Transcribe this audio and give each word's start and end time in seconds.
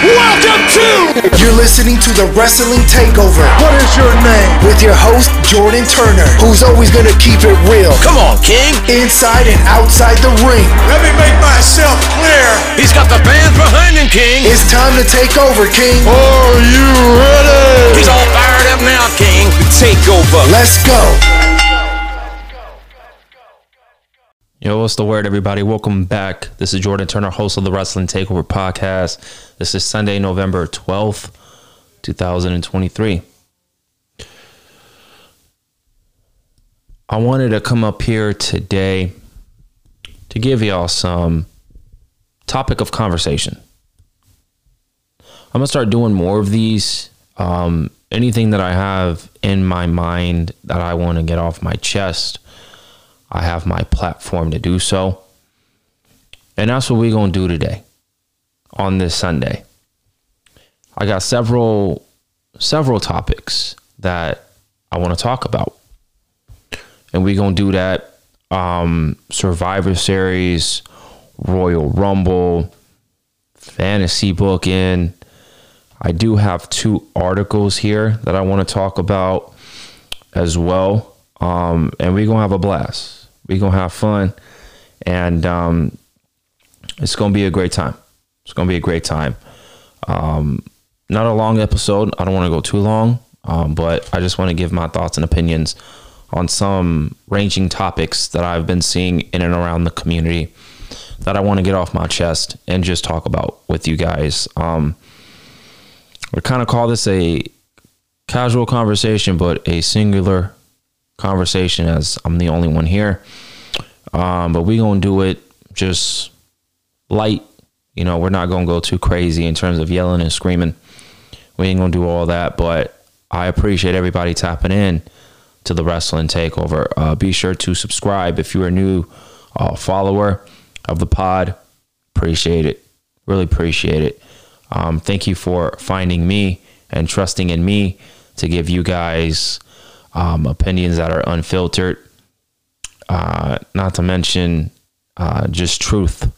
Welcome 0.00 0.64
to. 0.80 0.88
You're 1.36 1.52
listening 1.52 2.00
to 2.00 2.10
the 2.16 2.24
Wrestling 2.32 2.80
Takeover 2.88 3.44
What 3.60 3.76
is 3.76 3.92
your 4.00 4.08
name? 4.24 4.48
with 4.64 4.80
your 4.80 4.96
host, 4.96 5.28
Jordan 5.44 5.84
Turner, 5.84 6.24
who's 6.40 6.64
always 6.64 6.88
gonna 6.88 7.12
keep 7.20 7.36
it 7.44 7.52
real, 7.68 7.92
Come 8.00 8.16
on, 8.16 8.40
King. 8.40 8.72
inside 8.88 9.44
and 9.44 9.60
outside 9.68 10.16
the 10.24 10.32
ring. 10.40 10.64
Let 10.88 11.04
me 11.04 11.12
make 11.20 11.36
myself 11.44 12.00
clear. 12.16 12.48
He's 12.80 12.96
got 12.96 13.12
the 13.12 13.20
fans 13.28 13.52
behind 13.60 14.00
him, 14.00 14.08
King. 14.08 14.48
It's 14.48 14.64
time 14.72 14.96
to 14.96 15.04
take 15.04 15.36
over, 15.36 15.68
King. 15.68 16.00
Are 16.08 16.56
you 16.64 16.88
ready? 17.20 18.00
He's 18.00 18.08
all 18.08 18.24
fired 18.32 18.72
up 18.72 18.80
now, 18.80 19.04
King. 19.20 19.52
Take 19.76 20.00
over. 20.08 20.40
Let's 20.48 20.80
go. 20.80 20.96
Yo, 24.62 24.78
what's 24.78 24.96
the 24.96 25.04
word, 25.06 25.24
everybody? 25.24 25.62
Welcome 25.62 26.04
back. 26.04 26.48
This 26.58 26.74
is 26.74 26.80
Jordan 26.80 27.06
Turner, 27.06 27.30
host 27.30 27.56
of 27.56 27.64
the 27.64 27.72
Wrestling 27.72 28.06
Takeover 28.06 28.42
podcast. 28.42 29.56
This 29.56 29.74
is 29.74 29.86
Sunday, 29.86 30.18
November 30.18 30.66
12th, 30.66 31.34
2023. 32.02 33.22
I 37.08 37.16
wanted 37.16 37.48
to 37.52 37.62
come 37.62 37.82
up 37.82 38.02
here 38.02 38.34
today 38.34 39.12
to 40.28 40.38
give 40.38 40.62
y'all 40.62 40.88
some 40.88 41.46
topic 42.46 42.82
of 42.82 42.90
conversation. 42.90 43.58
I'm 45.20 45.60
going 45.60 45.62
to 45.62 45.68
start 45.68 45.88
doing 45.88 46.12
more 46.12 46.38
of 46.38 46.50
these. 46.50 47.08
Um, 47.38 47.88
anything 48.10 48.50
that 48.50 48.60
I 48.60 48.74
have 48.74 49.30
in 49.42 49.64
my 49.64 49.86
mind 49.86 50.52
that 50.64 50.82
I 50.82 50.92
want 50.92 51.16
to 51.16 51.22
get 51.22 51.38
off 51.38 51.62
my 51.62 51.72
chest. 51.74 52.40
I 53.30 53.42
have 53.42 53.66
my 53.66 53.82
platform 53.82 54.50
to 54.50 54.58
do 54.58 54.78
so. 54.78 55.22
And 56.56 56.70
that's 56.70 56.90
what 56.90 56.98
we're 56.98 57.12
going 57.12 57.32
to 57.32 57.38
do 57.38 57.48
today 57.48 57.84
on 58.72 58.98
this 58.98 59.14
Sunday. 59.14 59.64
I 60.96 61.06
got 61.06 61.22
several 61.22 62.06
several 62.58 63.00
topics 63.00 63.76
that 64.00 64.44
I 64.92 64.98
want 64.98 65.16
to 65.16 65.22
talk 65.22 65.44
about. 65.44 65.76
And 67.12 67.24
we're 67.24 67.36
going 67.36 67.54
to 67.54 67.62
do 67.62 67.72
that 67.72 68.18
um 68.50 69.16
Survivor 69.30 69.94
Series, 69.94 70.82
Royal 71.38 71.90
Rumble, 71.90 72.74
fantasy 73.54 74.32
booking. 74.32 75.14
I 76.02 76.12
do 76.12 76.36
have 76.36 76.68
two 76.70 77.06
articles 77.14 77.76
here 77.76 78.18
that 78.24 78.34
I 78.34 78.40
want 78.40 78.66
to 78.66 78.74
talk 78.74 78.98
about 78.98 79.54
as 80.34 80.56
well. 80.56 81.16
Um, 81.40 81.92
and 81.98 82.14
we're 82.14 82.26
gonna 82.26 82.40
have 82.40 82.52
a 82.52 82.58
blast. 82.58 83.19
We're 83.50 83.58
gonna 83.58 83.76
have 83.76 83.92
fun, 83.92 84.32
and 85.02 85.44
um, 85.44 85.98
it's 86.98 87.16
gonna 87.16 87.34
be 87.34 87.46
a 87.46 87.50
great 87.50 87.72
time. 87.72 87.94
It's 88.44 88.52
gonna 88.52 88.68
be 88.68 88.76
a 88.76 88.80
great 88.80 89.02
time. 89.02 89.34
Um, 90.06 90.64
not 91.08 91.26
a 91.26 91.32
long 91.32 91.58
episode. 91.58 92.14
I 92.16 92.24
don't 92.24 92.32
want 92.32 92.46
to 92.46 92.50
go 92.50 92.60
too 92.60 92.76
long, 92.76 93.18
um, 93.42 93.74
but 93.74 94.08
I 94.14 94.20
just 94.20 94.38
want 94.38 94.50
to 94.50 94.54
give 94.54 94.70
my 94.70 94.86
thoughts 94.86 95.16
and 95.16 95.24
opinions 95.24 95.74
on 96.32 96.46
some 96.46 97.16
ranging 97.28 97.68
topics 97.68 98.28
that 98.28 98.44
I've 98.44 98.68
been 98.68 98.82
seeing 98.82 99.22
in 99.32 99.42
and 99.42 99.52
around 99.52 99.82
the 99.82 99.90
community 99.90 100.52
that 101.18 101.36
I 101.36 101.40
want 101.40 101.58
to 101.58 101.64
get 101.64 101.74
off 101.74 101.92
my 101.92 102.06
chest 102.06 102.56
and 102.68 102.84
just 102.84 103.02
talk 103.02 103.26
about 103.26 103.68
with 103.68 103.88
you 103.88 103.96
guys. 103.96 104.46
Um, 104.54 104.94
we 106.32 106.40
kind 106.40 106.62
of 106.62 106.68
call 106.68 106.86
this 106.86 107.08
a 107.08 107.42
casual 108.28 108.64
conversation, 108.64 109.36
but 109.36 109.66
a 109.68 109.80
singular 109.80 110.54
conversation 111.20 111.86
as 111.86 112.18
I'm 112.24 112.38
the 112.38 112.48
only 112.48 112.68
one 112.68 112.86
here. 112.86 113.22
Um, 114.12 114.52
but 114.52 114.62
we 114.62 114.78
gonna 114.78 115.00
do 115.00 115.20
it 115.20 115.38
just 115.72 116.30
light. 117.08 117.42
You 117.94 118.04
know, 118.04 118.18
we're 118.18 118.30
not 118.30 118.48
gonna 118.48 118.66
go 118.66 118.80
too 118.80 118.98
crazy 118.98 119.46
in 119.46 119.54
terms 119.54 119.78
of 119.78 119.90
yelling 119.90 120.20
and 120.20 120.32
screaming. 120.32 120.74
We 121.56 121.66
ain't 121.66 121.78
gonna 121.78 121.92
do 121.92 122.06
all 122.08 122.26
that, 122.26 122.56
but 122.56 123.04
I 123.30 123.46
appreciate 123.46 123.94
everybody 123.94 124.34
tapping 124.34 124.72
in 124.72 125.02
to 125.64 125.74
the 125.74 125.84
wrestling 125.84 126.26
takeover. 126.26 126.86
Uh, 126.96 127.14
be 127.14 127.32
sure 127.32 127.54
to 127.54 127.74
subscribe 127.74 128.38
if 128.38 128.54
you're 128.54 128.68
a 128.68 128.72
new 128.72 129.04
uh, 129.56 129.76
follower 129.76 130.44
of 130.86 130.98
the 130.98 131.06
pod. 131.06 131.54
Appreciate 132.16 132.66
it. 132.66 132.84
Really 133.26 133.44
appreciate 133.44 134.02
it. 134.02 134.22
Um, 134.72 135.00
thank 135.00 135.26
you 135.26 135.34
for 135.34 135.76
finding 135.78 136.26
me 136.26 136.60
and 136.90 137.08
trusting 137.08 137.50
in 137.50 137.64
me 137.64 137.98
to 138.36 138.48
give 138.48 138.68
you 138.68 138.82
guys 138.82 139.60
um, 140.14 140.46
opinions 140.46 140.96
that 140.96 141.12
are 141.12 141.22
unfiltered. 141.26 141.98
Uh, 143.08 143.58
not 143.74 143.94
to 143.94 144.02
mention 144.02 144.70
uh, 145.16 145.46
just 145.48 145.80
truth. 145.80 146.30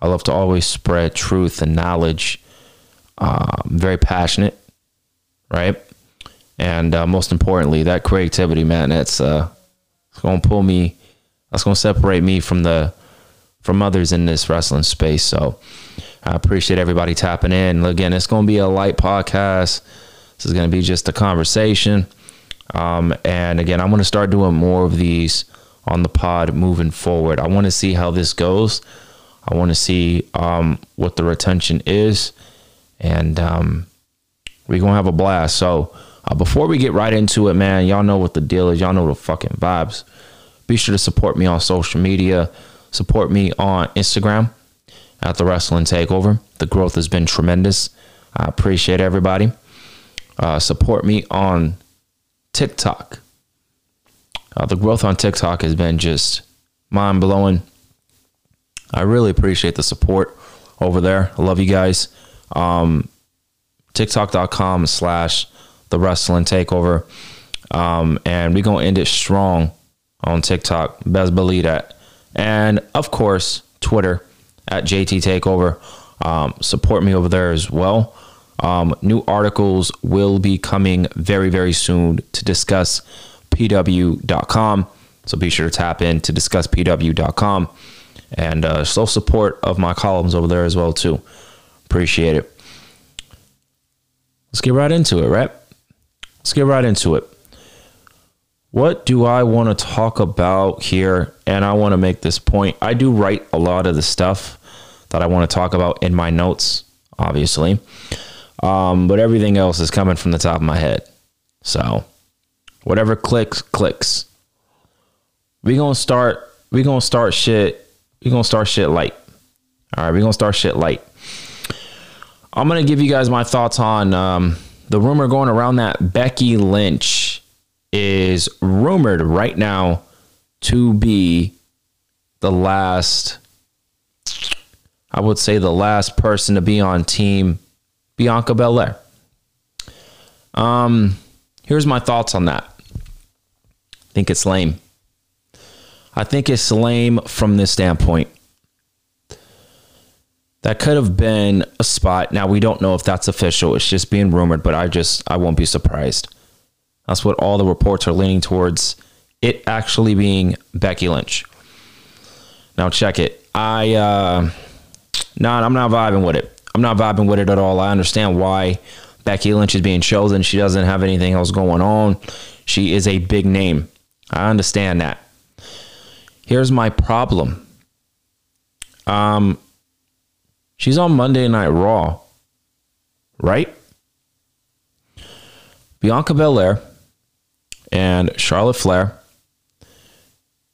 I 0.00 0.08
love 0.08 0.22
to 0.24 0.32
always 0.32 0.66
spread 0.66 1.14
truth 1.14 1.62
and 1.62 1.74
knowledge. 1.74 2.42
Uh, 3.18 3.62
I'm 3.64 3.78
very 3.78 3.96
passionate, 3.96 4.58
right? 5.50 5.76
And 6.58 6.94
uh, 6.94 7.06
most 7.06 7.32
importantly, 7.32 7.82
that 7.84 8.04
creativity, 8.04 8.64
man, 8.64 8.90
that's 8.90 9.20
uh, 9.20 9.48
it's 10.10 10.20
gonna 10.20 10.40
pull 10.40 10.62
me. 10.62 10.96
That's 11.50 11.64
gonna 11.64 11.76
separate 11.76 12.22
me 12.22 12.40
from 12.40 12.62
the 12.62 12.94
from 13.62 13.82
others 13.82 14.12
in 14.12 14.26
this 14.26 14.48
wrestling 14.48 14.84
space. 14.84 15.22
So 15.22 15.58
I 16.22 16.34
appreciate 16.34 16.78
everybody 16.78 17.14
tapping 17.14 17.52
in. 17.52 17.84
Again, 17.84 18.12
it's 18.12 18.26
gonna 18.26 18.46
be 18.46 18.58
a 18.58 18.66
light 18.66 18.96
podcast. 18.96 19.82
This 20.36 20.46
is 20.46 20.52
gonna 20.52 20.68
be 20.68 20.82
just 20.82 21.08
a 21.08 21.12
conversation. 21.12 22.06
Um, 22.74 23.14
and 23.24 23.60
again, 23.60 23.80
I'm 23.80 23.88
going 23.88 23.98
to 24.00 24.04
start 24.04 24.30
doing 24.30 24.54
more 24.54 24.84
of 24.84 24.96
these 24.96 25.44
on 25.86 26.02
the 26.02 26.08
pod 26.08 26.54
moving 26.54 26.90
forward. 26.90 27.38
I 27.38 27.46
want 27.46 27.64
to 27.66 27.70
see 27.70 27.94
how 27.94 28.10
this 28.10 28.32
goes. 28.32 28.80
I 29.48 29.54
want 29.54 29.70
to 29.70 29.74
see 29.74 30.28
um, 30.34 30.78
what 30.96 31.16
the 31.16 31.24
retention 31.24 31.82
is. 31.86 32.32
And 32.98 33.38
um, 33.38 33.86
we're 34.66 34.80
going 34.80 34.92
to 34.92 34.96
have 34.96 35.06
a 35.06 35.12
blast. 35.12 35.56
So 35.56 35.94
uh, 36.24 36.34
before 36.34 36.66
we 36.66 36.78
get 36.78 36.92
right 36.92 37.12
into 37.12 37.48
it, 37.48 37.54
man, 37.54 37.86
y'all 37.86 38.02
know 38.02 38.18
what 38.18 38.34
the 38.34 38.40
deal 38.40 38.70
is. 38.70 38.80
Y'all 38.80 38.92
know 38.92 39.06
the 39.06 39.14
fucking 39.14 39.58
vibes. 39.60 40.04
Be 40.66 40.76
sure 40.76 40.92
to 40.92 40.98
support 40.98 41.36
me 41.36 41.46
on 41.46 41.60
social 41.60 42.00
media. 42.00 42.50
Support 42.90 43.30
me 43.30 43.52
on 43.58 43.88
Instagram 43.88 44.50
at 45.22 45.36
the 45.36 45.44
Wrestling 45.44 45.84
Takeover. 45.84 46.40
The 46.58 46.66
growth 46.66 46.96
has 46.96 47.08
been 47.08 47.26
tremendous. 47.26 47.90
I 48.34 48.46
appreciate 48.46 49.00
everybody. 49.00 49.52
Uh, 50.38 50.58
support 50.58 51.04
me 51.04 51.24
on 51.30 51.76
TikTok. 52.56 53.20
Uh, 54.56 54.64
the 54.64 54.76
growth 54.76 55.04
on 55.04 55.14
TikTok 55.14 55.60
has 55.60 55.74
been 55.74 55.98
just 55.98 56.40
mind 56.88 57.20
blowing. 57.20 57.60
I 58.94 59.02
really 59.02 59.30
appreciate 59.30 59.74
the 59.74 59.82
support 59.82 60.34
over 60.80 61.02
there. 61.02 61.32
I 61.36 61.42
love 61.42 61.60
you 61.60 61.66
guys. 61.66 62.08
Um, 62.52 63.10
TikTok.com 63.92 64.86
slash 64.86 65.46
the 65.90 65.98
wrestling 65.98 66.46
takeover. 66.46 67.04
Um, 67.70 68.18
and 68.24 68.54
we're 68.54 68.62
going 68.62 68.84
to 68.84 68.88
end 68.88 68.96
it 68.96 69.06
strong 69.06 69.72
on 70.24 70.40
TikTok. 70.40 71.00
Best 71.04 71.34
believe 71.34 71.64
that. 71.64 71.98
And 72.34 72.80
of 72.94 73.10
course, 73.10 73.62
Twitter 73.80 74.24
at 74.66 74.84
JT 74.84 75.18
Takeover. 75.18 75.78
Um, 76.24 76.54
support 76.62 77.04
me 77.04 77.14
over 77.14 77.28
there 77.28 77.52
as 77.52 77.70
well. 77.70 78.16
Um, 78.60 78.94
new 79.02 79.22
articles 79.28 79.92
will 80.02 80.38
be 80.38 80.58
coming 80.58 81.06
very, 81.14 81.50
very 81.50 81.72
soon 81.72 82.20
to 82.32 82.44
discuss 82.44 83.02
pw.com. 83.50 84.86
So 85.26 85.36
be 85.36 85.50
sure 85.50 85.68
to 85.68 85.76
tap 85.76 86.02
in 86.02 86.20
to 86.20 86.32
discuss 86.32 86.66
pw.com 86.66 87.68
and 88.32 88.64
uh, 88.64 88.84
show 88.84 89.06
support 89.06 89.58
of 89.62 89.78
my 89.78 89.94
columns 89.94 90.34
over 90.34 90.46
there 90.46 90.64
as 90.64 90.76
well 90.76 90.92
too. 90.92 91.20
Appreciate 91.84 92.36
it. 92.36 92.52
Let's 94.52 94.60
get 94.60 94.72
right 94.72 94.90
into 94.90 95.22
it, 95.22 95.28
right? 95.28 95.50
Let's 96.38 96.52
get 96.52 96.66
right 96.66 96.84
into 96.84 97.16
it. 97.16 97.28
What 98.70 99.06
do 99.06 99.24
I 99.24 99.42
want 99.42 99.76
to 99.76 99.84
talk 99.84 100.20
about 100.20 100.82
here? 100.82 101.34
And 101.46 101.64
I 101.64 101.72
want 101.72 101.92
to 101.92 101.96
make 101.96 102.20
this 102.20 102.38
point. 102.38 102.76
I 102.80 102.94
do 102.94 103.10
write 103.10 103.46
a 103.52 103.58
lot 103.58 103.86
of 103.86 103.94
the 103.94 104.02
stuff 104.02 104.58
that 105.10 105.22
I 105.22 105.26
want 105.26 105.48
to 105.48 105.54
talk 105.54 105.74
about 105.74 106.02
in 106.02 106.14
my 106.14 106.30
notes, 106.30 106.84
obviously. 107.18 107.80
Um, 108.62 109.08
but 109.08 109.18
everything 109.18 109.56
else 109.56 109.80
is 109.80 109.90
coming 109.90 110.16
from 110.16 110.30
the 110.30 110.38
top 110.38 110.56
of 110.56 110.62
my 110.62 110.76
head. 110.76 111.08
So 111.62 112.04
whatever 112.84 113.16
clicks, 113.16 113.60
clicks. 113.60 114.26
We 115.62 115.76
gonna 115.76 115.94
start. 115.94 116.52
We 116.70 116.82
gonna 116.82 117.00
start 117.00 117.34
shit. 117.34 117.90
We 118.24 118.30
gonna 118.30 118.44
start 118.44 118.68
shit 118.68 118.88
light. 118.88 119.14
All 119.96 120.04
right, 120.04 120.12
we 120.12 120.20
gonna 120.20 120.32
start 120.32 120.54
shit 120.54 120.76
light. 120.76 121.02
I'm 122.52 122.68
gonna 122.68 122.84
give 122.84 123.00
you 123.00 123.10
guys 123.10 123.28
my 123.28 123.44
thoughts 123.44 123.78
on 123.78 124.14
um, 124.14 124.56
the 124.88 125.00
rumor 125.00 125.26
going 125.26 125.48
around 125.48 125.76
that 125.76 126.12
Becky 126.12 126.56
Lynch 126.56 127.42
is 127.92 128.48
rumored 128.62 129.20
right 129.20 129.56
now 129.56 130.02
to 130.62 130.94
be 130.94 131.54
the 132.40 132.52
last. 132.52 133.38
I 135.10 135.20
would 135.20 135.38
say 135.38 135.58
the 135.58 135.72
last 135.72 136.16
person 136.16 136.54
to 136.56 136.60
be 136.60 136.80
on 136.80 137.04
team 137.04 137.58
Bianca 138.16 138.54
Belair. 138.54 138.96
Um, 140.54 141.16
here's 141.64 141.86
my 141.86 141.98
thoughts 141.98 142.34
on 142.34 142.46
that. 142.46 142.64
I 142.84 144.12
think 144.12 144.30
it's 144.30 144.46
lame. 144.46 144.80
I 146.14 146.24
think 146.24 146.48
it's 146.48 146.72
lame 146.72 147.20
from 147.26 147.58
this 147.58 147.70
standpoint. 147.70 148.30
That 150.62 150.78
could 150.78 150.96
have 150.96 151.16
been 151.16 151.64
a 151.78 151.84
spot. 151.84 152.32
Now 152.32 152.46
we 152.48 152.58
don't 152.58 152.80
know 152.80 152.94
if 152.94 153.04
that's 153.04 153.28
official. 153.28 153.76
It's 153.76 153.86
just 153.86 154.10
being 154.10 154.30
rumored, 154.30 154.62
but 154.62 154.74
I 154.74 154.88
just 154.88 155.22
I 155.30 155.36
won't 155.36 155.56
be 155.56 155.66
surprised. 155.66 156.34
That's 157.06 157.24
what 157.24 157.36
all 157.36 157.58
the 157.58 157.64
reports 157.64 158.08
are 158.08 158.12
leaning 158.12 158.40
towards. 158.40 158.96
It 159.42 159.62
actually 159.66 160.14
being 160.14 160.56
Becky 160.74 161.08
Lynch. 161.08 161.44
Now 162.76 162.88
check 162.88 163.18
it. 163.18 163.48
I 163.54 163.94
uh 163.94 164.50
nah, 165.38 165.64
I'm 165.64 165.74
not 165.74 165.90
vibing 165.90 166.26
with 166.26 166.36
it. 166.36 166.55
I'm 166.76 166.82
not 166.82 166.98
vibing 166.98 167.26
with 167.26 167.38
it 167.38 167.48
at 167.48 167.56
all. 167.56 167.80
I 167.80 167.90
understand 167.90 168.38
why 168.38 168.78
Becky 169.24 169.54
Lynch 169.54 169.74
is 169.74 169.80
being 169.80 170.02
chosen. 170.02 170.42
She 170.42 170.58
doesn't 170.58 170.84
have 170.84 171.02
anything 171.02 171.32
else 171.32 171.50
going 171.50 171.80
on. 171.80 172.18
She 172.66 172.92
is 172.92 173.08
a 173.08 173.16
big 173.16 173.46
name. 173.46 173.88
I 174.30 174.50
understand 174.50 175.00
that. 175.00 175.18
Here's 176.44 176.70
my 176.70 176.90
problem. 176.90 177.66
Um 179.06 179.56
she's 180.76 180.98
on 180.98 181.12
Monday 181.12 181.48
Night 181.48 181.68
Raw. 181.68 182.20
Right? 183.40 183.74
Bianca 186.00 186.34
Belair 186.34 186.82
and 187.90 188.38
Charlotte 188.38 188.76
Flair 188.76 189.18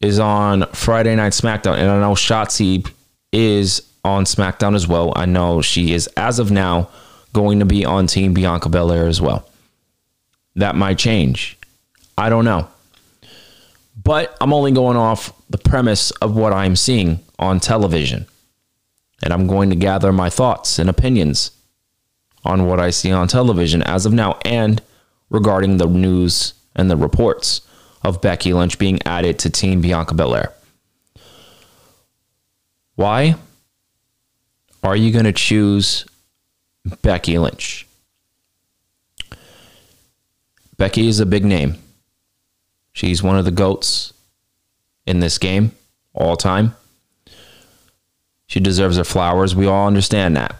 is 0.01 0.19
on 0.19 0.67
Friday 0.73 1.15
Night 1.15 1.31
SmackDown. 1.31 1.77
And 1.77 1.89
I 1.89 2.01
know 2.01 2.15
Shotzi 2.15 2.91
is 3.31 3.92
on 4.05 4.25
SmackDown 4.25 4.75
as 4.75 4.87
well. 4.87 5.13
I 5.15 5.27
know 5.27 5.63
she 5.63 5.93
is, 5.93 6.07
as 6.17 6.39
of 6.39 6.51
now, 6.51 6.91
going 7.33 7.61
to 7.61 7.65
be 7.65 7.85
on 7.85 8.07
Team 8.07 8.35
Bianca 8.35 8.69
Belair 8.69 9.07
as 9.07 9.21
well. 9.21 9.49
That 10.57 10.75
might 10.75 10.99
change. 10.99 11.57
I 12.19 12.29
don't 12.29 12.45
know. 12.45 12.69
But 14.03 14.37
I'm 14.41 14.53
only 14.53 14.73
going 14.73 14.97
off 14.97 15.33
the 15.49 15.59
premise 15.59 16.11
of 16.13 16.37
what 16.37 16.53
I'm 16.53 16.77
seeing 16.77 17.21
on 17.39 17.61
television. 17.61 18.27
And 19.23 19.33
I'm 19.33 19.47
going 19.47 19.71
to 19.71 19.77
gather 19.77 20.13
my 20.13 20.29
thoughts 20.29 20.79
and 20.79 20.91
opinions 20.91 21.53
on 22.45 22.67
what 22.67 22.81
I 22.81 22.91
see 22.91 23.13
on 23.13 23.29
television 23.29 23.83
as 23.83 24.05
of 24.05 24.13
now 24.13 24.39
and 24.45 24.83
regarding 25.31 25.77
the 25.77 25.87
news 25.87 26.55
and 26.75 26.91
the 26.91 26.97
reports 26.97 27.61
of 28.03 28.21
Becky 28.21 28.53
Lynch 28.53 28.79
being 28.79 29.01
added 29.07 29.39
to 29.41 29.51
Team 29.51 29.81
Bianca 29.81 30.15
Belair. 30.15 30.53
Why 32.97 33.37
are 34.83 34.97
you 34.97 35.13
going 35.13 35.25
to 35.25 35.33
choose 35.33 36.07
Becky 37.03 37.39
Lynch? 37.39 37.87
Becky 40.77 41.07
is 41.07 41.21
a 41.21 41.27
big 41.27 41.45
name. 41.45 41.77
She's 42.93 43.23
one 43.23 43.39
of 43.39 43.45
the 43.45 43.51
GOATs 43.51 44.13
in 45.07 45.21
this 45.21 45.39
game 45.39 45.73
all 46.13 46.37
time. 46.37 46.75
She 48.47 48.61
deserves 48.61 48.97
her 48.97 49.05
flowers. 49.05 49.55
We 49.55 49.67
all 49.67 49.87
understand 49.87 50.37
that. 50.37 50.57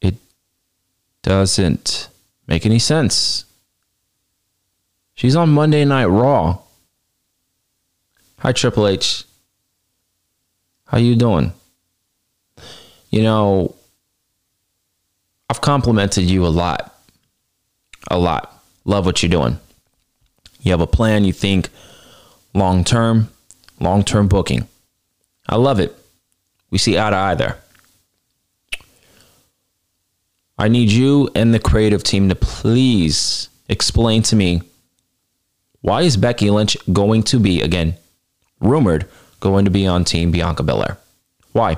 It 0.00 0.16
doesn't 1.22 2.08
make 2.46 2.66
any 2.66 2.78
sense. 2.78 3.44
She's 5.14 5.36
on 5.36 5.50
Monday 5.50 5.84
Night 5.84 6.06
Raw. 6.06 6.58
Hi 8.40 8.52
Triple 8.52 8.88
H. 8.88 9.24
How 10.92 10.98
you 10.98 11.16
doing? 11.16 11.54
You 13.08 13.22
know, 13.22 13.74
I've 15.48 15.62
complimented 15.62 16.30
you 16.30 16.44
a 16.44 16.48
lot. 16.48 16.94
A 18.10 18.18
lot. 18.18 18.62
Love 18.84 19.06
what 19.06 19.22
you're 19.22 19.30
doing. 19.30 19.58
You 20.60 20.72
have 20.72 20.82
a 20.82 20.86
plan, 20.86 21.24
you 21.24 21.32
think 21.32 21.70
long 22.52 22.84
term, 22.84 23.30
long 23.80 24.04
term 24.04 24.28
booking. 24.28 24.68
I 25.48 25.56
love 25.56 25.80
it. 25.80 25.96
We 26.70 26.76
see 26.76 26.98
eye 26.98 27.08
to 27.08 27.16
eye 27.16 27.34
there. 27.36 27.56
I 30.58 30.68
need 30.68 30.90
you 30.90 31.30
and 31.34 31.54
the 31.54 31.58
creative 31.58 32.02
team 32.04 32.28
to 32.28 32.34
please 32.34 33.48
explain 33.66 34.22
to 34.24 34.36
me 34.36 34.60
why 35.80 36.02
is 36.02 36.18
Becky 36.18 36.50
Lynch 36.50 36.76
going 36.92 37.22
to 37.24 37.40
be, 37.40 37.62
again, 37.62 37.96
rumored, 38.60 39.08
going 39.42 39.66
to 39.66 39.70
be 39.70 39.86
on 39.86 40.04
Team 40.04 40.30
Bianca 40.30 40.62
Belair? 40.62 40.96
Why? 41.52 41.76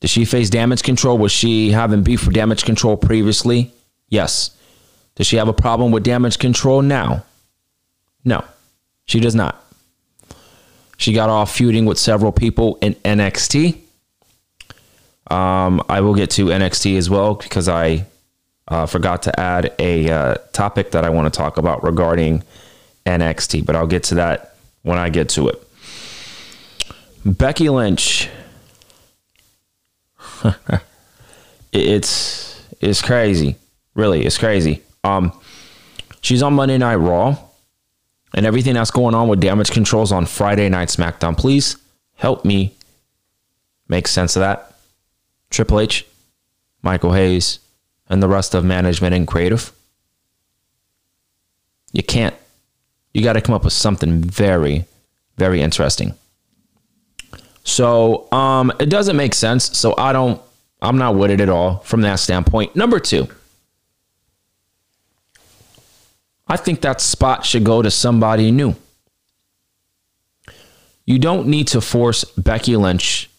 Did 0.00 0.08
she 0.08 0.24
face 0.24 0.48
damage 0.48 0.82
control? 0.82 1.18
Was 1.18 1.32
she 1.32 1.72
having 1.72 2.02
beef 2.02 2.20
for 2.20 2.30
damage 2.30 2.64
control 2.64 2.96
previously? 2.96 3.72
Yes. 4.08 4.56
Does 5.16 5.26
she 5.26 5.36
have 5.36 5.48
a 5.48 5.52
problem 5.52 5.92
with 5.92 6.04
damage 6.04 6.38
control 6.38 6.80
now? 6.80 7.24
No, 8.24 8.42
she 9.04 9.20
does 9.20 9.34
not. 9.34 9.62
She 10.96 11.12
got 11.12 11.28
off 11.28 11.54
feuding 11.54 11.84
with 11.84 11.98
several 11.98 12.32
people 12.32 12.78
in 12.80 12.94
NXT. 12.96 13.78
Um, 15.30 15.82
I 15.88 16.00
will 16.00 16.14
get 16.14 16.30
to 16.32 16.46
NXT 16.46 16.96
as 16.96 17.10
well 17.10 17.34
because 17.34 17.68
I 17.68 18.06
uh, 18.68 18.86
forgot 18.86 19.22
to 19.24 19.40
add 19.40 19.74
a 19.78 20.10
uh, 20.10 20.34
topic 20.52 20.92
that 20.92 21.04
I 21.04 21.10
want 21.10 21.32
to 21.32 21.36
talk 21.36 21.56
about 21.56 21.82
regarding 21.84 22.42
NXT, 23.06 23.66
but 23.66 23.76
I'll 23.76 23.86
get 23.86 24.04
to 24.04 24.16
that 24.16 24.49
when 24.82 24.98
I 24.98 25.08
get 25.08 25.28
to 25.30 25.48
it. 25.48 25.62
Becky 27.24 27.68
Lynch. 27.68 28.28
it's 31.72 32.62
it's 32.80 33.02
crazy. 33.02 33.56
Really, 33.94 34.24
it's 34.24 34.38
crazy. 34.38 34.82
Um, 35.04 35.38
she's 36.22 36.42
on 36.42 36.54
Monday 36.54 36.78
Night 36.78 36.96
Raw, 36.96 37.36
and 38.34 38.46
everything 38.46 38.74
that's 38.74 38.90
going 38.90 39.14
on 39.14 39.28
with 39.28 39.40
damage 39.40 39.70
controls 39.70 40.12
on 40.12 40.26
Friday 40.26 40.68
Night 40.68 40.88
SmackDown. 40.88 41.36
Please 41.36 41.76
help 42.16 42.44
me 42.44 42.74
make 43.88 44.08
sense 44.08 44.36
of 44.36 44.40
that. 44.40 44.74
Triple 45.50 45.80
H, 45.80 46.06
Michael 46.82 47.12
Hayes, 47.12 47.58
and 48.08 48.22
the 48.22 48.28
rest 48.28 48.54
of 48.54 48.64
management 48.64 49.14
and 49.14 49.26
creative. 49.26 49.72
You 51.92 52.02
can't. 52.02 52.34
You 53.12 53.22
got 53.22 53.34
to 53.34 53.40
come 53.40 53.54
up 53.54 53.64
with 53.64 53.72
something 53.72 54.22
very, 54.22 54.84
very 55.36 55.60
interesting. 55.60 56.14
So 57.64 58.30
um, 58.32 58.72
it 58.80 58.88
doesn't 58.88 59.16
make 59.16 59.34
sense. 59.34 59.76
So 59.78 59.94
I 59.96 60.12
don't. 60.12 60.40
I'm 60.82 60.96
not 60.96 61.14
with 61.14 61.30
it 61.30 61.40
at 61.40 61.50
all 61.50 61.78
from 61.78 62.00
that 62.02 62.16
standpoint. 62.16 62.74
Number 62.74 62.98
two. 62.98 63.28
I 66.48 66.56
think 66.56 66.80
that 66.80 67.00
spot 67.00 67.44
should 67.44 67.64
go 67.64 67.80
to 67.80 67.90
somebody 67.90 68.50
new. 68.50 68.74
You 71.04 71.18
don't 71.18 71.46
need 71.46 71.68
to 71.68 71.80
force 71.80 72.24
Becky 72.24 72.76
Lynch 72.76 73.30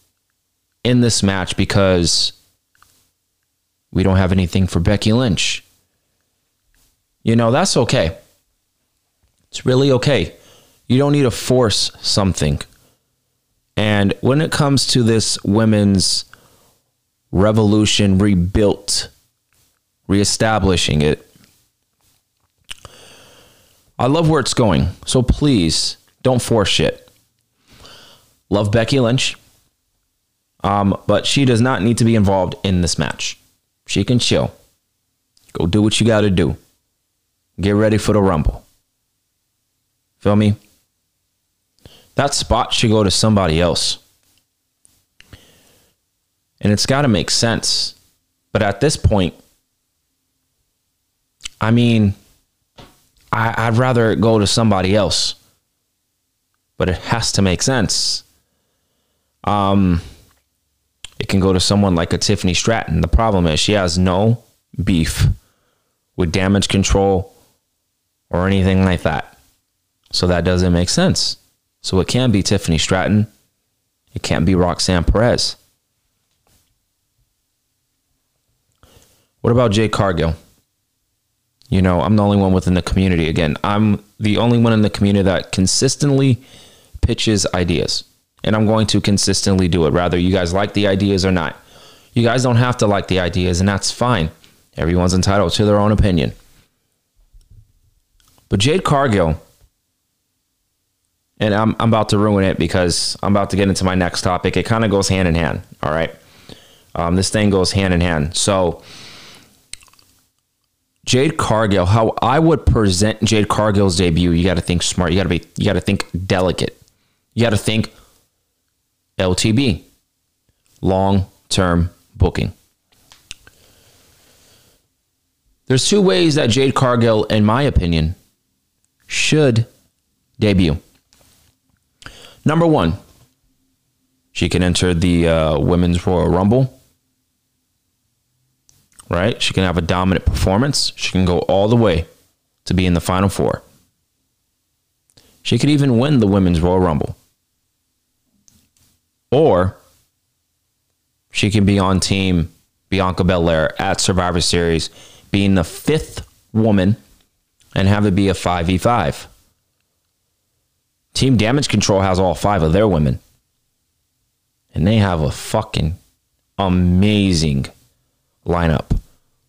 in 0.82 1.00
this 1.00 1.22
match 1.22 1.56
because 1.56 2.32
we 3.90 4.02
don't 4.02 4.16
have 4.16 4.32
anything 4.32 4.66
for 4.66 4.80
Becky 4.80 5.12
Lynch. 5.12 5.62
You 7.22 7.36
know, 7.36 7.50
that's 7.50 7.76
okay. 7.76 8.16
It's 9.52 9.66
really 9.66 9.92
okay. 9.92 10.34
You 10.86 10.96
don't 10.96 11.12
need 11.12 11.24
to 11.24 11.30
force 11.30 11.90
something. 12.00 12.58
And 13.76 14.14
when 14.22 14.40
it 14.40 14.50
comes 14.50 14.86
to 14.88 15.02
this 15.02 15.36
women's 15.44 16.24
revolution 17.32 18.16
rebuilt, 18.16 19.10
reestablishing 20.08 21.02
it, 21.02 21.30
I 23.98 24.06
love 24.06 24.30
where 24.30 24.40
it's 24.40 24.54
going. 24.54 24.88
So 25.04 25.22
please 25.22 25.98
don't 26.22 26.40
force 26.40 26.70
shit. 26.70 27.10
Love 28.48 28.72
Becky 28.72 29.00
Lynch. 29.00 29.36
Um, 30.64 30.96
but 31.06 31.26
she 31.26 31.44
does 31.44 31.60
not 31.60 31.82
need 31.82 31.98
to 31.98 32.06
be 32.06 32.14
involved 32.14 32.54
in 32.64 32.80
this 32.80 32.98
match. 32.98 33.38
She 33.86 34.02
can 34.02 34.18
chill. 34.18 34.54
Go 35.52 35.66
do 35.66 35.82
what 35.82 36.00
you 36.00 36.06
got 36.06 36.22
to 36.22 36.30
do. 36.30 36.56
Get 37.60 37.72
ready 37.72 37.98
for 37.98 38.14
the 38.14 38.22
Rumble. 38.22 38.64
Feel 40.22 40.36
me? 40.36 40.54
That 42.14 42.32
spot 42.32 42.72
should 42.72 42.90
go 42.90 43.02
to 43.02 43.10
somebody 43.10 43.60
else. 43.60 43.98
And 46.60 46.72
it's 46.72 46.86
got 46.86 47.02
to 47.02 47.08
make 47.08 47.28
sense. 47.28 47.98
But 48.52 48.62
at 48.62 48.80
this 48.80 48.96
point, 48.96 49.34
I 51.60 51.72
mean, 51.72 52.14
I, 53.32 53.68
would 53.68 53.78
rather 53.80 54.14
go 54.14 54.38
to 54.38 54.46
somebody 54.46 54.94
else. 54.94 55.34
But 56.76 56.88
it 56.88 56.98
has 56.98 57.32
to 57.32 57.42
make 57.42 57.60
sense. 57.60 58.22
Um, 59.42 60.02
it 61.18 61.26
can 61.26 61.40
go 61.40 61.52
to 61.52 61.58
someone 61.58 61.96
like 61.96 62.12
a 62.12 62.18
Tiffany 62.18 62.54
Stratton. 62.54 63.00
The 63.00 63.08
problem 63.08 63.48
is 63.48 63.58
she 63.58 63.72
has 63.72 63.98
no 63.98 64.44
beef 64.82 65.26
with 66.14 66.30
damage 66.30 66.68
control 66.68 67.34
or 68.30 68.46
anything 68.46 68.84
like 68.84 69.02
that. 69.02 69.31
So 70.12 70.26
that 70.28 70.44
doesn't 70.44 70.72
make 70.72 70.88
sense. 70.88 71.36
So 71.80 71.98
it 71.98 72.06
can 72.06 72.30
be 72.30 72.42
Tiffany 72.44 72.78
Stratton. 72.78 73.26
It 74.14 74.22
can't 74.22 74.46
be 74.46 74.54
Roxanne 74.54 75.02
Perez. 75.04 75.56
What 79.40 79.50
about 79.50 79.72
Jade 79.72 79.90
Cargill? 79.90 80.34
You 81.68 81.82
know, 81.82 82.02
I'm 82.02 82.14
the 82.14 82.22
only 82.22 82.36
one 82.36 82.52
within 82.52 82.74
the 82.74 82.82
community. 82.82 83.28
Again, 83.28 83.56
I'm 83.64 84.04
the 84.20 84.36
only 84.36 84.58
one 84.58 84.72
in 84.72 84.82
the 84.82 84.90
community 84.90 85.24
that 85.24 85.50
consistently 85.50 86.40
pitches 87.00 87.46
ideas. 87.52 88.04
and 88.44 88.56
I'm 88.56 88.66
going 88.66 88.86
to 88.88 89.00
consistently 89.00 89.68
do 89.68 89.86
it, 89.86 89.92
whether 89.92 90.18
you 90.18 90.32
guys 90.32 90.52
like 90.52 90.74
the 90.74 90.86
ideas 90.88 91.24
or 91.24 91.32
not. 91.32 91.56
You 92.12 92.22
guys 92.22 92.42
don't 92.42 92.56
have 92.56 92.76
to 92.78 92.86
like 92.86 93.08
the 93.08 93.20
ideas, 93.20 93.60
and 93.60 93.68
that's 93.68 93.90
fine. 93.90 94.30
Everyone's 94.76 95.14
entitled 95.14 95.52
to 95.52 95.64
their 95.64 95.78
own 95.78 95.92
opinion. 95.92 96.32
But 98.48 98.60
Jade 98.60 98.84
Cargill, 98.84 99.40
and 101.42 101.52
I'm, 101.52 101.74
I'm 101.80 101.88
about 101.88 102.10
to 102.10 102.18
ruin 102.18 102.44
it 102.44 102.56
because 102.56 103.18
I'm 103.20 103.32
about 103.32 103.50
to 103.50 103.56
get 103.56 103.68
into 103.68 103.84
my 103.84 103.96
next 103.96 104.22
topic. 104.22 104.56
It 104.56 104.62
kind 104.64 104.84
of 104.84 104.92
goes 104.92 105.08
hand 105.08 105.26
in 105.26 105.34
hand. 105.34 105.62
All 105.82 105.90
right. 105.90 106.14
Um, 106.94 107.16
this 107.16 107.30
thing 107.30 107.50
goes 107.50 107.72
hand 107.72 107.92
in 107.92 108.00
hand. 108.00 108.36
So, 108.36 108.80
Jade 111.04 111.38
Cargill, 111.38 111.86
how 111.86 112.14
I 112.22 112.38
would 112.38 112.64
present 112.64 113.24
Jade 113.24 113.48
Cargill's 113.48 113.96
debut, 113.96 114.30
you 114.30 114.44
got 114.44 114.54
to 114.54 114.60
think 114.60 114.84
smart. 114.84 115.10
You 115.10 115.18
got 115.18 115.24
to 115.24 115.28
be, 115.30 115.42
you 115.56 115.64
got 115.64 115.72
to 115.72 115.80
think 115.80 116.06
delicate. 116.26 116.80
You 117.34 117.42
got 117.42 117.50
to 117.50 117.56
think 117.56 117.92
LTB, 119.18 119.82
long 120.80 121.26
term 121.48 121.90
booking. 122.14 122.52
There's 125.66 125.88
two 125.88 126.00
ways 126.00 126.36
that 126.36 126.50
Jade 126.50 126.76
Cargill, 126.76 127.24
in 127.24 127.44
my 127.44 127.62
opinion, 127.62 128.14
should 129.08 129.66
debut. 130.38 130.78
Number 132.44 132.66
one, 132.66 132.94
she 134.32 134.48
can 134.48 134.62
enter 134.62 134.94
the 134.94 135.28
uh, 135.28 135.58
Women's 135.58 136.06
Royal 136.06 136.28
Rumble. 136.28 136.80
Right? 139.08 139.40
She 139.42 139.52
can 139.52 139.64
have 139.64 139.76
a 139.76 139.82
dominant 139.82 140.24
performance. 140.24 140.92
She 140.96 141.12
can 141.12 141.24
go 141.24 141.40
all 141.40 141.68
the 141.68 141.76
way 141.76 142.06
to 142.64 142.74
be 142.74 142.86
in 142.86 142.94
the 142.94 143.00
Final 143.00 143.28
Four. 143.28 143.62
She 145.42 145.58
could 145.58 145.68
even 145.70 145.98
win 145.98 146.20
the 146.20 146.26
Women's 146.26 146.60
Royal 146.60 146.80
Rumble. 146.80 147.16
Or 149.30 149.76
she 151.30 151.50
can 151.50 151.64
be 151.64 151.78
on 151.78 152.00
team 152.00 152.52
Bianca 152.88 153.24
Belair 153.24 153.80
at 153.80 154.00
Survivor 154.00 154.40
Series, 154.40 154.90
being 155.30 155.54
the 155.54 155.64
fifth 155.64 156.26
woman 156.52 156.96
and 157.74 157.88
have 157.88 158.04
it 158.04 158.14
be 158.14 158.28
a 158.28 158.34
5v5. 158.34 159.26
Team 161.14 161.36
Damage 161.36 161.68
Control 161.68 162.00
has 162.00 162.18
all 162.18 162.34
five 162.34 162.62
of 162.62 162.72
their 162.72 162.88
women. 162.88 163.20
And 164.74 164.86
they 164.86 164.96
have 164.96 165.20
a 165.20 165.30
fucking 165.30 165.96
amazing 166.58 167.66
lineup. 168.46 168.98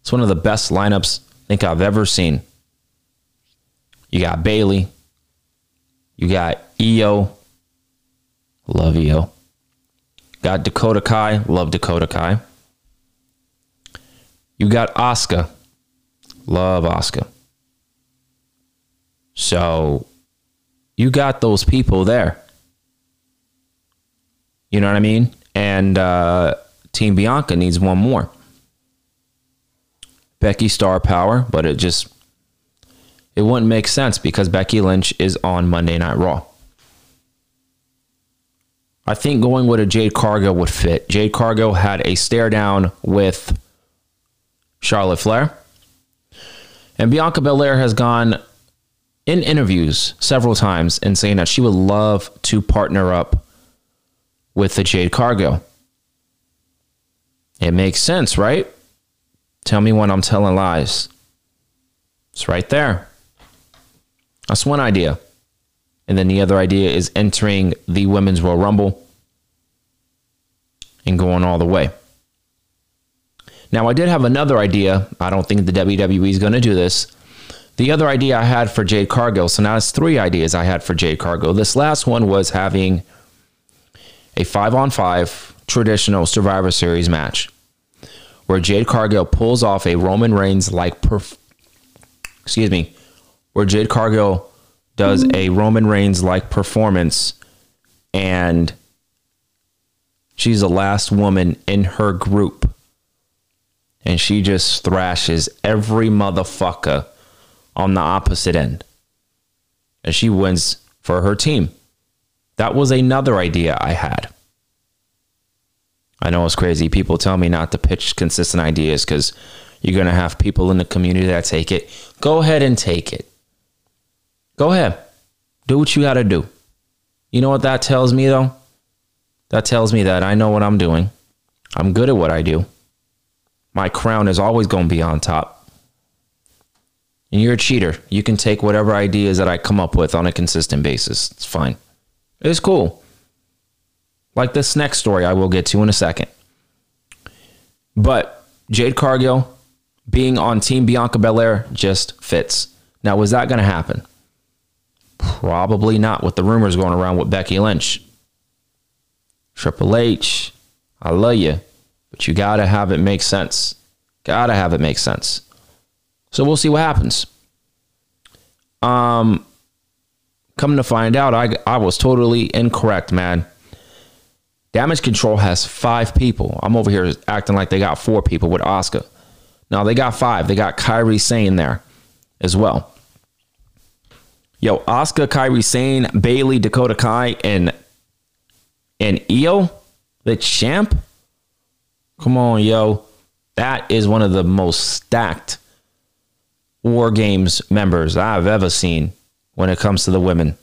It's 0.02 0.12
one 0.12 0.22
of 0.22 0.28
the 0.28 0.36
best 0.36 0.72
lineups 0.72 1.22
I 1.22 1.48
think 1.48 1.64
I've 1.64 1.82
ever 1.82 2.06
seen. 2.06 2.42
You 4.10 4.20
got 4.20 4.44
Bayley. 4.44 4.88
You 6.18 6.28
got 6.28 6.62
Io. 6.80 7.32
Love 8.68 8.98
Io. 8.98 9.32
Got 10.42 10.64
Dakota 10.64 11.02
Kai. 11.02 11.38
Love 11.48 11.72
Dakota 11.72 12.08
Kai. 12.08 12.40
You 14.58 14.68
got 14.70 14.94
Asuka. 14.96 15.50
Love 16.46 16.84
Asuka. 16.84 17.28
So 19.34 20.06
you 20.96 21.10
got 21.12 21.42
those 21.42 21.64
people 21.64 22.06
there. 22.06 22.40
You 24.70 24.82
know 24.82 24.88
what 24.88 24.96
I 24.96 25.02
mean? 25.02 25.34
And 25.56 25.98
uh, 25.98 26.56
Team 26.92 27.16
Bianca 27.16 27.56
needs 27.56 27.80
one 27.80 27.98
more. 27.98 28.30
Becky 30.40 30.68
Star 30.68 31.00
Power, 31.00 31.46
but 31.50 31.66
it 31.66 31.78
just 31.78 32.14
it 33.36 33.42
wouldn't 33.42 33.68
make 33.70 33.88
sense 33.88 34.18
because 34.18 34.50
Becky 34.50 34.82
Lynch 34.82 35.14
is 35.20 35.38
on 35.44 35.68
Monday 35.70 35.98
Night 35.98 36.18
Raw. 36.18 36.44
I 39.06 39.16
think 39.16 39.42
going 39.42 39.68
with 39.68 39.80
a 39.80 39.86
Jade 39.86 40.14
Cargill 40.14 40.56
would 40.56 40.70
fit. 40.70 41.10
Jade 41.10 41.34
Cargill 41.34 41.74
had 41.74 42.06
a 42.06 42.16
stare 42.16 42.50
down 42.50 42.92
with 43.02 43.60
Charlotte 44.80 45.18
Flair. 45.18 45.58
And 46.98 47.12
Bianca 47.12 47.42
Belair 47.42 47.78
has 47.78 47.94
gone 47.94 48.42
in 49.26 49.42
interviews 49.42 50.16
several 50.20 50.56
times 50.56 51.00
and 51.00 51.18
saying 51.18 51.38
that 51.38 51.48
she 51.48 51.62
would 51.62 51.74
love 51.74 52.30
to 52.44 52.62
partner 52.62 53.14
up 53.14 53.46
with 54.54 54.76
the 54.76 54.84
Jade 54.84 55.12
Cargill. 55.12 55.64
It 57.60 57.72
makes 57.72 58.00
sense, 58.00 58.38
right? 58.38 58.68
Tell 59.64 59.82
me 59.82 59.94
when 59.94 60.12
I'm 60.12 60.22
telling 60.22 60.56
lies. 60.56 61.08
It's 62.34 62.48
right 62.48 62.68
there. 62.70 63.08
That's 64.48 64.66
one 64.66 64.80
idea. 64.80 65.20
And 66.08 66.18
then 66.18 66.28
the 66.28 66.42
other 66.42 66.58
idea 66.58 66.92
is 66.92 67.12
entering 67.16 67.74
the 67.88 68.08
Women's 68.08 68.42
Royal 68.42 68.58
Rumble 68.58 69.02
and 71.06 71.18
going 71.18 71.44
all 71.44 71.58
the 71.58 71.66
way. 71.66 71.92
Now, 73.72 73.88
I 73.88 73.94
did 73.94 74.10
have 74.10 74.24
another 74.24 74.58
idea. 74.58 75.08
I 75.20 75.30
don't 75.30 75.48
think 75.48 75.66
the 75.66 75.72
WWE 75.72 76.30
is 76.30 76.40
going 76.40 76.54
to 76.54 76.62
do 76.62 76.76
this. 76.76 77.08
The 77.78 77.92
other 77.92 78.08
idea 78.08 78.38
I 78.38 78.44
had 78.44 78.70
for 78.70 78.84
Jade 78.84 79.10
Cargill, 79.10 79.50
so 79.50 79.64
now 79.64 79.76
it's 79.78 79.92
three 79.92 80.20
ideas 80.20 80.54
I 80.54 80.64
had 80.64 80.84
for 80.84 80.94
Jade 80.94 81.20
Cargill. 81.20 81.54
This 81.54 81.76
last 81.76 82.06
one 82.06 82.28
was 82.28 82.52
having 82.52 83.02
a 84.38 84.44
five 84.44 84.76
on 84.76 84.92
five 84.92 85.56
traditional 85.68 86.26
Survivor 86.26 86.72
Series 86.72 87.10
match 87.10 87.50
where 88.46 88.60
Jade 88.60 88.88
Cargill 88.88 89.26
pulls 89.26 89.64
off 89.64 89.88
a 89.88 89.96
Roman 89.96 90.34
Reigns 90.34 90.72
like 90.72 91.02
perf- 91.02 91.38
excuse 92.42 92.70
me, 92.70 92.94
where 93.54 93.66
Jade 93.66 93.90
Cargill 93.90 94.50
does 94.96 95.26
a 95.34 95.50
Roman 95.50 95.88
Reigns 95.88 96.24
like 96.24 96.50
performance 96.50 97.34
and 98.14 98.74
she's 100.36 100.62
the 100.62 100.70
last 100.70 101.12
woman 101.12 101.58
in 101.68 101.84
her 101.84 102.14
group 102.14 102.72
and 104.06 104.20
she 104.20 104.42
just 104.42 104.84
thrashes 104.84 105.50
every 105.64 106.10
motherfucker 106.10 107.06
on 107.76 107.94
the 107.94 108.02
opposite 108.02 108.56
end. 108.56 108.84
And 110.04 110.14
she 110.14 110.30
wins 110.30 110.78
for 111.02 111.22
her 111.22 111.36
team. 111.36 111.70
That 112.58 112.76
was 112.76 112.92
another 112.92 113.38
idea 113.38 113.78
I 113.80 113.94
had. 113.94 114.30
I 116.22 116.30
know 116.30 116.46
it's 116.46 116.56
crazy. 116.56 116.88
People 116.88 117.18
tell 117.18 117.38
me 117.38 117.50
not 117.50 117.72
to 117.72 117.78
pitch 117.78 118.16
consistent 118.16 118.62
ideas 118.62 119.04
because 119.04 119.34
you're 119.82 119.96
going 119.96 120.06
to 120.06 120.14
have 120.14 120.40
people 120.40 120.72
in 120.72 120.78
the 120.78 120.86
community 120.86 121.28
that 121.28 121.46
take 121.46 121.72
it. 121.72 121.90
Go 122.22 122.42
ahead 122.42 122.62
and 122.62 122.78
take 122.78 123.12
it. 123.12 123.30
Go 124.56 124.72
ahead. 124.72 124.98
Do 125.68 125.78
what 125.80 125.96
you 125.96 126.04
got 126.04 126.14
to 126.14 126.24
do. 126.24 126.48
You 127.32 127.42
know 127.42 127.50
what 127.50 127.64
that 127.64 127.82
tells 127.82 128.14
me, 128.14 128.28
though? 128.28 128.54
That 129.50 129.66
tells 129.66 129.92
me 129.92 130.04
that 130.04 130.24
I 130.24 130.36
know 130.36 130.50
what 130.50 130.64
I'm 130.64 130.78
doing. 130.78 131.10
I'm 131.76 131.94
good 131.94 132.10
at 132.10 132.16
what 132.16 132.32
I 132.32 132.42
do. 132.42 132.66
My 133.74 133.90
crown 133.90 134.28
is 134.28 134.40
always 134.40 134.68
going 134.68 134.88
to 134.88 134.96
be 134.96 135.02
on 135.02 135.20
top. 135.20 135.63
And 137.34 137.42
you're 137.42 137.54
a 137.54 137.58
cheater. 137.58 137.98
You 138.10 138.22
can 138.22 138.38
take 138.38 138.62
whatever 138.62 138.94
ideas 138.94 139.40
that 139.40 139.48
I 139.48 139.58
come 139.58 139.80
up 139.80 139.96
with 139.96 140.14
on 140.14 140.28
a 140.28 140.32
consistent 140.32 140.84
basis. 140.84 141.32
It's 141.32 141.46
fine. 141.46 141.78
It's 142.42 142.60
cool. 142.60 143.04
Like 144.36 144.54
this 144.54 144.76
next 144.76 145.00
story 145.00 145.26
I 145.26 145.34
will 145.34 145.50
get 145.50 145.66
to 145.68 145.82
in 145.82 145.90
a 145.90 145.94
second. 145.94 146.30
But 147.96 148.46
Jade 148.70 148.96
Cargill 148.96 149.52
being 150.08 150.38
on 150.38 150.60
Team 150.60 150.86
Bianca 150.86 151.18
Belair 151.18 151.66
just 151.74 152.24
fits. 152.24 152.68
Now, 153.02 153.18
was 153.18 153.32
that 153.32 153.48
going 153.48 153.58
to 153.58 153.66
happen? 153.66 154.04
Probably 155.18 155.98
not 155.98 156.24
with 156.24 156.36
the 156.36 156.44
rumors 156.44 156.76
going 156.76 156.94
around 156.94 157.18
with 157.18 157.32
Becky 157.32 157.58
Lynch. 157.58 158.00
Triple 159.56 159.96
H, 159.96 160.54
I 161.02 161.10
love 161.10 161.38
you, 161.38 161.62
but 162.12 162.28
you 162.28 162.36
got 162.36 162.58
to 162.58 162.68
have 162.68 162.92
it 162.92 163.00
make 163.00 163.24
sense. 163.24 163.74
Got 164.24 164.48
to 164.48 164.54
have 164.54 164.74
it 164.74 164.80
make 164.80 165.00
sense. 165.00 165.42
So 166.34 166.44
we'll 166.44 166.58
see 166.58 166.68
what 166.68 166.80
happens. 166.80 167.28
Um, 168.82 169.46
coming 170.58 170.78
to 170.78 170.84
find 170.84 171.16
out, 171.16 171.36
I, 171.36 171.56
I 171.68 171.78
was 171.78 171.96
totally 171.96 172.54
incorrect, 172.56 173.12
man. 173.12 173.46
Damage 174.72 175.04
Control 175.04 175.38
has 175.38 175.64
five 175.64 176.16
people. 176.16 176.60
I'm 176.64 176.76
over 176.76 176.90
here 176.90 177.14
acting 177.28 177.56
like 177.56 177.70
they 177.70 177.78
got 177.78 178.00
four 178.00 178.24
people 178.24 178.50
with 178.50 178.64
Asuka. 178.64 179.06
Now 179.70 179.84
they 179.84 179.94
got 179.94 180.16
five. 180.16 180.48
They 180.48 180.56
got 180.56 180.76
Kairi 180.76 181.22
Sane 181.22 181.56
there 181.56 181.84
as 182.42 182.58
well. 182.58 182.92
Yo, 184.60 184.80
Asuka, 184.80 185.28
Kairi 185.28 185.64
Sane, 185.64 186.10
Bayley, 186.20 186.58
Dakota 186.58 186.96
Kai, 186.96 187.36
and 187.44 187.72
and 189.00 189.22
Io, 189.30 189.70
the 190.24 190.36
champ. 190.36 190.98
Come 192.20 192.38
on, 192.38 192.62
yo. 192.62 193.06
That 193.54 193.92
is 193.92 194.08
one 194.08 194.24
of 194.24 194.32
the 194.32 194.44
most 194.44 194.94
stacked 194.94 195.60
War 196.84 197.12
Games 197.12 197.70
members 197.72 198.18
I've 198.18 198.46
ever 198.46 198.70
seen 198.70 199.14
when 199.56 199.70
it 199.70 199.80
comes 199.80 200.06
to 200.06 200.12
the 200.12 200.20
women. 200.20 200.58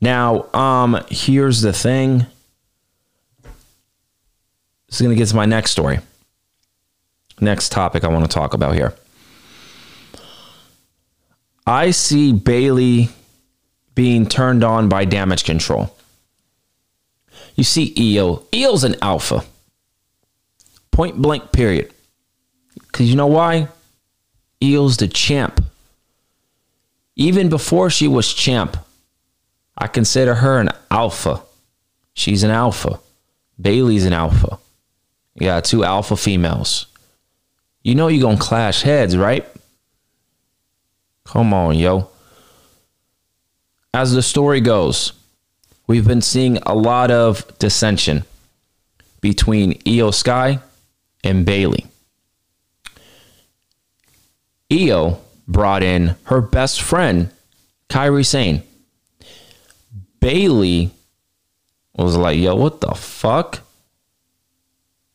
Now, 0.00 0.52
um, 0.54 0.98
here's 1.10 1.60
the 1.60 1.72
thing. 1.72 2.26
This 4.88 4.96
is 4.96 5.02
going 5.02 5.14
to 5.14 5.16
get 5.16 5.28
to 5.28 5.36
my 5.36 5.44
next 5.44 5.70
story. 5.70 6.00
Next 7.40 7.70
topic 7.70 8.04
I 8.04 8.08
want 8.08 8.24
to 8.24 8.34
talk 8.34 8.54
about 8.54 8.74
here. 8.74 8.94
I 11.66 11.90
see 11.90 12.32
Bayley 12.32 13.10
being 13.94 14.26
turned 14.26 14.64
on 14.64 14.88
by 14.88 15.04
damage 15.04 15.44
control. 15.44 15.94
You 17.54 17.64
see 17.64 18.16
Io. 18.16 18.42
Io's 18.54 18.84
an 18.84 18.96
alpha. 19.02 19.44
Point 20.90 21.20
blank, 21.20 21.52
period. 21.52 21.92
Because 22.74 23.08
you 23.08 23.16
know 23.16 23.26
why? 23.26 23.68
Io's 24.62 24.96
the 24.96 25.08
champ. 25.08 25.64
Even 27.16 27.48
before 27.48 27.90
she 27.90 28.08
was 28.08 28.32
champ, 28.32 28.76
I 29.76 29.86
consider 29.86 30.36
her 30.36 30.58
an 30.58 30.70
alpha. 30.90 31.42
She's 32.14 32.42
an 32.42 32.50
alpha. 32.50 33.00
Bayley's 33.60 34.04
an 34.04 34.12
alpha. 34.12 34.58
You 35.34 35.46
got 35.46 35.64
two 35.64 35.84
alpha 35.84 36.16
females. 36.16 36.86
You 37.82 37.94
know 37.94 38.08
you're 38.08 38.22
going 38.22 38.36
to 38.36 38.42
clash 38.42 38.82
heads, 38.82 39.16
right? 39.16 39.46
Come 41.24 41.54
on, 41.54 41.78
yo. 41.78 42.08
As 43.94 44.12
the 44.12 44.22
story 44.22 44.60
goes, 44.60 45.12
we've 45.86 46.06
been 46.06 46.20
seeing 46.20 46.58
a 46.58 46.74
lot 46.74 47.10
of 47.10 47.58
dissension 47.58 48.24
between 49.20 49.80
Io 49.86 50.10
Sky 50.10 50.60
and 51.24 51.44
Bayley. 51.46 51.86
Io 54.72 55.18
brought 55.48 55.82
in 55.82 56.16
her 56.24 56.40
best 56.40 56.80
friend, 56.80 57.30
Kairi 57.88 58.24
Sane. 58.24 58.62
Bayley 60.20 60.90
was 61.94 62.16
like, 62.16 62.38
yo, 62.38 62.54
what 62.54 62.80
the 62.80 62.94
fuck? 62.94 63.60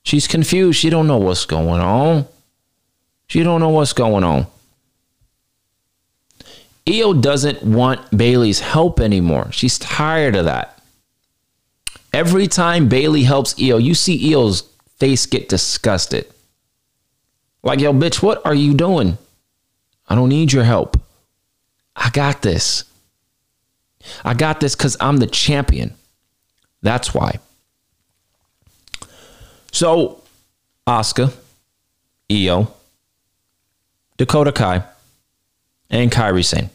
She's 0.04 0.28
confused. 0.28 0.80
She 0.80 0.90
don't 0.90 1.08
know 1.08 1.18
what's 1.18 1.46
going 1.46 1.82
on. 1.82 2.28
She 3.28 3.44
don't 3.44 3.60
know 3.60 3.70
what's 3.70 3.94
going 3.94 4.24
on. 4.24 4.48
Io 6.88 7.14
doesn't 7.14 7.64
want 7.64 8.16
Bayley's 8.16 8.60
help 8.60 9.00
anymore. 9.00 9.52
She's 9.52 9.80
tired 9.80 10.36
of 10.36 10.46
that. 10.46 10.80
Every 12.14 12.48
time 12.48 12.88
Bayley 12.88 13.24
helps 13.24 13.56
Io, 13.60 13.78
you 13.78 13.96
see 13.96 14.32
Io's 14.32 14.62
face 14.98 15.26
get 15.26 15.50
disgusted. 15.50 16.28
Like, 17.64 17.80
yo, 17.80 17.92
bitch, 17.92 18.22
what 18.22 18.46
are 18.46 18.54
you 18.54 18.76
doing? 18.76 19.18
I 20.08 20.16
don't 20.16 20.30
need 20.30 20.54
your 20.54 20.64
help. 20.64 21.00
I 21.96 22.10
got 22.10 22.42
this. 22.42 22.84
I 24.24 24.34
got 24.34 24.60
this 24.60 24.76
because 24.76 24.98
I'm 25.00 25.18
the 25.18 25.28
champion. 25.28 25.96
That's 26.82 27.14
why. 27.14 27.40
So, 29.72 30.22
Asuka, 30.88 31.34
Io, 32.32 32.72
Dakota 34.18 34.52
Kai, 34.52 34.84
and 35.90 36.12
Kairi 36.12 36.46
Sane. 36.46 36.70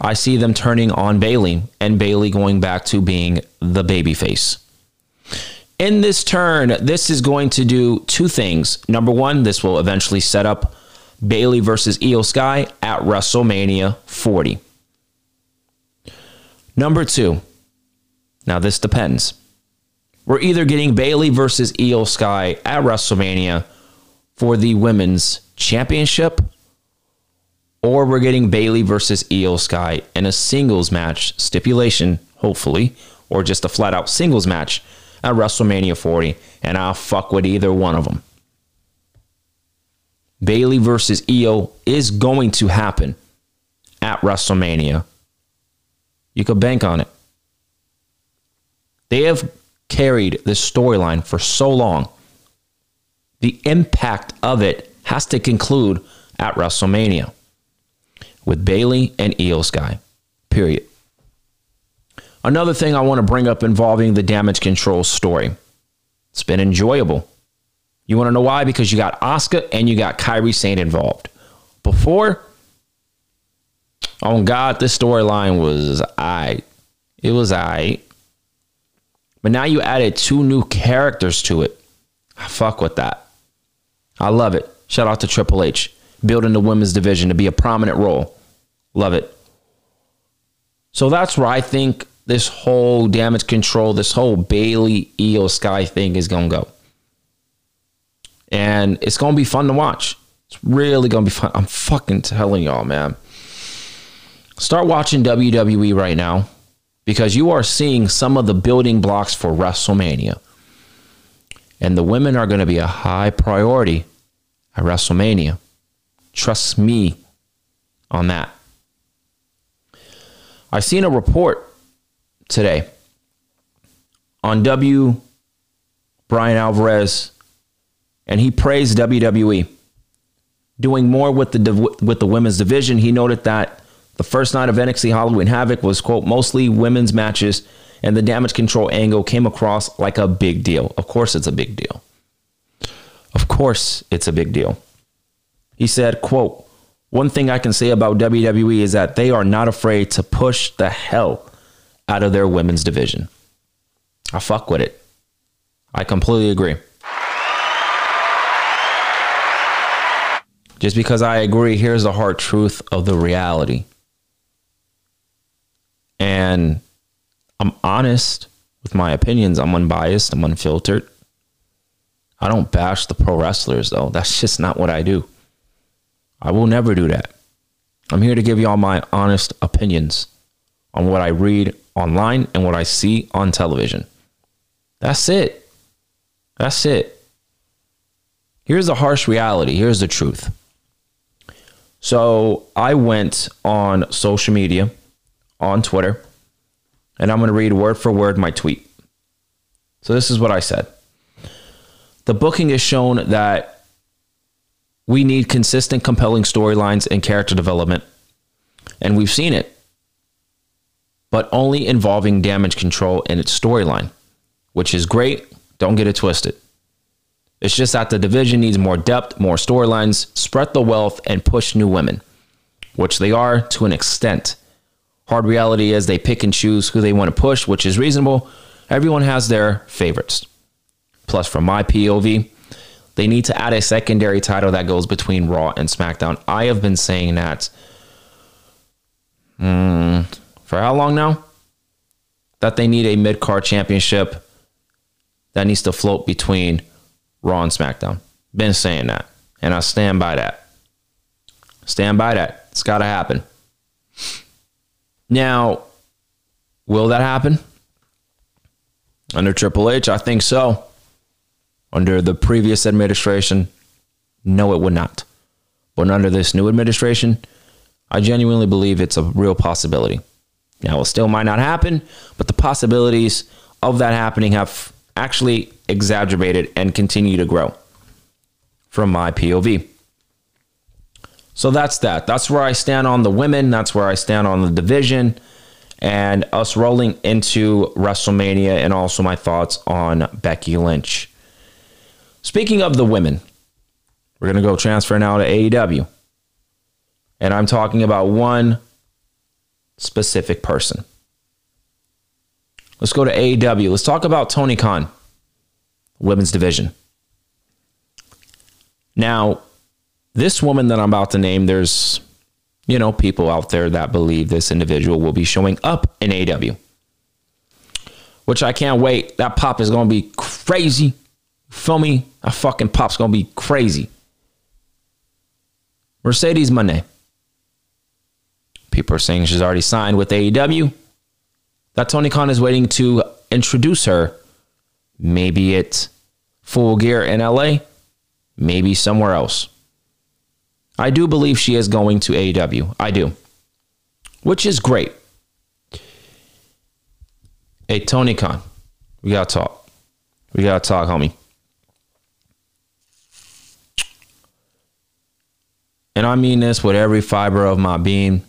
I 0.00 0.14
see 0.14 0.36
them 0.36 0.52
turning 0.52 0.90
on 0.90 1.20
Bayley 1.20 1.62
and 1.78 1.98
Bayley 1.98 2.30
going 2.30 2.60
back 2.60 2.84
to 2.86 3.00
being 3.00 3.40
the 3.60 3.84
babyface. 3.84 4.61
In 5.82 6.00
this 6.00 6.22
turn, 6.22 6.76
this 6.80 7.10
is 7.10 7.20
going 7.20 7.50
to 7.50 7.64
do 7.64 8.04
two 8.06 8.28
things. 8.28 8.88
Number 8.88 9.10
one, 9.10 9.42
this 9.42 9.64
will 9.64 9.80
eventually 9.80 10.20
set 10.20 10.46
up 10.46 10.76
Bayley 11.26 11.58
versus 11.58 11.98
Io 12.00 12.22
Sky 12.22 12.68
at 12.80 13.00
WrestleMania 13.00 13.96
40. 14.06 14.60
Number 16.76 17.04
two, 17.04 17.40
now 18.46 18.60
this 18.60 18.78
depends. 18.78 19.34
We're 20.24 20.38
either 20.38 20.64
getting 20.64 20.94
Bayley 20.94 21.30
versus 21.30 21.72
Io 21.80 22.04
Sky 22.04 22.58
at 22.64 22.84
WrestleMania 22.84 23.64
for 24.36 24.56
the 24.56 24.74
women's 24.74 25.40
championship, 25.56 26.40
or 27.82 28.06
we're 28.06 28.20
getting 28.20 28.50
Bayley 28.50 28.82
versus 28.82 29.24
Io 29.32 29.56
Sky 29.56 30.02
in 30.14 30.26
a 30.26 30.32
singles 30.32 30.92
match 30.92 31.36
stipulation, 31.40 32.20
hopefully, 32.36 32.94
or 33.28 33.42
just 33.42 33.64
a 33.64 33.68
flat 33.68 33.94
out 33.94 34.08
singles 34.08 34.46
match 34.46 34.80
at 35.22 35.34
WrestleMania 35.34 35.96
40, 35.96 36.36
and 36.62 36.76
I'll 36.76 36.94
fuck 36.94 37.32
with 37.32 37.46
either 37.46 37.72
one 37.72 37.94
of 37.94 38.04
them. 38.04 38.22
Bayley 40.42 40.78
versus 40.78 41.22
Io 41.30 41.70
is 41.86 42.10
going 42.10 42.50
to 42.52 42.68
happen 42.68 43.14
at 44.00 44.20
WrestleMania. 44.20 45.04
You 46.34 46.44
could 46.44 46.58
bank 46.58 46.82
on 46.82 47.00
it. 47.00 47.08
They 49.08 49.22
have 49.22 49.50
carried 49.88 50.40
this 50.44 50.70
storyline 50.70 51.24
for 51.24 51.38
so 51.38 51.70
long. 51.70 52.08
The 53.40 53.60
impact 53.64 54.32
of 54.42 54.62
it 54.62 54.92
has 55.04 55.26
to 55.26 55.38
conclude 55.38 56.02
at 56.38 56.54
WrestleMania 56.54 57.32
with 58.44 58.64
Bayley 58.64 59.14
and 59.18 59.34
Io 59.40 59.62
Sky. 59.62 59.98
Period. 60.50 60.84
Another 62.44 62.74
thing 62.74 62.94
I 62.94 63.00
want 63.00 63.18
to 63.18 63.22
bring 63.22 63.46
up 63.46 63.62
involving 63.62 64.14
the 64.14 64.22
damage 64.22 64.60
control 64.60 65.04
story. 65.04 65.52
It's 66.30 66.42
been 66.42 66.60
enjoyable. 66.60 67.28
You 68.06 68.16
want 68.16 68.28
to 68.28 68.32
know 68.32 68.40
why? 68.40 68.64
Because 68.64 68.90
you 68.90 68.98
got 68.98 69.20
Asuka 69.20 69.68
and 69.72 69.88
you 69.88 69.96
got 69.96 70.18
Kairi 70.18 70.54
Sane 70.54 70.78
involved. 70.78 71.28
Before, 71.82 72.42
oh 74.22 74.42
God, 74.42 74.80
this 74.80 74.96
storyline 74.96 75.60
was 75.60 76.02
I. 76.18 76.62
It 77.22 77.30
was 77.30 77.52
I. 77.52 78.00
But 79.40 79.52
now 79.52 79.64
you 79.64 79.80
added 79.80 80.16
two 80.16 80.42
new 80.42 80.64
characters 80.64 81.42
to 81.44 81.62
it. 81.62 81.80
I 82.36 82.48
fuck 82.48 82.80
with 82.80 82.96
that. 82.96 83.26
I 84.18 84.30
love 84.30 84.54
it. 84.54 84.68
Shout 84.88 85.06
out 85.06 85.20
to 85.20 85.26
Triple 85.26 85.62
H 85.62 85.94
building 86.24 86.52
the 86.52 86.60
women's 86.60 86.92
division 86.92 87.28
to 87.28 87.34
be 87.34 87.46
a 87.46 87.52
prominent 87.52 87.98
role. 87.98 88.36
Love 88.94 89.12
it. 89.12 89.36
So 90.92 91.08
that's 91.08 91.36
where 91.36 91.48
I 91.48 91.60
think 91.60 92.06
this 92.26 92.48
whole 92.48 93.08
damage 93.08 93.46
control, 93.46 93.92
this 93.92 94.12
whole 94.12 94.36
Bayley 94.36 95.10
Io 95.20 95.48
Sky 95.48 95.84
thing 95.84 96.16
is 96.16 96.28
to 96.50 96.56
go. 96.56 96.68
And 98.50 98.98
it's 99.00 99.16
to 99.34 99.36
be 99.36 99.44
fun 99.44 99.66
to 99.66 99.72
watch. 99.72 100.16
It's 100.48 100.62
really 100.62 101.08
to 101.24 101.30
be 101.30 101.34
fun. 101.34 101.50
I'm 101.54 101.66
fucking 101.66 102.22
telling 102.22 102.62
y'all, 102.62 102.84
man. 102.84 103.16
Start 104.58 104.86
watching 104.86 105.24
WWE 105.24 105.96
right 105.96 106.16
now 106.16 106.48
because 107.04 107.34
you 107.34 107.50
are 107.50 107.62
seeing 107.62 108.08
some 108.08 108.36
of 108.36 108.46
the 108.46 108.54
building 108.54 109.00
blocks 109.00 109.34
for 109.34 109.50
WrestleMania. 109.50 110.38
And 111.80 111.98
the 111.98 112.02
women 112.02 112.36
are 112.36 112.46
to 112.60 112.66
be 112.66 112.78
a 112.78 112.86
high 112.86 113.30
priority 113.30 114.04
at 114.76 114.84
WrestleMania. 114.84 115.58
Trust 116.32 116.78
me 116.78 117.16
on 118.10 118.28
that. 118.28 118.50
I've 120.70 120.84
seen 120.84 121.04
a 121.04 121.10
report 121.10 121.71
today 122.52 122.88
on 124.42 124.62
W. 124.62 125.20
Brian 126.28 126.56
Alvarez, 126.56 127.30
and 128.26 128.40
he 128.40 128.50
praised 128.50 128.96
WWE 128.96 129.66
doing 130.80 131.08
more 131.08 131.30
with 131.30 131.52
the 131.52 131.72
with 132.00 132.20
the 132.20 132.26
women's 132.26 132.58
division. 132.58 132.98
He 132.98 133.12
noted 133.12 133.44
that 133.44 133.80
the 134.16 134.24
first 134.24 134.54
night 134.54 134.68
of 134.68 134.76
NXT 134.76 135.10
Halloween 135.10 135.46
Havoc 135.46 135.82
was 135.82 136.00
quote 136.00 136.24
mostly 136.24 136.68
women's 136.68 137.12
matches, 137.12 137.66
and 138.02 138.16
the 138.16 138.22
damage 138.22 138.54
control 138.54 138.90
angle 138.92 139.22
came 139.22 139.46
across 139.46 139.98
like 139.98 140.18
a 140.18 140.28
big 140.28 140.62
deal. 140.62 140.94
Of 140.96 141.06
course, 141.06 141.34
it's 141.34 141.46
a 141.46 141.52
big 141.52 141.76
deal. 141.76 142.02
Of 143.34 143.48
course, 143.48 144.04
it's 144.10 144.26
a 144.26 144.32
big 144.32 144.52
deal. 144.52 144.80
He 145.76 145.86
said, 145.86 146.20
quote, 146.20 146.66
one 147.10 147.28
thing 147.28 147.50
I 147.50 147.58
can 147.58 147.72
say 147.72 147.90
about 147.90 148.18
WWE 148.18 148.80
is 148.80 148.92
that 148.92 149.16
they 149.16 149.30
are 149.30 149.44
not 149.44 149.68
afraid 149.68 150.10
to 150.12 150.22
push 150.22 150.70
the 150.70 150.90
hell 150.90 151.51
out 152.08 152.22
of 152.22 152.32
their 152.32 152.48
women's 152.48 152.84
division. 152.84 153.28
I 154.32 154.38
fuck 154.38 154.70
with 154.70 154.80
it. 154.80 155.02
I 155.94 156.04
completely 156.04 156.50
agree. 156.50 156.76
Just 160.78 160.96
because 160.96 161.22
I 161.22 161.36
agree, 161.36 161.76
here's 161.76 162.02
the 162.02 162.12
hard 162.12 162.38
truth 162.38 162.82
of 162.90 163.04
the 163.04 163.14
reality. 163.14 163.84
And 166.18 166.80
I'm 167.60 167.72
honest 167.84 168.48
with 168.82 168.94
my 168.94 169.12
opinions. 169.12 169.58
I'm 169.58 169.74
unbiased. 169.74 170.32
I'm 170.32 170.42
unfiltered. 170.42 171.08
I 172.40 172.48
don't 172.48 172.72
bash 172.72 173.06
the 173.06 173.14
pro 173.14 173.36
wrestlers, 173.36 173.90
though. 173.90 174.08
That's 174.08 174.40
just 174.40 174.58
not 174.58 174.76
what 174.76 174.90
I 174.90 175.02
do. 175.02 175.28
I 176.40 176.50
will 176.50 176.66
never 176.66 176.94
do 176.96 177.06
that. 177.06 177.32
I'm 178.10 178.20
here 178.20 178.34
to 178.34 178.42
give 178.42 178.58
y'all 178.58 178.76
my 178.76 179.02
honest 179.12 179.52
opinions 179.62 180.26
on 180.92 181.06
what 181.06 181.22
I 181.22 181.28
read 181.28 181.76
online 181.94 182.48
and 182.54 182.64
what 182.64 182.74
I 182.74 182.82
see 182.82 183.28
on 183.32 183.52
television. 183.52 184.06
That's 185.00 185.28
it. 185.28 185.68
That's 186.58 186.86
it. 186.86 187.18
Here's 188.64 188.86
the 188.86 188.94
harsh 188.94 189.26
reality. 189.26 189.74
Here's 189.74 190.00
the 190.00 190.08
truth. 190.08 190.50
So 192.00 192.66
I 192.74 192.94
went 192.94 193.48
on 193.64 194.10
social 194.10 194.54
media, 194.54 194.90
on 195.60 195.82
Twitter, 195.82 196.20
and 197.18 197.30
I'm 197.30 197.38
going 197.38 197.48
to 197.48 197.54
read 197.54 197.72
word 197.72 197.96
for 197.98 198.10
word 198.10 198.38
my 198.38 198.50
tweet. 198.50 198.88
So 200.02 200.14
this 200.14 200.30
is 200.30 200.40
what 200.40 200.50
I 200.50 200.60
said. 200.60 200.86
The 202.24 202.34
booking 202.34 202.70
has 202.70 202.80
shown 202.80 203.28
that 203.30 203.84
we 205.06 205.24
need 205.24 205.48
consistent, 205.48 206.04
compelling 206.04 206.44
storylines 206.44 207.08
and 207.10 207.22
character 207.22 207.54
development, 207.54 208.04
and 209.00 209.16
we've 209.16 209.30
seen 209.30 209.52
it. 209.52 209.76
But 211.32 211.48
only 211.50 211.86
involving 211.86 212.42
damage 212.42 212.76
control 212.76 213.22
in 213.22 213.38
its 213.38 213.58
storyline, 213.58 214.10
which 214.74 214.94
is 214.94 215.06
great. 215.06 215.46
Don't 215.78 215.94
get 215.96 216.06
it 216.06 216.16
twisted. 216.16 216.54
It's 217.62 217.74
just 217.74 217.94
that 217.94 218.10
the 218.10 218.18
division 218.18 218.60
needs 218.60 218.76
more 218.76 218.98
depth, 218.98 219.40
more 219.40 219.56
storylines, 219.56 220.36
spread 220.36 220.74
the 220.74 220.82
wealth, 220.82 221.20
and 221.26 221.44
push 221.44 221.74
new 221.74 221.88
women, 221.88 222.20
which 222.96 223.18
they 223.18 223.32
are 223.32 223.62
to 223.68 223.86
an 223.86 223.92
extent. 223.92 224.56
Hard 225.26 225.46
reality 225.46 225.92
is 225.92 226.06
they 226.06 226.18
pick 226.18 226.42
and 226.42 226.52
choose 226.52 226.90
who 226.90 227.00
they 227.00 227.14
want 227.14 227.34
to 227.34 227.40
push, 227.40 227.66
which 227.66 227.86
is 227.86 227.98
reasonable. 227.98 228.50
Everyone 228.90 229.22
has 229.22 229.48
their 229.48 229.78
favorites. 229.86 230.44
Plus, 231.26 231.48
from 231.48 231.64
my 231.64 231.82
POV, 231.82 232.50
they 233.14 233.26
need 233.26 233.46
to 233.46 233.58
add 233.58 233.72
a 233.72 233.80
secondary 233.80 234.42
title 234.42 234.72
that 234.72 234.86
goes 234.86 235.06
between 235.06 235.48
Raw 235.48 235.72
and 235.78 235.88
SmackDown. 235.88 236.42
I 236.46 236.66
have 236.66 236.82
been 236.82 236.96
saying 236.96 237.36
that 237.36 237.70
mm, 239.58 240.26
for 240.72 240.80
how 240.80 240.94
long 240.94 241.14
now? 241.14 241.44
That 242.60 242.76
they 242.76 242.88
need 242.88 243.04
a 243.04 243.14
mid 243.16 243.40
card 243.40 243.62
championship 243.62 244.42
that 245.52 245.66
needs 245.66 245.82
to 245.82 245.92
float 245.92 246.26
between 246.26 246.80
Raw 247.42 247.62
and 247.62 247.70
SmackDown. 247.70 248.20
Been 248.56 248.72
saying 248.72 249.08
that. 249.08 249.26
And 249.60 249.74
I 249.74 249.80
stand 249.80 250.18
by 250.18 250.36
that. 250.36 250.66
Stand 251.84 252.16
by 252.16 252.32
that. 252.32 252.68
It's 252.70 252.82
got 252.82 252.98
to 252.98 253.04
happen. 253.04 253.42
Now, 255.28 255.82
will 256.86 257.08
that 257.08 257.20
happen? 257.20 257.58
Under 259.34 259.52
Triple 259.52 259.90
H, 259.90 260.08
I 260.08 260.16
think 260.16 260.40
so. 260.40 260.84
Under 261.92 262.22
the 262.22 262.34
previous 262.34 262.86
administration, 262.86 263.68
no, 264.42 264.72
it 264.72 264.80
would 264.80 264.94
not. 264.94 265.24
But 265.96 266.10
under 266.10 266.30
this 266.30 266.54
new 266.54 266.66
administration, 266.70 267.36
I 268.10 268.22
genuinely 268.22 268.66
believe 268.66 269.02
it's 269.02 269.18
a 269.18 269.22
real 269.22 269.54
possibility. 269.54 270.20
Now, 270.82 271.00
it 271.00 271.04
still 271.06 271.28
might 271.28 271.44
not 271.44 271.58
happen, 271.58 272.02
but 272.38 272.46
the 272.46 272.52
possibilities 272.52 273.44
of 273.82 273.98
that 273.98 274.12
happening 274.12 274.52
have 274.52 274.92
actually 275.16 275.72
exacerbated 275.88 276.70
and 276.76 276.94
continue 276.94 277.36
to 277.36 277.44
grow 277.44 277.74
from 278.88 279.10
my 279.10 279.30
POV. 279.30 279.86
So 281.54 281.70
that's 281.70 281.98
that. 281.98 282.26
That's 282.26 282.50
where 282.50 282.62
I 282.62 282.72
stand 282.72 283.06
on 283.06 283.22
the 283.22 283.30
women. 283.30 283.70
That's 283.70 283.94
where 283.94 284.08
I 284.08 284.14
stand 284.14 284.46
on 284.46 284.62
the 284.62 284.70
division 284.70 285.38
and 285.98 286.44
us 286.52 286.76
rolling 286.76 287.16
into 287.22 287.92
WrestleMania 287.94 288.70
and 288.70 288.92
also 288.92 289.22
my 289.22 289.36
thoughts 289.36 289.78
on 289.86 290.28
Becky 290.42 290.76
Lynch. 290.76 291.30
Speaking 292.42 292.82
of 292.82 292.96
the 292.96 293.04
women, 293.04 293.40
we're 294.40 294.52
going 294.52 294.62
to 294.62 294.68
go 294.68 294.74
transfer 294.74 295.18
now 295.18 295.38
to 295.38 295.44
AEW. 295.44 296.08
And 297.38 297.54
I'm 297.54 297.66
talking 297.66 298.02
about 298.02 298.26
one 298.26 298.78
specific 300.02 300.62
person. 300.62 301.04
Let's 303.00 303.12
go 303.12 303.24
to 303.24 303.34
AEW. 303.34 303.90
Let's 303.90 304.02
talk 304.02 304.24
about 304.24 304.50
Tony 304.50 304.76
Khan, 304.76 305.08
women's 306.18 306.52
division. 306.52 306.94
Now, 309.16 309.60
this 310.34 310.62
woman 310.62 310.88
that 310.88 310.98
I'm 310.98 311.10
about 311.10 311.32
to 311.32 311.38
name, 311.38 311.66
there's, 311.66 312.20
you 312.86 312.98
know, 312.98 313.12
people 313.12 313.50
out 313.50 313.70
there 313.70 313.90
that 313.90 314.12
believe 314.12 314.48
this 314.48 314.70
individual 314.70 315.20
will 315.20 315.32
be 315.32 315.44
showing 315.44 315.78
up 315.82 316.16
in 316.20 316.30
AEW, 316.30 316.76
which 318.44 318.62
I 318.62 318.72
can't 318.72 319.00
wait. 319.00 319.36
That 319.36 319.56
pop 319.56 319.80
is 319.80 319.90
going 319.90 320.08
to 320.08 320.14
be 320.14 320.30
crazy. 320.36 321.14
Feel 321.70 321.98
me? 321.98 322.26
That 322.42 322.54
fucking 322.54 322.90
pop's 322.90 323.16
going 323.16 323.32
to 323.32 323.38
be 323.38 323.50
crazy. 323.54 324.08
Mercedes 326.24 326.70
Moné. 326.70 327.04
People 328.92 329.16
are 329.16 329.18
saying 329.18 329.46
she's 329.46 329.62
already 329.62 329.80
signed 329.80 330.16
with 330.16 330.28
AEW. 330.28 330.92
That 331.94 332.08
Tony 332.08 332.30
Khan 332.30 332.50
is 332.50 332.60
waiting 332.60 332.86
to 332.90 333.24
introduce 333.50 334.04
her. 334.04 334.36
Maybe 335.18 335.74
it's 335.74 336.08
full 336.60 336.96
gear 336.96 337.22
in 337.22 337.40
LA, 337.40 337.78
maybe 338.56 338.94
somewhere 338.94 339.32
else. 339.32 339.68
I 340.98 341.10
do 341.10 341.26
believe 341.26 341.58
she 341.58 341.74
is 341.74 341.88
going 341.88 342.20
to 342.20 342.32
AEW. 342.32 342.94
I 343.00 343.10
do. 343.10 343.32
Which 344.42 344.66
is 344.66 344.78
great. 344.78 345.12
Hey, 347.88 348.00
Tony 348.00 348.34
Khan, 348.34 348.62
we 349.22 349.32
got 349.32 349.48
to 349.48 349.54
talk. 349.54 349.90
We 350.54 350.62
got 350.64 350.82
to 350.82 350.88
talk, 350.88 351.08
homie. 351.08 351.32
And 356.14 356.26
I 356.26 356.34
mean 356.34 356.60
this 356.60 356.84
with 356.84 356.94
every 356.94 357.22
fiber 357.22 357.64
of 357.64 357.78
my 357.78 357.96
being. 357.96 358.42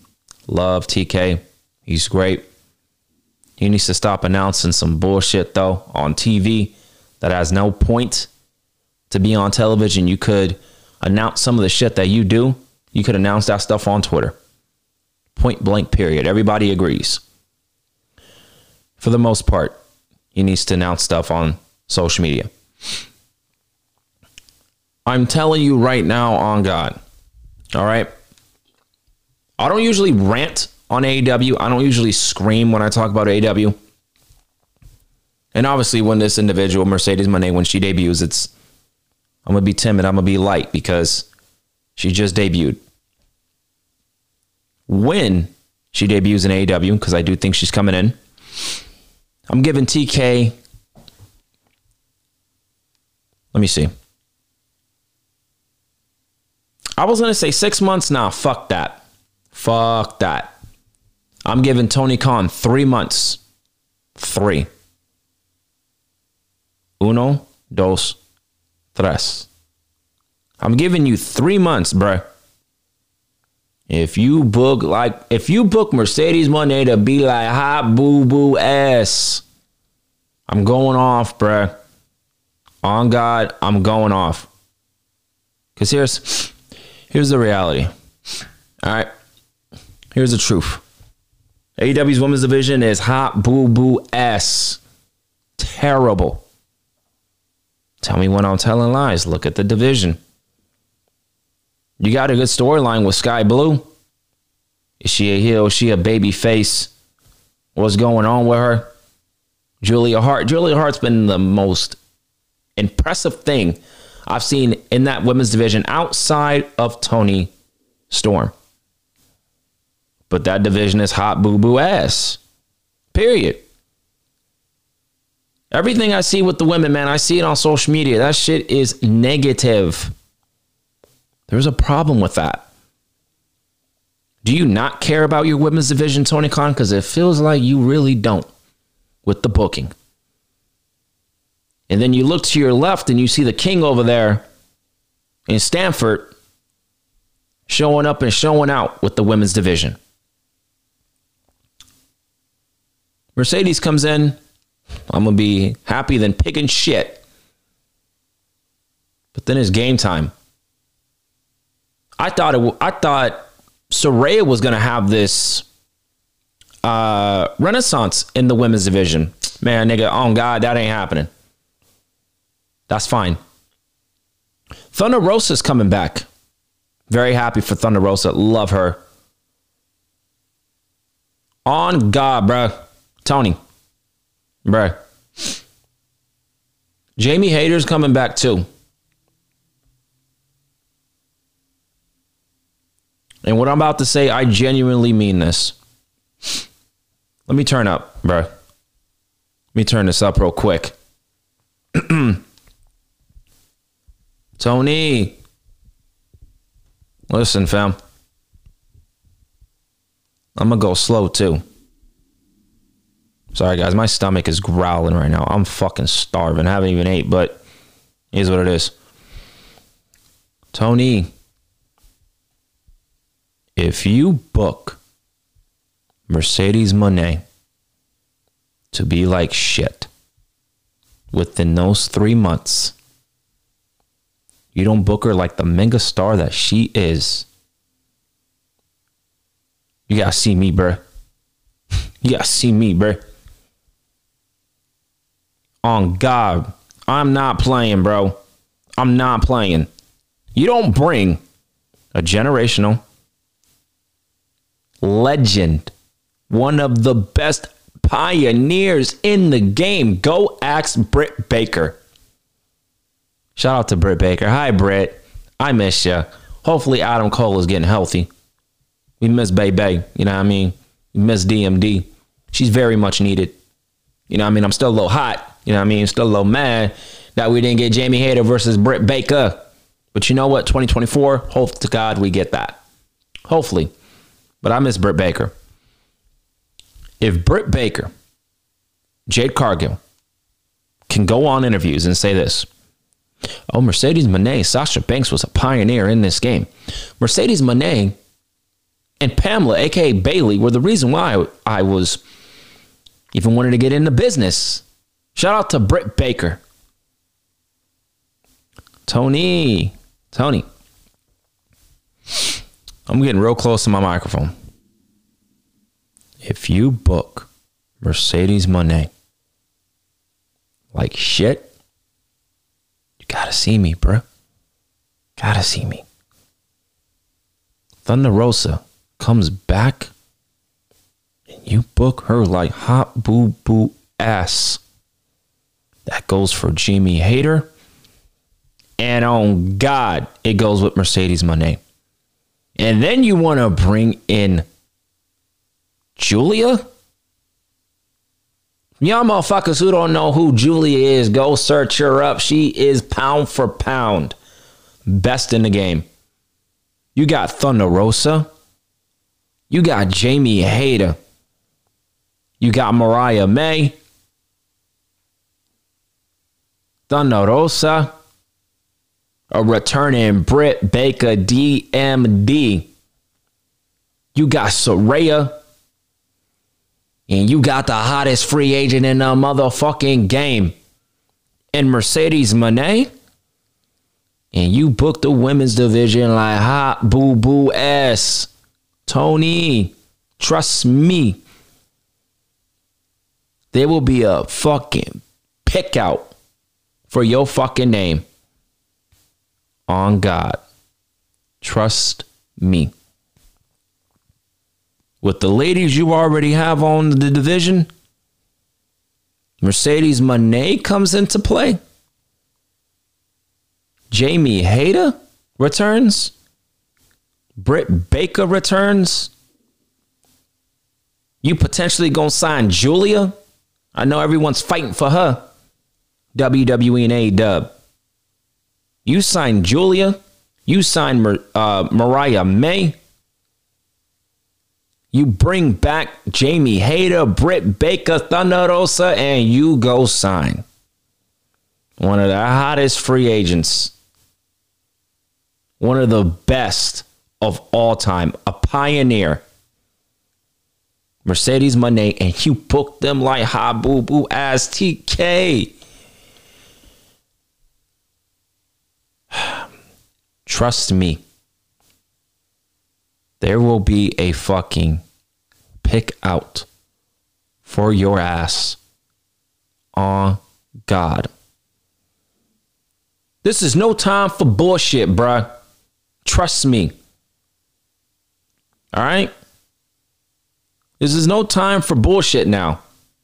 Love 0.48 0.88
TK. 0.88 1.40
He's 1.82 2.08
great. 2.08 2.44
He 3.56 3.70
needs 3.70 3.86
to 3.86 3.94
stop 3.94 4.24
announcing 4.24 4.72
some 4.72 5.00
bullshit, 5.00 5.54
though, 5.54 5.84
on 5.94 6.16
TV 6.16 6.74
that 7.20 7.32
has 7.32 7.52
no 7.52 7.72
point 7.72 8.28
to 9.12 9.20
be 9.20 9.36
on 9.36 9.52
television. 9.52 10.08
You 10.08 10.18
could 10.18 10.58
announce 11.02 11.42
some 11.42 11.56
of 11.56 11.62
the 11.62 11.70
shit 11.70 11.96
that 11.96 12.08
you 12.08 12.24
do. 12.24 12.56
You 12.92 13.04
could 13.04 13.16
announce 13.16 13.46
that 13.46 13.58
stuff 13.58 13.88
on 13.88 14.02
Twitter. 14.02 14.36
Point 15.36 15.64
blank, 15.64 15.92
period. 15.92 16.28
Everybody 16.28 16.72
agrees. 16.72 17.20
For 18.98 19.10
the 19.10 19.20
most 19.20 19.48
part, 19.48 19.80
he 20.30 20.44
needs 20.44 20.66
to 20.66 20.74
announce 20.74 21.04
stuff 21.04 21.32
on 21.32 21.58
social 21.88 22.22
media. 22.24 22.50
I'm 25.06 25.28
telling 25.28 25.62
you 25.62 25.78
right 25.78 26.04
now 26.04 26.34
on 26.36 26.64
God. 26.64 27.00
All 27.76 27.86
right. 27.86 28.10
I 29.58 29.70
don't 29.70 29.84
usually 29.84 30.12
rant 30.12 30.68
on 30.90 31.04
AEW. 31.04 31.58
I 31.60 31.70
don't 31.70 31.84
usually 31.84 32.12
scream 32.12 32.72
when 32.72 32.82
I 32.82 32.90
talk 32.90 33.12
about 33.12 33.28
AEW. 33.28 33.76
And 35.54 35.68
obviously, 35.68 36.02
when 36.02 36.20
this 36.20 36.38
individual, 36.38 36.86
Mercedes 36.86 37.28
Moné, 37.28 37.54
when 37.54 37.66
she 37.66 37.80
debuts, 37.80 38.22
it's 38.22 38.50
I'm 39.46 39.54
gonna 39.54 39.62
be 39.66 39.74
timid. 39.74 40.06
I'm 40.06 40.16
gonna 40.16 40.26
be 40.26 40.38
light 40.38 40.72
because 40.72 41.30
she 41.96 42.12
just 42.12 42.36
debuted. 42.36 42.78
When 44.88 45.54
she 45.92 46.08
debuts 46.08 46.46
in 46.46 46.52
AEW, 46.52 46.94
because 47.00 47.14
I 47.14 47.22
do 47.22 47.36
think 47.36 47.56
she's 47.56 47.72
coming 47.72 47.94
in, 47.94 48.14
I'm 49.50 49.62
giving 49.62 49.86
TK. 49.86 50.52
Let 53.54 53.62
me 53.62 53.68
see. 53.68 53.88
I 56.98 57.06
was 57.06 57.20
gonna 57.22 57.34
say 57.34 57.52
six 57.52 57.82
months. 57.82 58.10
Nah, 58.10 58.30
fuck 58.30 58.70
that. 58.70 59.03
Fuck 59.54 60.20
that. 60.20 60.54
I'm 61.46 61.62
giving 61.62 61.88
Tony 61.88 62.18
Khan 62.18 62.50
three 62.50 62.86
months. 62.86 63.38
Three. 64.16 64.66
Uno, 67.00 67.46
dos, 67.74 68.16
tres. 68.96 69.48
I'm 70.60 70.76
giving 70.76 71.06
you 71.06 71.16
three 71.16 71.58
months, 71.58 71.94
bruh. 71.94 72.24
If 73.88 74.18
you 74.18 74.44
book 74.44 74.82
like 74.82 75.22
if 75.30 75.50
you 75.50 75.66
book 75.66 75.94
Mercedes 75.94 76.50
Moné 76.50 76.86
to 76.86 76.98
be 76.98 77.20
like 77.20 77.50
hot 77.50 77.96
boo 77.96 78.26
boo 78.26 78.58
ass, 78.58 79.44
I'm 80.50 80.64
going 80.64 80.98
off, 80.98 81.38
bruh. 81.38 81.76
On 82.84 83.10
God, 83.10 83.54
I'm 83.62 83.84
going 83.84 84.12
off. 84.12 84.48
Cause 85.76 85.92
here's 85.92 86.52
here's 87.10 87.30
the 87.30 87.38
reality. 87.38 87.86
All 88.84 88.94
right. 88.94 89.08
Here's 90.14 90.32
the 90.32 90.38
truth. 90.38 90.80
AEW's 91.80 92.20
women's 92.20 92.42
division 92.42 92.84
is 92.84 93.00
hot 93.00 93.44
boo 93.44 93.68
boo 93.68 94.06
ass. 94.14 94.80
Terrible. 95.58 96.46
Tell 98.02 98.18
me 98.18 98.28
when 98.28 98.46
I'm 98.46 98.58
telling 98.58 98.92
lies. 98.92 99.26
Look 99.26 99.46
at 99.46 99.56
the 99.56 99.64
division. 99.64 100.18
You 101.98 102.12
got 102.14 102.32
a 102.32 102.36
good 102.36 102.44
storyline 102.44 103.06
with 103.06 103.16
Skye 103.16 103.44
Blue. 103.44 103.86
Is 105.00 105.10
she 105.10 105.32
a 105.32 105.40
heel? 105.40 105.66
Is 105.68 105.74
she 105.74 105.90
a 105.90 105.98
baby 105.98 106.32
face? 106.32 106.90
What's 107.74 107.96
going 107.96 108.26
on 108.26 108.46
with 108.46 108.60
her? 108.60 108.88
Julia 109.82 110.22
Hart. 110.22 110.48
Julia 110.48 110.76
Hart's 110.76 111.00
been 111.00 111.26
the 111.26 111.40
most 111.40 111.96
impressive 112.78 113.44
thing 113.44 113.80
I've 114.28 114.44
seen 114.44 114.76
in 114.92 115.06
that 115.06 115.24
women's 115.24 115.52
division 115.52 115.84
outside 115.88 116.68
of 116.78 117.02
Toni 117.02 117.52
Storm. 118.10 118.52
But 120.34 120.46
that 120.46 120.64
division 120.64 121.00
is 121.00 121.12
hot 121.12 121.44
boo 121.44 121.60
boo 121.60 121.78
ass. 121.78 122.40
Period. 123.14 123.60
Everything 125.72 126.12
I 126.12 126.22
see 126.22 126.42
with 126.42 126.58
the 126.58 126.66
women, 126.66 126.92
man, 126.92 127.08
I 127.08 127.18
see 127.18 127.38
it 127.38 127.44
on 127.44 127.56
social 127.56 127.94
media. 127.94 128.18
That 128.18 128.36
shit 128.36 128.72
is 128.72 129.04
negative. 129.04 130.10
There's 131.50 131.68
a 131.68 131.72
problem 131.72 132.20
with 132.20 132.34
that. 132.34 132.68
Do 134.44 134.58
you 134.58 134.66
not 134.66 135.02
care 135.02 135.24
about 135.24 135.46
your 135.46 135.58
women's 135.58 135.90
division, 135.90 136.24
Tony 136.24 136.50
Khan? 136.50 136.72
Because 136.72 136.92
it 136.92 137.04
feels 137.04 137.40
like 137.40 137.62
you 137.62 137.82
really 137.82 138.16
don't 138.16 138.48
with 139.26 139.44
the 139.44 139.50
booking. 139.50 139.92
And 141.92 142.02
then 142.02 142.14
you 142.14 142.26
look 142.26 142.42
to 142.46 142.60
your 142.60 142.74
left 142.74 143.12
and 143.12 143.20
you 143.20 143.28
see 143.28 143.44
the 143.44 143.54
king 143.54 143.84
over 143.84 144.02
there 144.02 144.44
in 145.48 145.60
Stamford 145.60 146.34
showing 147.68 148.08
up 148.08 148.24
and 148.24 148.34
showing 148.34 148.72
out 148.72 149.00
with 149.04 149.16
the 149.16 149.24
women's 149.24 149.54
division. 149.54 149.96
Mercedes 153.36 153.80
comes 153.80 154.04
in, 154.04 154.38
I'm 155.10 155.24
gonna 155.24 155.36
be 155.36 155.76
happy 155.86 156.18
than 156.18 156.34
picking 156.34 156.68
shit. 156.68 157.26
But 159.34 159.46
then 159.46 159.58
it's 159.58 159.70
game 159.70 159.98
time. 159.98 160.32
I 162.20 162.30
thought 162.30 162.56
it. 162.56 162.76
I 162.80 162.92
thought 162.92 163.40
Saraya 163.90 164.46
was 164.46 164.62
gonna 164.62 164.80
have 164.80 165.10
this 165.10 165.64
uh, 166.84 167.48
renaissance 167.60 168.30
in 168.36 168.48
the 168.48 168.56
women's 168.56 168.86
division. 168.86 169.34
Man, 169.62 169.90
nigga, 169.90 170.10
oh 170.12 170.34
God, 170.34 170.64
that 170.64 170.78
ain't 170.78 170.92
happening. 170.92 171.28
That's 172.88 173.08
fine. 173.08 173.38
Thunder 174.72 175.20
Rosa's 175.20 175.62
coming 175.62 175.90
back. 175.90 176.24
Very 177.10 177.34
happy 177.34 177.62
for 177.62 177.76
Thunder 177.76 178.00
Rosa. 178.00 178.32
Love 178.32 178.72
her. 178.72 179.00
On 181.66 182.12
God, 182.12 182.48
bruh. 182.48 182.83
Tony. 183.24 183.56
Bruh. 184.66 184.98
Jamie 187.18 187.50
Hayter's 187.50 187.86
coming 187.86 188.14
back 188.14 188.36
too. 188.36 188.66
And 193.44 193.58
what 193.58 193.68
I'm 193.68 193.78
about 193.78 194.00
to 194.00 194.06
say, 194.06 194.30
I 194.30 194.46
genuinely 194.46 195.12
mean 195.12 195.40
this. 195.40 195.74
Let 197.48 197.56
me 197.56 197.64
turn 197.66 197.88
up, 197.88 198.22
bro. 198.24 198.40
Let 198.40 198.52
me 199.76 199.84
turn 199.84 200.06
this 200.06 200.22
up 200.22 200.38
real 200.38 200.52
quick. 200.52 200.92
Tony. 204.58 205.36
Listen, 207.30 207.66
fam. 207.66 207.96
I'm 210.58 210.70
going 210.70 210.80
to 210.80 210.88
go 210.88 210.94
slow 210.94 211.28
too. 211.28 211.62
Sorry, 213.54 213.78
guys. 213.78 213.94
My 213.94 214.08
stomach 214.08 214.48
is 214.48 214.60
growling 214.60 215.14
right 215.14 215.30
now. 215.30 215.46
I'm 215.48 215.64
fucking 215.64 216.08
starving. 216.08 216.66
I 216.66 216.72
haven't 216.72 216.90
even 216.90 217.06
ate, 217.06 217.30
but 217.30 217.64
here's 218.32 218.50
what 218.50 218.60
it 218.60 218.68
is. 218.68 218.92
Tony, 220.72 221.32
if 223.76 224.08
you 224.08 224.34
book 224.34 225.00
Mercedes 226.28 226.94
Moné 226.94 227.42
to 228.92 229.06
be 229.06 229.28
like 229.28 229.54
shit 229.54 230.08
within 231.32 231.76
those 231.76 232.08
three 232.08 232.34
months, 232.34 232.94
you 234.72 234.84
don't 234.84 235.04
book 235.04 235.24
her 235.26 235.36
like 235.36 235.58
the 235.58 235.66
mega 235.66 236.00
star 236.00 236.36
that 236.38 236.54
she 236.54 236.86
is. 236.96 237.46
You 240.08 240.18
gotta 240.18 240.32
see 240.32 240.56
me, 240.56 240.72
bruh. 240.72 241.00
You 242.22 242.32
gotta 242.32 242.46
see 242.46 242.72
me, 242.72 242.96
bruh. 242.96 243.22
On 245.84 246.14
God, 246.16 246.72
I'm 247.08 247.34
not 247.34 247.60
playing, 247.60 248.04
bro. 248.04 248.38
I'm 248.98 249.18
not 249.18 249.42
playing. 249.42 249.88
You 250.54 250.68
don't 250.68 250.96
bring 250.96 251.40
a 252.14 252.22
generational 252.22 253.02
legend, 255.02 255.92
one 256.48 256.80
of 256.80 257.04
the 257.04 257.16
best 257.16 257.68
pioneers 258.02 259.20
in 259.24 259.50
the 259.50 259.60
game. 259.60 260.20
Go 260.20 260.58
ask 260.62 260.98
Britt 260.98 261.50
Baker. 261.50 261.98
Shout 263.56 263.80
out 263.80 263.88
to 263.90 263.96
Britt 263.96 264.20
Baker. 264.20 264.48
Hi, 264.48 264.72
Britt. 264.72 265.22
I 265.60 265.72
miss 265.72 266.06
you. 266.06 266.24
Hopefully, 266.66 267.02
Adam 267.02 267.30
Cole 267.30 267.60
is 267.60 267.66
getting 267.66 267.88
healthy. 267.88 268.30
We 269.20 269.30
miss 269.30 269.52
Bay 269.52 269.72
Bay. 269.72 270.04
You 270.16 270.26
know 270.26 270.32
what 270.32 270.40
I 270.40 270.44
mean? 270.44 270.74
We 271.14 271.22
miss 271.22 271.46
DMD. 271.46 272.06
She's 272.52 272.70
very 272.70 272.96
much 272.96 273.22
needed. 273.22 273.54
You 274.28 274.38
know 274.38 274.46
what 274.46 274.52
I 274.52 274.54
mean? 274.54 274.64
I'm 274.64 274.72
still 274.72 274.90
a 274.90 274.92
little 274.92 275.10
hot. 275.10 275.50
You 275.66 275.74
know 275.74 275.80
what 275.80 275.86
I 275.86 275.88
mean? 275.88 276.08
Still 276.08 276.26
a 276.26 276.28
little 276.28 276.44
mad 276.44 276.94
that 277.36 277.52
we 277.52 277.62
didn't 277.62 277.78
get 277.78 277.94
Jamie 277.94 278.20
Hayter 278.20 278.44
versus 278.44 278.78
Britt 278.78 279.06
Baker. 279.06 279.60
But 280.14 280.30
you 280.30 280.36
know 280.36 280.48
what? 280.48 280.68
2024, 280.68 281.38
hope 281.38 281.80
to 281.80 281.88
God 281.88 282.20
we 282.20 282.30
get 282.30 282.52
that. 282.52 282.84
Hopefully. 283.46 283.90
But 284.62 284.72
I 284.72 284.80
miss 284.80 284.98
Britt 284.98 285.18
Baker. 285.18 285.52
If 287.20 287.44
Britt 287.44 287.72
Baker, 287.72 288.12
Jade 289.28 289.56
Cargill, 289.56 290.00
can 291.10 291.26
go 291.26 291.46
on 291.46 291.64
interviews 291.64 292.06
and 292.06 292.18
say 292.18 292.34
this 292.34 292.66
Oh, 293.74 293.82
Mercedes 293.82 294.28
Moné, 294.28 294.66
Sasha 294.66 295.02
Banks 295.02 295.32
was 295.32 295.44
a 295.44 295.50
pioneer 295.50 296.08
in 296.08 296.22
this 296.22 296.40
game. 296.40 296.68
Mercedes 297.20 297.62
Moné 297.62 298.14
and 299.20 299.38
Pamela, 299.38 299.78
aka 299.78 300.14
Bayley, 300.14 300.58
were 300.58 300.72
the 300.72 300.80
reason 300.80 301.12
why 301.12 301.46
I 301.66 301.82
was 301.82 302.24
even 303.34 303.56
wanted 303.56 303.72
to 303.72 303.78
get 303.78 303.94
into 303.94 304.12
business. 304.12 304.84
Shout 305.34 305.56
out 305.56 305.70
to 305.72 305.80
Britt 305.80 306.16
Baker. 306.16 306.60
Tony. 309.06 309.94
Tony. 310.32 310.64
I'm 313.08 313.22
getting 313.22 313.42
real 313.42 313.56
close 313.56 313.84
to 313.84 313.90
my 313.90 314.00
microphone. 314.00 314.56
If 316.40 316.70
you 316.70 316.92
book 316.92 317.50
Mercedes 318.02 318.66
Moné 318.66 319.10
like 320.94 321.16
shit, 321.16 321.76
you 323.20 323.26
gotta 323.28 323.54
see 323.54 323.78
me, 323.78 323.94
bro. 323.94 324.22
Gotta 325.42 325.64
see 325.64 325.86
me. 325.86 326.04
Thunder 328.04 328.32
Rosa 328.32 328.84
comes 329.20 329.50
back 329.50 330.10
and 331.48 331.66
you 331.66 331.84
book 331.96 332.22
her 332.22 332.46
like 332.46 332.72
hot 332.72 333.24
boo 333.24 333.50
boo 333.64 333.94
ass. 334.20 334.80
That 336.06 336.28
goes 336.28 336.52
for 336.52 336.72
Jamie 336.72 337.20
Hayter. 337.20 337.70
And 339.00 339.26
on 339.26 339.78
God, 339.78 340.28
it 340.44 340.54
goes 340.54 340.82
with 340.82 340.96
Mercedes 340.96 341.44
Moné. 341.44 341.80
And 342.76 343.02
then 343.02 343.24
you 343.24 343.36
want 343.36 343.60
to 343.60 343.70
bring 343.70 344.20
in 344.28 344.64
Julia? 346.16 346.86
Y'all 349.00 349.24
motherfuckers 349.26 349.80
who 349.80 349.92
don't 349.92 350.14
know 350.14 350.32
who 350.32 350.54
Julia 350.54 350.98
is, 350.98 351.30
go 351.30 351.56
search 351.56 351.98
her 351.98 352.24
up. 352.24 352.40
She 352.40 352.70
is 352.70 353.02
pound 353.02 353.50
for 353.50 353.68
pound 353.68 354.36
best 355.06 355.54
in 355.54 355.64
the 355.64 355.70
game. 355.70 356.04
You 357.14 357.26
got 357.26 357.52
Thunder 357.52 357.88
Rosa. 357.88 358.50
You 359.70 359.82
got 359.82 360.08
Jamie 360.08 360.62
Hayter. 360.62 361.16
You 362.60 362.72
got 362.72 362.94
Mariah 362.94 363.48
May. 363.48 363.94
Thunder 367.14 367.46
Rosa. 367.46 368.12
A 369.52 369.64
returning 369.64 370.42
Britt 370.42 370.92
Baker 370.92 371.36
DMD. 371.36 372.88
You 374.34 374.48
got 374.48 374.72
Saraya. 374.72 375.54
And 377.30 377.48
you 377.48 377.62
got 377.62 377.86
the 377.86 377.94
hottest 377.94 378.50
free 378.50 378.74
agent 378.74 379.06
in 379.06 379.20
the 379.20 379.26
motherfucking 379.26 380.28
game. 380.28 380.74
And 381.72 381.92
Mercedes 381.92 382.56
Moné. 382.56 383.12
And 384.52 384.74
you 384.74 384.90
booked 384.90 385.22
the 385.22 385.30
women's 385.30 385.76
division 385.76 386.34
like 386.34 386.60
hot 386.60 387.12
boo 387.12 387.36
boo 387.36 387.72
ass. 387.72 388.48
Tony, 389.06 389.94
trust 390.40 390.84
me. 390.84 391.44
There 393.72 393.88
will 393.88 394.02
be 394.02 394.24
a 394.24 394.46
fucking 394.46 395.22
pick 395.64 395.96
out 395.96 396.33
for 397.14 397.24
your 397.24 397.46
fucking 397.46 397.92
name. 397.92 398.26
On 399.88 400.20
God. 400.20 400.56
Trust 401.62 402.24
me. 402.60 402.92
With 405.22 405.40
the 405.40 405.48
ladies 405.48 405.96
you 405.96 406.12
already 406.12 406.54
have 406.54 406.82
on 406.82 407.12
the 407.12 407.30
division, 407.30 407.86
Mercedes 409.62 410.22
Moné 410.22 410.84
comes 410.84 411.14
into 411.14 411.38
play. 411.38 411.78
Jamie 414.10 414.64
Hayter 414.64 415.14
returns. 415.60 416.32
Britt 417.56 418.10
Baker 418.10 418.48
returns. 418.48 419.30
You 421.44 421.54
potentially 421.54 422.10
gonna 422.10 422.32
sign 422.32 422.72
Julia. 422.72 423.34
I 423.94 424.06
know 424.06 424.20
everyone's 424.20 424.64
fighting 424.64 424.94
for 424.94 425.12
her. 425.12 425.48
WWE 426.38 427.04
and 427.04 427.12
A 427.14 427.30
Dub. 427.30 427.72
You 429.06 429.22
signed 429.22 429.66
Julia. 429.66 430.20
You 430.66 430.82
signed 430.82 431.24
Mar- 431.24 431.40
uh, 431.54 431.88
Mariah 431.92 432.46
May. 432.46 432.96
You 435.12 435.28
bring 435.28 435.74
back 435.74 436.10
Jamie 436.30 436.80
Hayter, 436.80 437.26
Britt 437.26 437.78
Baker, 437.78 438.18
Thunder 438.18 438.68
Rosa, 438.70 439.16
and 439.16 439.48
you 439.48 439.78
go 439.78 440.06
sign 440.06 440.64
one 441.98 442.20
of 442.20 442.30
the 442.30 442.36
hottest 442.36 443.00
free 443.00 443.28
agents, 443.28 443.96
one 445.78 446.00
of 446.00 446.10
the 446.10 446.24
best 446.24 447.04
of 447.42 447.60
all 447.72 447.96
time, 447.96 448.34
a 448.48 448.54
pioneer. 448.54 449.44
Mercedes 451.26 451.76
Moné, 451.76 452.18
and 452.20 452.46
you 452.46 452.56
booked 452.56 453.02
them 453.02 453.22
like 453.22 453.44
hot 453.44 453.82
boo 453.82 454.02
boo 454.02 454.28
ass 454.30 454.68
TK. 454.68 455.72
Trust 460.54 460.94
me. 460.94 461.18
There 463.40 463.60
will 463.60 463.80
be 463.80 464.14
a 464.20 464.34
fucking 464.34 465.00
pick 465.82 466.16
out 466.22 466.66
for 467.64 467.92
your 467.92 468.20
ass 468.20 468.78
on 469.96 470.38
God. 470.86 471.26
This 473.42 473.64
is 473.64 473.76
no 473.76 473.96
time 473.96 474.30
for 474.30 474.46
bullshit, 474.46 475.10
bruh. 475.10 475.50
Trust 476.24 476.68
me. 476.68 476.92
All 478.94 479.04
right? 479.04 479.34
This 481.00 481.16
is 481.16 481.26
no 481.26 481.42
time 481.42 481.82
for 481.82 481.96
bullshit 481.96 482.48
now. 482.48 482.80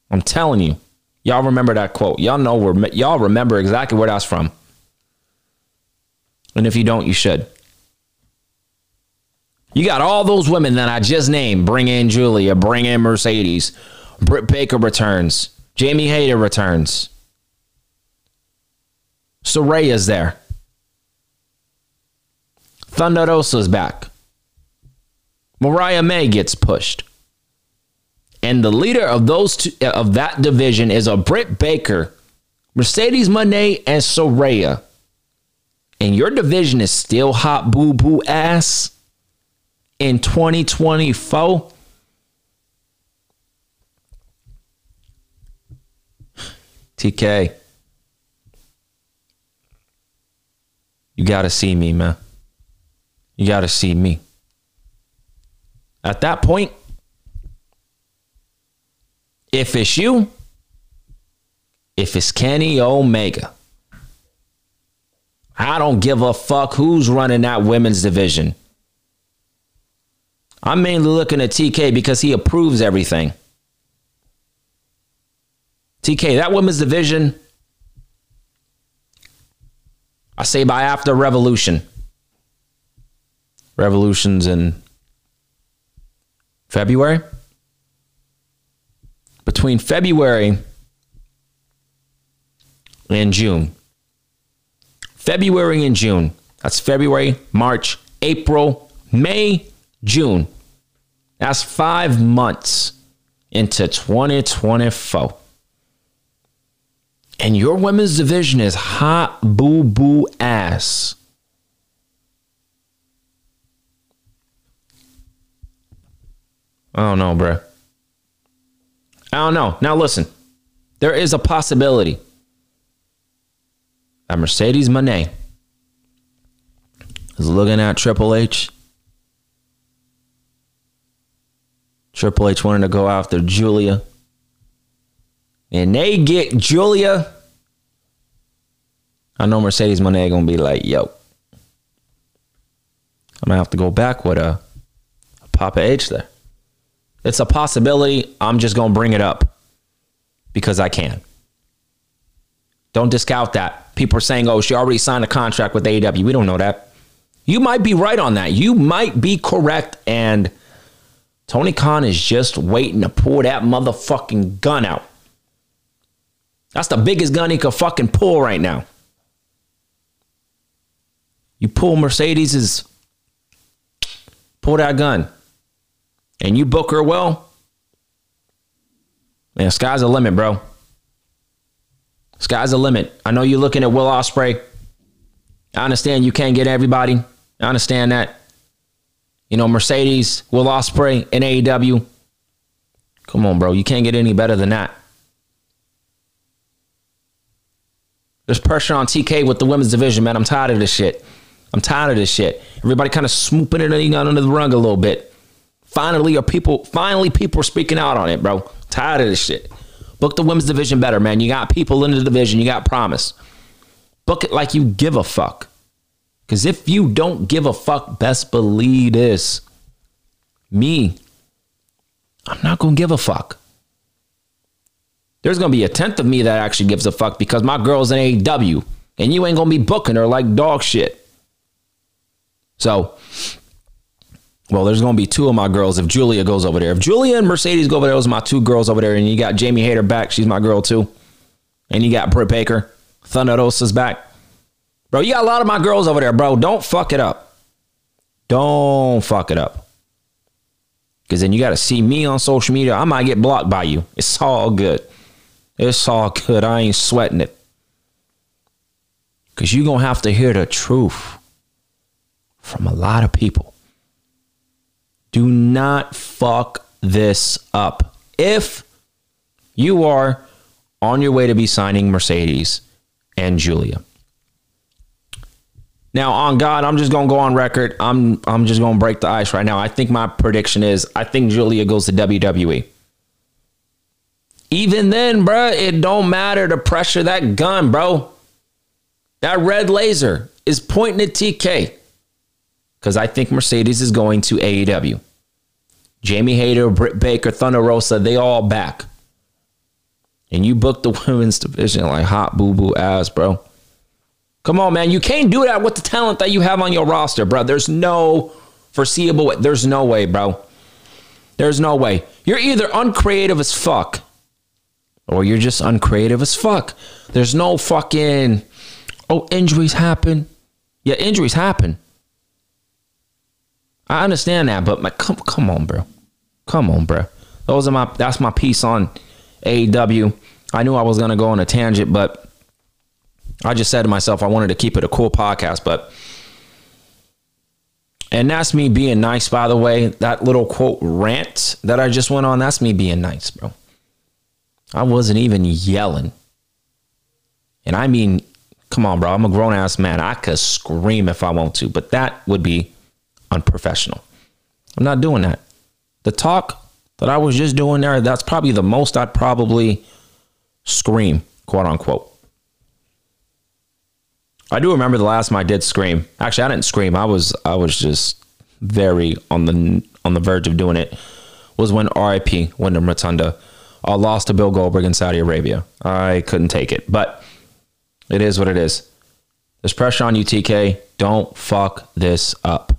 I'm 0.09 0.23
telling 0.23 0.61
you. 0.61 0.77
Y'all 1.21 1.43
remember 1.43 1.75
that 1.75 1.93
quote. 1.93 2.17
Y'all 2.17 2.39
know 2.39 2.55
where 2.55 2.87
y'all 2.87 3.19
remember 3.19 3.59
exactly 3.59 3.99
where 3.99 4.07
that's 4.07 4.25
from. 4.25 4.51
And 6.55 6.67
if 6.67 6.75
you 6.75 6.83
don't, 6.83 7.07
you 7.07 7.13
should. 7.13 7.47
You 9.73 9.85
got 9.85 10.01
all 10.01 10.23
those 10.23 10.49
women 10.49 10.75
that 10.75 10.89
I 10.89 10.99
just 10.99 11.29
named. 11.29 11.65
Bring 11.65 11.87
in 11.87 12.09
Giulia, 12.09 12.55
bring 12.55 12.85
in 12.85 13.01
Mercedes. 13.01 13.71
Britt 14.19 14.47
Baker 14.47 14.77
returns. 14.77 15.49
Jamie 15.75 16.07
Hayter 16.07 16.37
returns. 16.37 17.09
Saraya's 19.43 20.05
there. 20.07 20.37
Thunder 22.87 23.25
Rosa's 23.25 23.67
back. 23.67 24.07
Mariah 25.59 26.03
May 26.03 26.27
gets 26.27 26.55
pushed. 26.55 27.03
And 28.41 28.63
the 28.63 28.71
leader 28.71 29.05
of 29.05 29.27
those 29.27 29.57
two, 29.57 29.71
uh, 29.81 29.91
of 29.91 30.13
that 30.13 30.41
division 30.41 30.91
is 30.91 31.07
a 31.07 31.17
Britt 31.17 31.59
Baker, 31.59 32.13
Mercedes 32.73 33.29
Moné, 33.29 33.83
and 33.85 34.01
Saraya. 34.01 34.81
And 35.99 36.15
your 36.15 36.29
division 36.29 36.81
is 36.81 36.91
still 36.91 37.33
hot 37.33 37.71
boo 37.71 37.93
boo 37.93 38.21
ass 38.27 38.91
in 39.99 40.19
2024. 40.19 41.71
TK. 46.97 47.53
You 51.15 51.25
got 51.25 51.41
to 51.43 51.49
see 51.49 51.75
me, 51.75 51.93
man. 51.93 52.15
You 53.35 53.47
got 53.47 53.61
to 53.61 53.67
see 53.67 53.93
me. 53.93 54.19
At 56.03 56.21
that 56.21 56.41
point, 56.41 56.71
if 59.51 59.75
it's 59.75 59.97
you, 59.97 60.31
if 61.97 62.15
it's 62.15 62.31
Kenny 62.31 62.79
Omega, 62.79 63.53
I 65.59 65.77
don't 65.77 65.99
give 65.99 66.21
a 66.21 66.33
fuck 66.33 66.73
who's 66.75 67.09
running 67.09 67.41
that 67.41 67.63
women's 67.63 68.01
division. 68.01 68.55
I'm 70.63 70.81
mainly 70.81 71.09
looking 71.09 71.41
at 71.41 71.51
TK 71.51 71.93
because 71.93 72.21
he 72.21 72.31
approves 72.31 72.81
everything. 72.81 73.33
TK, 76.01 76.37
that 76.37 76.53
women's 76.53 76.79
division, 76.79 77.37
I 80.37 80.43
say 80.43 80.63
by 80.63 80.83
after 80.83 81.13
Revolution. 81.13 81.81
Revolution's 83.75 84.47
in 84.47 84.81
February. 86.69 87.19
Between 89.43 89.77
February 89.77 90.57
and 93.09 93.33
June. 93.33 93.75
February 95.29 95.85
and 95.85 95.95
June. 95.95 96.33
That's 96.63 96.79
February, 96.79 97.35
March, 97.51 97.99
April, 98.23 98.91
May, 99.11 99.63
June. 100.03 100.47
That's 101.37 101.61
five 101.61 102.19
months 102.19 102.93
into 103.51 103.87
2024. 103.87 105.37
And 107.39 107.55
your 107.55 107.75
women's 107.75 108.17
division 108.17 108.59
is 108.59 108.73
hot 108.73 109.39
boo 109.43 109.83
boo 109.83 110.25
ass. 110.39 111.13
I 116.95 117.01
don't 117.01 117.19
know, 117.19 117.35
bro. 117.35 117.59
I 119.31 119.37
don't 119.37 119.53
know. 119.53 119.77
Now 119.79 119.95
listen, 119.95 120.25
there 120.99 121.13
is 121.13 121.33
a 121.33 121.39
possibility 121.39 122.17
that 124.29 124.37
Mercedes 124.37 124.87
Moné 124.87 125.27
is 127.37 127.49
looking 127.49 127.79
at 127.79 127.97
Triple 127.97 128.35
H. 128.35 128.69
Triple 132.13 132.49
H 132.49 132.63
wanted 132.63 132.81
to 132.81 132.89
go 132.89 133.09
after 133.09 133.39
Giulia. 133.39 134.03
And 135.71 135.95
they 135.95 136.17
get 136.17 136.55
Giulia. 136.57 137.33
I 139.39 139.45
know 139.47 139.61
Mercedes 139.61 139.99
Moné 139.99 140.29
gonna 140.29 140.45
be 140.45 140.57
like, 140.57 140.85
yo. 140.85 141.11
I'm 143.41 143.47
gonna 143.47 143.57
have 143.57 143.69
to 143.71 143.77
go 143.77 143.89
back 143.89 144.25
with 144.25 144.37
a, 144.37 144.59
a 145.41 145.47
Papa 145.53 145.79
H 145.81 146.09
there. 146.09 146.27
It's 147.23 147.39
a 147.39 147.45
possibility. 147.45 148.35
I'm 148.39 148.59
just 148.59 148.75
to 148.91 148.93
bring 148.93 149.13
it 149.13 149.21
up 149.21 149.57
because 150.53 150.79
I 150.79 150.89
can. 150.89 151.21
Don't 152.93 153.09
discount 153.09 153.53
that. 153.53 153.95
People 153.95 154.17
are 154.17 154.21
saying, 154.21 154.47
oh, 154.47 154.61
she 154.61 154.73
already 154.73 154.97
signed 154.97 155.23
a 155.23 155.27
contract 155.27 155.73
with 155.73 155.85
AEW. 155.85 156.23
We 156.23 156.31
don't 156.31 156.45
know 156.45 156.57
that. 156.57 156.89
You 157.45 157.59
might 157.59 157.83
be 157.83 157.93
right 157.93 158.19
on 158.19 158.35
that. 158.35 158.51
You 158.51 158.75
might 158.75 159.19
be 159.19 159.37
correct. 159.37 159.97
And 160.07 160.51
Tony 161.47 161.71
Khan 161.73 162.03
is 162.03 162.19
just 162.19 162.57
waiting 162.57 163.01
to 163.01 163.09
pull 163.09 163.41
that 163.43 163.63
motherfucking 163.63 164.61
gun 164.61 164.85
out. 164.85 165.03
That's 166.73 166.87
the 166.87 166.97
biggest 166.97 167.33
gun 167.33 167.49
he 167.49 167.57
could 167.57 167.73
fucking 167.73 168.09
pull 168.09 168.41
right 168.41 168.61
now. 168.61 168.85
You 171.57 171.67
pull 171.67 171.95
Mercedes's, 171.95 172.87
pull 174.61 174.77
that 174.77 174.95
gun 174.95 175.27
and 176.41 176.57
you 176.57 176.65
book 176.65 176.91
her 176.91 177.03
well, 177.03 177.49
man, 179.55 179.71
sky's 179.71 180.01
the 180.01 180.07
limit, 180.07 180.35
bro. 180.35 180.61
Sky's 182.39 182.71
the 182.71 182.77
limit. 182.77 183.19
I 183.25 183.31
know 183.31 183.43
you're 183.43 183.59
looking 183.59 183.83
at 183.83 183.91
Will 183.91 184.07
Ospreay. 184.07 184.61
I 185.75 185.83
understand 185.83 186.25
you 186.25 186.31
can't 186.31 186.55
get 186.55 186.67
everybody. 186.67 187.21
I 187.59 187.67
understand 187.67 188.11
that. 188.11 188.35
You 189.49 189.57
know, 189.57 189.67
Mercedes, 189.67 190.43
Will 190.51 190.65
Ospreay, 190.65 191.27
and 191.31 191.43
AEW. 191.43 192.05
Come 193.27 193.45
on, 193.45 193.59
bro. 193.59 193.73
You 193.73 193.83
can't 193.83 194.03
get 194.03 194.15
any 194.15 194.33
better 194.33 194.55
than 194.55 194.69
that. 194.69 194.95
There's 198.45 198.59
pressure 198.59 198.95
on 198.95 199.05
TK 199.05 199.45
with 199.45 199.59
the 199.59 199.65
women's 199.65 199.91
division, 199.91 200.23
man. 200.23 200.35
I'm 200.35 200.43
tired 200.43 200.71
of 200.71 200.79
this 200.79 200.91
shit. 200.91 201.23
I'm 201.71 201.81
tired 201.81 202.11
of 202.11 202.17
this 202.17 202.31
shit. 202.31 202.63
Everybody 202.77 203.11
kind 203.11 203.25
of 203.25 203.31
swooping 203.31 203.81
it 203.81 203.91
under 204.15 204.41
the 204.41 204.47
rug 204.47 204.73
a 204.73 204.77
little 204.77 204.97
bit. 204.97 205.31
Finally, 205.85 206.37
are 206.37 206.43
people 206.43 206.85
finally 206.85 207.29
people 207.29 207.59
are 207.59 207.63
speaking 207.63 207.99
out 207.99 208.17
on 208.17 208.29
it, 208.29 208.41
bro. 208.41 208.67
Tired 208.89 209.21
of 209.21 209.27
this 209.27 209.43
shit. 209.43 209.71
Book 210.19 210.35
the 210.35 210.43
women's 210.43 210.65
division 210.65 210.99
better, 210.99 211.19
man. 211.19 211.39
You 211.39 211.47
got 211.47 211.69
people 211.69 212.03
in 212.03 212.11
the 212.11 212.23
division. 212.23 212.59
You 212.59 212.65
got 212.65 212.85
promise. 212.85 213.33
Book 214.25 214.43
it 214.43 214.51
like 214.51 214.73
you 214.73 214.85
give 214.85 215.15
a 215.15 215.23
fuck. 215.23 215.67
Because 216.45 216.65
if 216.65 216.89
you 216.89 217.09
don't 217.09 217.47
give 217.47 217.65
a 217.65 217.73
fuck, 217.73 218.19
best 218.19 218.51
believe 218.51 219.13
this. 219.13 219.61
Me, 220.71 221.15
I'm 222.47 222.59
not 222.63 222.79
going 222.79 222.95
to 222.95 222.99
give 222.99 223.11
a 223.11 223.17
fuck. 223.17 223.57
There's 225.41 225.57
going 225.57 225.71
to 225.71 225.77
be 225.77 225.83
a 225.83 225.89
tenth 225.89 226.19
of 226.19 226.25
me 226.25 226.41
that 226.41 226.59
actually 226.59 226.89
gives 226.89 227.05
a 227.05 227.11
fuck 227.11 227.39
because 227.39 227.63
my 227.63 227.81
girl's 227.81 228.11
in 228.11 228.17
AEW 228.17 228.83
and 229.17 229.33
you 229.33 229.45
ain't 229.45 229.55
going 229.55 229.69
to 229.69 229.77
be 229.77 229.83
booking 229.83 230.15
her 230.15 230.27
like 230.27 230.55
dog 230.55 230.83
shit. 230.83 231.25
So 232.77 233.17
well, 234.69 234.85
there's 234.85 235.01
going 235.01 235.15
to 235.15 235.21
be 235.21 235.25
two 235.25 235.49
of 235.49 235.55
my 235.55 235.67
girls 235.67 235.97
if 235.97 236.05
Giulia 236.07 236.43
goes 236.43 236.65
over 236.65 236.79
there. 236.79 236.91
If 236.91 236.99
Giulia 236.99 237.37
and 237.37 237.47
Mercedes 237.47 237.87
go 237.87 237.97
over 237.97 238.05
there, 238.05 238.15
those 238.15 238.27
are 238.27 238.29
my 238.29 238.39
two 238.39 238.61
girls 238.61 238.89
over 238.89 239.01
there. 239.01 239.15
And 239.15 239.27
you 239.27 239.37
got 239.37 239.55
Jamie 239.55 239.81
Hayter 239.81 240.03
back. 240.03 240.31
She's 240.31 240.45
my 240.45 240.59
girl 240.59 240.81
too. 240.81 241.07
And 241.89 242.03
you 242.03 242.11
got 242.11 242.29
Britt 242.29 242.49
Baker. 242.49 242.91
Thunder 243.23 243.57
Rosa's 243.57 243.91
back. 243.91 244.27
Bro, 245.11 245.21
you 245.21 245.33
got 245.33 245.43
a 245.43 245.47
lot 245.47 245.61
of 245.61 245.67
my 245.67 245.79
girls 245.79 246.07
over 246.07 246.19
there, 246.19 246.33
bro. 246.33 246.55
Don't 246.55 246.85
fuck 246.85 247.13
it 247.13 247.19
up. 247.19 247.57
Don't 248.47 249.23
fuck 249.23 249.49
it 249.49 249.57
up. 249.57 249.87
Because 251.23 251.41
then 251.41 251.53
you 251.53 251.59
got 251.59 251.69
to 251.71 251.77
see 251.77 252.01
me 252.01 252.25
on 252.25 252.39
social 252.39 252.73
media. 252.73 252.93
I 252.93 253.05
might 253.05 253.25
get 253.25 253.41
blocked 253.41 253.69
by 253.69 253.83
you. 253.83 254.05
It's 254.15 254.39
all 254.41 254.71
good. 254.71 255.01
It's 255.77 256.07
all 256.07 256.29
good. 256.29 256.63
I 256.63 256.81
ain't 256.81 256.95
sweating 256.95 257.41
it. 257.41 257.55
Because 259.51 259.73
you're 259.73 259.85
going 259.85 259.99
to 259.99 260.05
have 260.05 260.21
to 260.23 260.31
hear 260.31 260.53
the 260.53 260.65
truth 260.65 261.37
from 262.61 262.87
a 262.87 262.93
lot 262.93 263.23
of 263.23 263.31
people. 263.31 263.68
Do 265.31 265.47
not 265.47 266.15
fuck 266.15 266.85
this 267.01 267.59
up. 267.73 268.15
If 268.37 268.83
you 269.75 270.03
are 270.03 270.45
on 271.01 271.21
your 271.21 271.31
way 271.31 271.47
to 271.47 271.55
be 271.55 271.67
signing 271.67 272.11
Mercedes 272.11 272.81
and 273.37 273.57
Giulia. 273.57 274.01
Now, 276.13 276.31
on 276.31 276.57
God, 276.57 276.83
I'm 276.83 276.97
just 276.97 277.11
gonna 277.11 277.27
go 277.27 277.37
on 277.37 277.53
record. 277.53 277.95
I'm 277.99 278.41
I'm 278.47 278.65
just 278.65 278.79
gonna 278.79 278.97
break 278.97 279.21
the 279.21 279.27
ice 279.27 279.53
right 279.53 279.65
now. 279.65 279.77
I 279.77 279.87
think 279.87 280.09
my 280.09 280.27
prediction 280.27 280.83
is 280.83 281.07
I 281.15 281.23
think 281.23 281.51
Giulia 281.51 281.85
goes 281.85 282.05
to 282.07 282.11
WWE. 282.11 282.85
Even 284.71 285.09
then, 285.09 285.45
bruh, 285.45 285.71
it 285.71 286.01
don't 286.01 286.29
matter 286.29 286.67
to 286.67 286.77
pressure 286.77 287.23
that 287.23 287.55
gun, 287.55 287.91
bro. 287.91 288.31
That 289.41 289.59
red 289.59 289.89
laser 289.89 290.49
is 290.65 290.79
pointing 290.79 291.21
at 291.27 291.33
TK. 291.33 291.93
Because 292.99 293.17
I 293.17 293.27
think 293.27 293.51
Mercedes 293.51 294.01
is 294.01 294.11
going 294.11 294.41
to 294.41 294.55
AEW. 294.55 295.19
Jamie 296.21 296.55
Hayter, 296.55 296.89
Britt 296.89 297.19
Baker, 297.19 297.51
Thunder 297.51 297.81
Rosa, 297.81 298.19
they 298.19 298.35
all 298.35 298.61
back. 298.67 299.05
And 300.51 300.65
you 300.65 300.75
booked 300.75 301.03
the 301.03 301.11
women's 301.27 301.59
division 301.59 302.05
like 302.05 302.25
hot 302.25 302.57
boo 302.57 302.73
boo 302.73 302.93
ass, 302.95 303.29
bro. 303.29 303.63
Come 304.63 304.79
on, 304.79 304.93
man. 304.93 305.09
You 305.11 305.19
can't 305.19 305.49
do 305.49 305.63
that 305.63 305.81
with 305.81 305.95
the 305.95 306.01
talent 306.01 306.39
that 306.39 306.51
you 306.51 306.61
have 306.61 306.81
on 306.81 306.91
your 306.91 307.05
roster, 307.05 307.45
bro. 307.45 307.63
There's 307.63 307.87
no 307.87 308.51
foreseeable 308.91 309.45
way. 309.45 309.55
There's 309.55 309.87
no 309.87 310.03
way, 310.03 310.25
bro. 310.25 310.61
There's 311.57 311.79
no 311.79 311.95
way. 311.95 312.23
You're 312.45 312.59
either 312.59 312.89
uncreative 312.93 313.59
as 313.59 313.73
fuck 313.73 314.21
or 315.27 315.43
you're 315.43 315.57
just 315.57 315.81
uncreative 315.81 316.41
as 316.41 316.55
fuck. 316.55 316.93
There's 317.31 317.53
no 317.53 317.77
fucking, 317.77 318.63
oh, 319.29 319.47
injuries 319.51 319.93
happen. 319.93 320.47
Yeah, 321.03 321.15
injuries 321.15 321.53
happen. 321.53 321.97
I 324.09 324.23
understand 324.23 324.69
that, 324.69 324.85
but 324.85 325.01
my, 325.01 325.11
come, 325.11 325.35
come 325.35 325.69
on, 325.69 325.85
bro. 325.85 326.05
Come 326.65 326.89
on, 326.89 327.05
bro. 327.05 327.25
Those 327.67 327.87
are 327.87 327.91
my, 327.91 328.05
that's 328.17 328.39
my 328.39 328.49
piece 328.49 328.83
on 328.83 329.09
AEW. 329.65 330.33
I 330.73 330.83
knew 330.83 330.95
I 330.95 331.03
was 331.03 331.19
to 331.19 331.35
go 331.35 331.49
on 331.49 331.59
a 331.59 331.65
tangent, 331.65 332.11
but 332.11 332.49
I 333.63 333.73
just 333.73 333.91
said 333.91 334.03
to 334.03 334.07
myself, 334.07 334.41
I 334.41 334.47
wanted 334.47 334.69
to 334.69 334.75
keep 334.75 334.97
it 334.97 335.03
a 335.03 335.07
cool 335.07 335.29
podcast, 335.29 335.83
but, 335.83 336.11
and 338.31 338.49
that's 338.49 338.73
me 338.73 338.89
being 338.89 339.19
nice, 339.21 339.49
by 339.49 339.67
the 339.67 339.77
way. 339.77 340.07
That 340.07 340.43
little 340.43 340.65
quote 340.65 340.99
rant 341.01 341.75
that 341.83 341.99
I 341.99 342.09
just 342.09 342.31
went 342.31 342.45
on, 342.45 342.59
that's 342.59 342.81
me 342.81 342.93
being 342.93 343.21
nice, 343.21 343.51
bro. 343.51 343.73
I 344.93 345.03
wasn't 345.03 345.39
even 345.39 345.65
yelling. 345.65 346.31
And 347.85 347.95
I 347.95 348.07
mean, 348.07 348.41
come 348.89 349.05
on, 349.05 349.19
bro. 349.19 349.33
I'm 349.33 349.45
a 349.45 349.49
grown 349.49 349.73
ass 349.73 349.99
man. 349.99 350.19
I 350.19 350.33
could 350.33 350.59
scream 350.59 351.29
if 351.29 351.43
I 351.43 351.51
want 351.51 351.75
to, 351.75 351.89
but 351.89 352.11
that 352.11 352.47
would 352.47 352.63
be 352.63 352.91
unprofessional. 353.51 354.23
I'm 354.97 355.03
not 355.03 355.21
doing 355.21 355.43
that. 355.43 355.59
The 356.23 356.31
talk 356.31 356.89
that 357.17 357.29
I 357.29 357.37
was 357.37 357.55
just 357.55 357.75
doing 357.75 358.01
there, 358.01 358.21
that's 358.21 358.43
probably 358.43 358.71
the 358.71 358.83
most 358.83 359.17
I'd 359.17 359.33
probably 359.33 360.03
scream, 360.83 361.43
quote 361.65 361.85
unquote. 361.85 362.29
I 364.71 364.79
do 364.79 364.91
remember 364.91 365.17
the 365.17 365.23
last 365.23 365.49
time 365.49 365.57
I 365.57 365.63
did 365.63 365.83
scream. 365.83 366.27
Actually, 366.39 366.65
I 366.65 366.67
didn't 366.69 366.85
scream. 366.85 367.15
I 367.15 367.25
was 367.25 367.55
I 367.65 367.75
was 367.75 367.97
just 367.97 368.43
very 368.81 369.35
on 369.49 369.65
the 369.65 370.03
on 370.23 370.33
the 370.33 370.39
verge 370.39 370.67
of 370.67 370.77
doing 370.77 370.95
it. 370.95 371.17
Was 371.77 371.91
when 371.93 372.09
RIP 372.15 372.77
Wyndham 372.77 373.07
Rotunda 373.07 373.57
uh, 374.07 374.17
lost 374.17 374.47
to 374.47 374.53
Bill 374.53 374.71
Goldberg 374.71 375.05
in 375.05 375.13
Saudi 375.13 375.39
Arabia. 375.39 375.85
I 376.03 376.43
couldn't 376.45 376.67
take 376.67 376.91
it, 376.91 377.09
but 377.11 377.43
it 378.29 378.41
is 378.41 378.59
what 378.59 378.67
it 378.67 378.77
is. 378.77 379.09
There's 379.81 379.93
pressure 379.93 380.25
on 380.25 380.35
you, 380.35 380.43
TK. 380.43 380.99
Don't 381.17 381.55
fuck 381.57 382.13
this 382.15 382.53
up. 382.63 382.93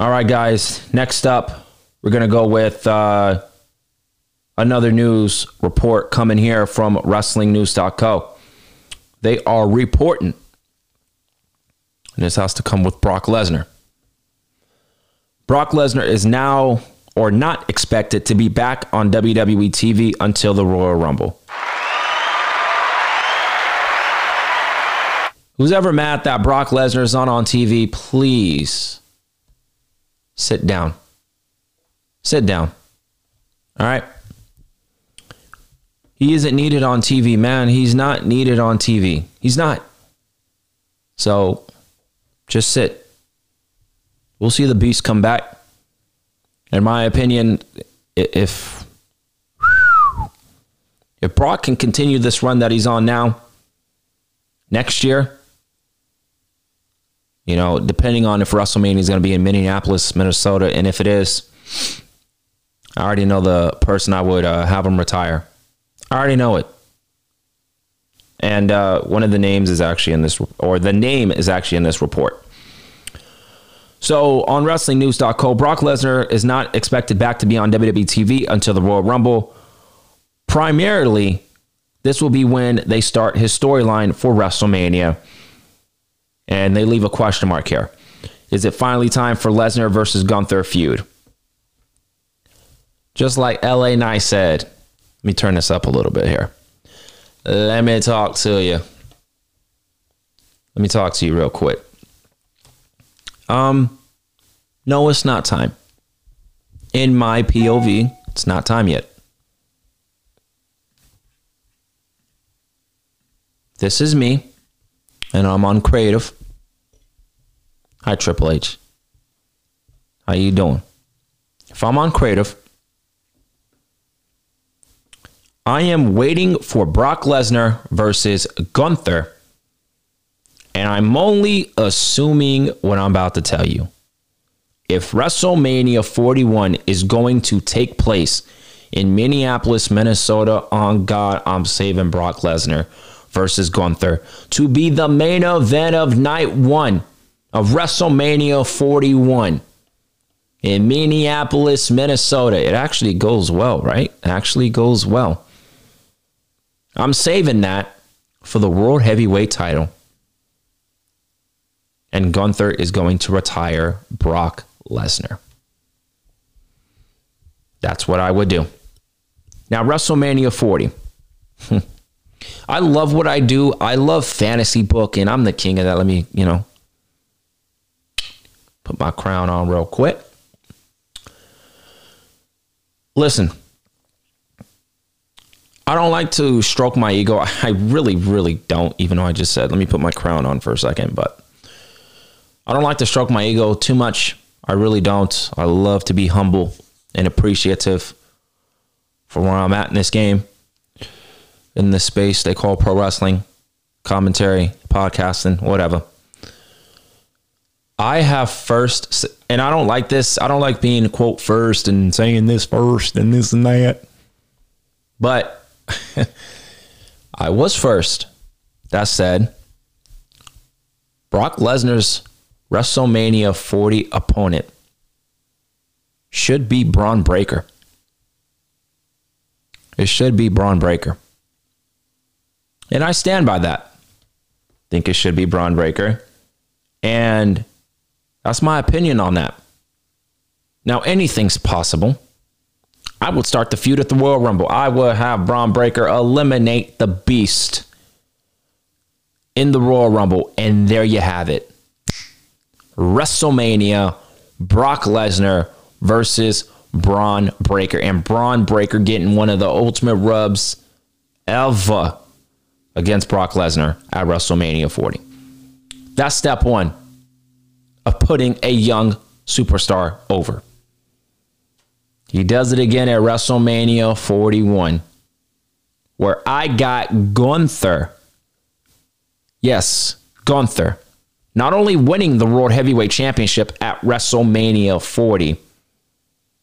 All 0.00 0.08
right, 0.08 0.26
guys. 0.26 0.90
Next 0.94 1.26
up, 1.26 1.66
we're 2.00 2.10
gonna 2.10 2.26
go 2.26 2.46
with 2.46 2.86
uh, 2.86 3.42
another 4.56 4.90
news 4.92 5.46
report 5.60 6.10
coming 6.10 6.38
here 6.38 6.66
from 6.66 6.96
WrestlingNews.co. 6.96 8.34
They 9.20 9.44
are 9.44 9.68
reporting, 9.68 10.32
and 12.16 12.24
this 12.24 12.36
has 12.36 12.54
to 12.54 12.62
come 12.62 12.82
with 12.82 12.98
Brock 13.02 13.26
Lesnar. 13.26 13.66
Brock 15.46 15.72
Lesnar 15.72 16.06
is 16.06 16.24
now 16.24 16.80
or 17.14 17.30
not 17.30 17.68
expected 17.68 18.24
to 18.24 18.34
be 18.34 18.48
back 18.48 18.88
on 18.94 19.10
WWE 19.10 19.68
TV 19.68 20.14
until 20.18 20.54
the 20.54 20.64
Royal 20.64 20.94
Rumble. 20.94 21.38
Who's 25.58 25.72
ever 25.72 25.92
mad 25.92 26.24
that 26.24 26.42
Brock 26.42 26.68
Lesnar 26.68 27.02
is 27.02 27.14
on 27.14 27.28
on 27.28 27.44
TV, 27.44 27.92
please 27.92 28.99
sit 30.40 30.66
down. 30.66 30.94
Sit 32.22 32.46
down. 32.46 32.72
All 33.78 33.86
right. 33.86 34.04
He 36.14 36.34
isn't 36.34 36.54
needed 36.54 36.82
on 36.82 37.00
TV, 37.00 37.38
man. 37.38 37.68
He's 37.68 37.94
not 37.94 38.26
needed 38.26 38.58
on 38.58 38.78
TV. 38.78 39.24
He's 39.40 39.56
not. 39.56 39.82
So 41.16 41.64
just 42.46 42.70
sit. 42.70 43.06
We'll 44.38 44.50
see 44.50 44.64
the 44.64 44.74
beast 44.74 45.04
come 45.04 45.22
back. 45.22 45.58
In 46.72 46.84
my 46.84 47.04
opinion, 47.04 47.60
if 48.16 48.86
if 51.22 51.34
Brock 51.34 51.64
can 51.64 51.76
continue 51.76 52.18
this 52.18 52.42
run 52.42 52.60
that 52.60 52.70
he's 52.70 52.86
on 52.86 53.04
now 53.04 53.40
next 54.70 55.04
year, 55.04 55.39
you 57.50 57.56
know, 57.56 57.78
depending 57.80 58.24
on 58.24 58.40
if 58.40 58.52
WrestleMania 58.52 58.98
is 58.98 59.08
going 59.08 59.20
to 59.20 59.22
be 59.22 59.34
in 59.34 59.42
Minneapolis, 59.42 60.14
Minnesota, 60.14 60.72
and 60.74 60.86
if 60.86 61.00
it 61.00 61.06
is, 61.06 61.50
I 62.96 63.02
already 63.02 63.24
know 63.24 63.40
the 63.40 63.72
person 63.80 64.12
I 64.12 64.22
would 64.22 64.44
uh, 64.44 64.64
have 64.66 64.86
him 64.86 64.98
retire. 64.98 65.46
I 66.10 66.18
already 66.18 66.36
know 66.36 66.56
it. 66.56 66.66
And 68.40 68.70
uh, 68.70 69.02
one 69.02 69.22
of 69.22 69.30
the 69.30 69.38
names 69.38 69.68
is 69.68 69.80
actually 69.80 70.14
in 70.14 70.22
this, 70.22 70.40
or 70.58 70.78
the 70.78 70.92
name 70.92 71.30
is 71.30 71.48
actually 71.48 71.76
in 71.76 71.82
this 71.82 72.00
report. 72.00 72.44
So 74.00 74.44
on 74.44 74.64
WrestlingNews.co, 74.64 75.54
Brock 75.54 75.80
Lesnar 75.80 76.30
is 76.30 76.44
not 76.44 76.74
expected 76.74 77.18
back 77.18 77.38
to 77.40 77.46
be 77.46 77.58
on 77.58 77.70
WWE 77.70 78.06
TV 78.06 78.46
until 78.48 78.72
the 78.72 78.80
Royal 78.80 79.02
Rumble. 79.02 79.54
Primarily, 80.46 81.42
this 82.02 82.22
will 82.22 82.30
be 82.30 82.44
when 82.44 82.82
they 82.86 83.02
start 83.02 83.36
his 83.36 83.56
storyline 83.56 84.14
for 84.14 84.32
WrestleMania. 84.32 85.18
And 86.50 86.76
they 86.76 86.84
leave 86.84 87.04
a 87.04 87.08
question 87.08 87.48
mark 87.48 87.68
here. 87.68 87.90
Is 88.50 88.64
it 88.64 88.74
finally 88.74 89.08
time 89.08 89.36
for 89.36 89.50
Lesnar 89.50 89.90
versus 89.90 90.24
Gunther 90.24 90.64
feud? 90.64 91.06
Just 93.14 93.38
like 93.38 93.62
LA 93.62 93.94
Knight 93.94 94.18
said, 94.18 94.64
let 94.64 95.24
me 95.24 95.32
turn 95.32 95.54
this 95.54 95.70
up 95.70 95.86
a 95.86 95.90
little 95.90 96.12
bit 96.12 96.26
here. 96.26 96.50
Let 97.44 97.84
me 97.84 98.00
talk 98.00 98.34
to 98.36 98.62
you. 98.62 98.80
Let 100.74 100.82
me 100.82 100.88
talk 100.88 101.14
to 101.14 101.26
you 101.26 101.36
real 101.36 101.50
quick. 101.50 101.78
Um, 103.48 103.98
no, 104.86 105.08
it's 105.08 105.24
not 105.24 105.44
time. 105.44 105.76
In 106.92 107.16
my 107.16 107.42
POV, 107.42 108.16
it's 108.28 108.46
not 108.46 108.66
time 108.66 108.88
yet. 108.88 109.06
This 113.78 114.00
is 114.00 114.14
me, 114.14 114.49
and 115.32 115.46
I'm 115.46 115.64
on 115.64 115.80
creative. 115.80 116.32
Hi, 118.02 118.14
Triple 118.14 118.50
H. 118.50 118.78
How 120.26 120.34
you 120.34 120.50
doing? 120.50 120.82
If 121.68 121.84
I'm 121.84 121.98
on 121.98 122.12
creative, 122.12 122.56
I 125.66 125.82
am 125.82 126.14
waiting 126.14 126.58
for 126.58 126.86
Brock 126.86 127.22
Lesnar 127.22 127.88
versus 127.90 128.46
Gunther 128.72 129.32
and 130.74 130.88
I'm 130.88 131.16
only 131.16 131.72
assuming 131.76 132.68
what 132.80 132.98
I'm 132.98 133.10
about 133.10 133.34
to 133.34 133.42
tell 133.42 133.66
you. 133.66 133.88
If 134.88 135.12
WrestleMania 135.12 136.04
41 136.04 136.76
is 136.86 137.02
going 137.02 137.42
to 137.42 137.60
take 137.60 137.98
place 137.98 138.42
in 138.90 139.14
Minneapolis, 139.14 139.90
Minnesota, 139.90 140.64
on 140.72 141.04
God, 141.04 141.42
I'm 141.46 141.64
saving 141.64 142.10
Brock 142.10 142.38
Lesnar 142.38 142.86
versus 143.30 143.70
Gunther 143.70 144.22
to 144.50 144.68
be 144.68 144.90
the 144.90 145.08
main 145.08 145.42
event 145.42 145.96
of 145.96 146.18
night 146.18 146.52
one 146.52 147.02
of 147.52 147.68
WrestleMania 147.68 148.66
41 148.66 149.60
in 150.62 150.88
Minneapolis, 150.88 151.90
Minnesota. 151.90 152.64
It 152.64 152.74
actually 152.74 153.14
goes 153.14 153.50
well, 153.50 153.80
right? 153.80 154.10
It 154.10 154.28
actually 154.28 154.70
goes 154.70 155.06
well. 155.06 155.44
I'm 156.96 157.12
saving 157.12 157.62
that 157.62 157.96
for 158.42 158.58
the 158.58 158.70
World 158.70 159.02
Heavyweight 159.02 159.50
title 159.50 159.88
and 162.12 162.32
Gunther 162.32 162.70
is 162.72 162.90
going 162.90 163.18
to 163.20 163.32
retire 163.32 164.00
Brock 164.10 164.64
Lesnar. 164.88 165.38
That's 167.80 168.06
what 168.06 168.20
I 168.20 168.30
would 168.30 168.48
do. 168.48 168.66
Now, 169.70 169.84
WrestleMania 169.84 170.52
40. 170.52 170.90
I 172.68 172.78
love 172.78 173.12
what 173.12 173.26
I 173.26 173.40
do. 173.40 173.72
I 173.80 173.96
love 173.96 174.26
fantasy 174.26 174.82
book, 174.82 175.16
and 175.16 175.28
I'm 175.28 175.44
the 175.44 175.52
king 175.52 175.78
of 175.78 175.84
that. 175.84 175.96
Let 175.96 176.06
me, 176.06 176.26
you 176.32 176.44
know, 176.44 176.64
put 178.84 178.98
my 178.98 179.10
crown 179.10 179.50
on 179.50 179.68
real 179.68 179.86
quick. 179.86 180.18
listen, 183.16 183.50
I 185.86 185.94
don't 185.94 186.10
like 186.10 186.30
to 186.32 186.62
stroke 186.62 186.96
my 186.96 187.12
ego. 187.12 187.38
I 187.62 187.70
really, 187.76 188.16
really 188.16 188.54
don't, 188.54 188.94
even 188.98 189.16
though 189.16 189.26
I 189.26 189.32
just 189.32 189.52
said, 189.52 189.70
let 189.70 189.78
me 189.78 189.86
put 189.86 190.00
my 190.00 190.10
crown 190.12 190.46
on 190.46 190.60
for 190.60 190.72
a 190.72 190.78
second, 190.78 191.14
but 191.14 191.44
I 192.66 192.72
don't 192.72 192.82
like 192.82 192.98
to 192.98 193.06
stroke 193.06 193.30
my 193.30 193.44
ego 193.44 193.74
too 193.74 193.94
much. 193.94 194.36
I 194.64 194.74
really 194.74 195.00
don't. 195.00 195.50
I 195.56 195.64
love 195.64 196.04
to 196.04 196.14
be 196.14 196.28
humble 196.28 196.74
and 197.14 197.26
appreciative 197.26 198.14
for 199.26 199.42
where 199.42 199.50
I'm 199.50 199.72
at 199.72 199.88
in 199.88 199.94
this 199.94 200.10
game, 200.10 200.44
in 201.80 201.90
this 201.90 202.04
space 202.04 202.42
they 202.42 202.54
call 202.54 202.76
pro 202.76 202.98
wrestling, 202.98 203.42
commentary, 204.04 204.72
podcasting, 204.88 205.60
whatever. 205.60 206.04
I 207.98 208.22
have 208.22 208.50
first, 208.50 209.26
and 209.50 209.60
I 209.60 209.68
don't 209.68 209.86
like 209.86 210.08
this. 210.08 210.38
I 210.40 210.48
don't 210.48 210.60
like 210.60 210.80
being 210.80 211.10
quote 211.10 211.40
first 211.40 211.86
and 211.86 212.14
saying 212.14 212.46
this 212.46 212.64
first 212.64 213.16
and 213.16 213.34
this 213.34 213.52
and 213.52 213.66
that. 213.66 214.04
But 215.18 215.66
I 217.34 217.50
was 217.50 217.76
first. 217.76 218.26
That 218.90 219.04
said, 219.04 219.54
Brock 221.28 221.56
Lesnar's 221.56 222.22
WrestleMania 222.72 223.54
40 223.54 224.08
opponent 224.12 224.66
should 226.30 226.68
be 226.68 226.84
Bron 226.84 227.22
Breakker. 227.22 227.66
It 229.98 230.08
should 230.08 230.36
be 230.36 230.48
Bron 230.48 230.78
Breakker. 230.78 231.18
And 232.90 233.04
I 233.04 233.12
stand 233.12 233.46
by 233.46 233.58
that. 233.60 233.94
Think 234.90 235.08
it 235.08 235.14
should 235.14 235.36
be 235.36 235.44
Bron 235.44 235.74
Breakker. 235.74 236.22
And 237.02 237.64
that's 238.44 238.62
my 238.62 238.78
opinion 238.78 239.20
on 239.20 239.34
that. 239.34 239.54
Now, 240.84 241.00
anything's 241.00 241.56
possible. 241.56 242.20
I 243.20 243.30
would 243.30 243.46
start 243.46 243.70
the 243.70 243.76
feud 243.76 244.00
at 244.00 244.08
the 244.08 244.14
Royal 244.14 244.40
Rumble. 244.40 244.66
I 244.68 244.88
would 244.88 245.16
have 245.16 245.46
Bron 245.46 245.72
Breakker 245.72 246.06
eliminate 246.08 246.98
the 246.98 247.06
beast 247.06 247.84
in 249.54 249.72
the 249.72 249.80
Royal 249.80 250.08
Rumble. 250.08 250.52
And 250.56 250.88
there 250.88 251.04
you 251.04 251.20
have 251.20 251.48
it. 251.48 251.70
WrestleMania, 252.96 254.16
Brock 254.58 255.02
Lesnar 255.02 255.68
versus 256.00 256.64
Bron 256.92 257.50
Breakker. 257.60 258.00
And 258.00 258.24
Bron 258.24 258.64
Breakker 258.64 258.98
getting 258.98 259.36
one 259.36 259.50
of 259.50 259.58
the 259.58 259.68
ultimate 259.68 260.16
rubs 260.16 260.82
ever 261.46 262.16
against 262.94 263.28
Brock 263.28 263.52
Lesnar 263.52 263.96
at 264.12 264.26
WrestleMania 264.26 264.90
40. 264.90 265.20
That's 266.14 266.34
step 266.34 266.64
one 266.64 266.92
of 268.04 268.18
putting 268.18 268.58
a 268.62 268.70
young 268.70 269.16
superstar 269.46 270.18
over. 270.28 270.62
He 272.28 272.44
does 272.44 272.72
it 272.72 272.78
again 272.78 273.08
at 273.08 273.20
WrestleMania 273.20 274.16
41, 274.16 275.02
where 276.16 276.42
I 276.46 276.68
got 276.68 277.34
Gunther. 277.34 278.12
Yes, 279.60 280.16
Gunther. 280.44 280.98
Not 281.54 281.72
only 281.72 281.96
winning 281.96 282.38
the 282.38 282.46
World 282.46 282.70
Heavyweight 282.70 283.10
Championship 283.10 283.72
at 283.80 284.00
WrestleMania 284.02 285.02
40, 285.02 285.56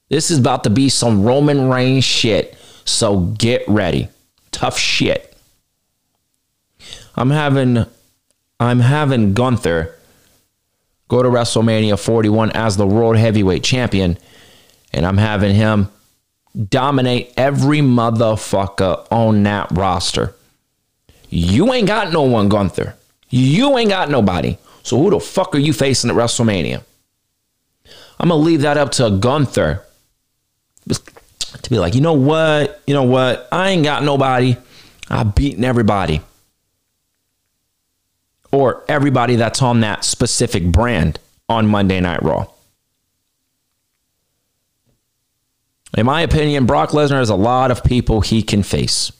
this 0.09 0.31
is 0.31 0.39
about 0.39 0.63
to 0.63 0.69
be 0.69 0.87
some 0.87 1.23
Roman 1.23 1.69
Reigns 1.69 2.05
shit. 2.05 2.57
So 2.85 3.19
get 3.19 3.67
ready. 3.67 4.07
Tough 4.51 4.77
shit. 4.77 5.36
I'm 7.17 7.31
having 7.31 7.85
I'm 8.59 8.79
having 8.79 9.33
Gunther 9.33 9.95
go 11.07 11.23
to 11.23 11.29
WrestleMania 11.29 11.99
41 11.99 12.51
as 12.51 12.77
the 12.77 12.85
World 12.85 13.17
Heavyweight 13.17 13.63
Champion, 13.63 14.17
and 14.93 15.05
I'm 15.05 15.17
having 15.17 15.55
him 15.55 15.89
dominate 16.69 17.33
every 17.35 17.79
motherfucker 17.79 19.07
on 19.11 19.43
that 19.43 19.71
roster. 19.71 20.35
You 21.29 21.73
ain't 21.73 21.87
got 21.87 22.13
no 22.13 22.23
one, 22.23 22.49
Gunther. 22.49 22.95
You 23.29 23.77
ain't 23.77 23.89
got 23.89 24.09
nobody. 24.09 24.57
So 24.83 24.97
who 24.97 25.09
the 25.09 25.19
fuck 25.19 25.55
are 25.55 25.59
you 25.59 25.73
facing 25.73 26.09
at 26.09 26.15
WrestleMania? 26.15 26.83
I'm 28.19 28.29
gonna 28.29 28.41
leave 28.41 28.61
that 28.61 28.77
up 28.77 28.91
to 28.93 29.09
Gunther 29.11 29.83
to 30.87 31.69
be 31.69 31.79
like, 31.79 31.95
you 31.95 32.01
know 32.01 32.13
what, 32.13 32.81
you 32.85 32.93
know 32.93 33.03
what, 33.03 33.47
I 33.51 33.71
ain't 33.71 33.83
got 33.83 34.03
nobody. 34.03 34.55
I've 35.09 35.33
beaten 35.35 35.63
everybody 35.63 36.21
or 38.51 38.83
everybody 38.87 39.35
that's 39.35 39.61
on 39.61 39.81
that 39.81 40.03
specific 40.03 40.65
brand 40.65 41.19
on 41.49 41.67
Monday 41.67 41.99
Night 41.99 42.23
Raw. 42.23 42.47
In 45.97 46.05
my 46.05 46.21
opinion, 46.21 46.65
Brock 46.65 46.89
Lesnar 46.91 47.19
has 47.19 47.29
a 47.29 47.35
lot 47.35 47.71
of 47.71 47.83
people 47.83 48.21
he 48.21 48.43
can 48.43 48.63
face 48.63 49.11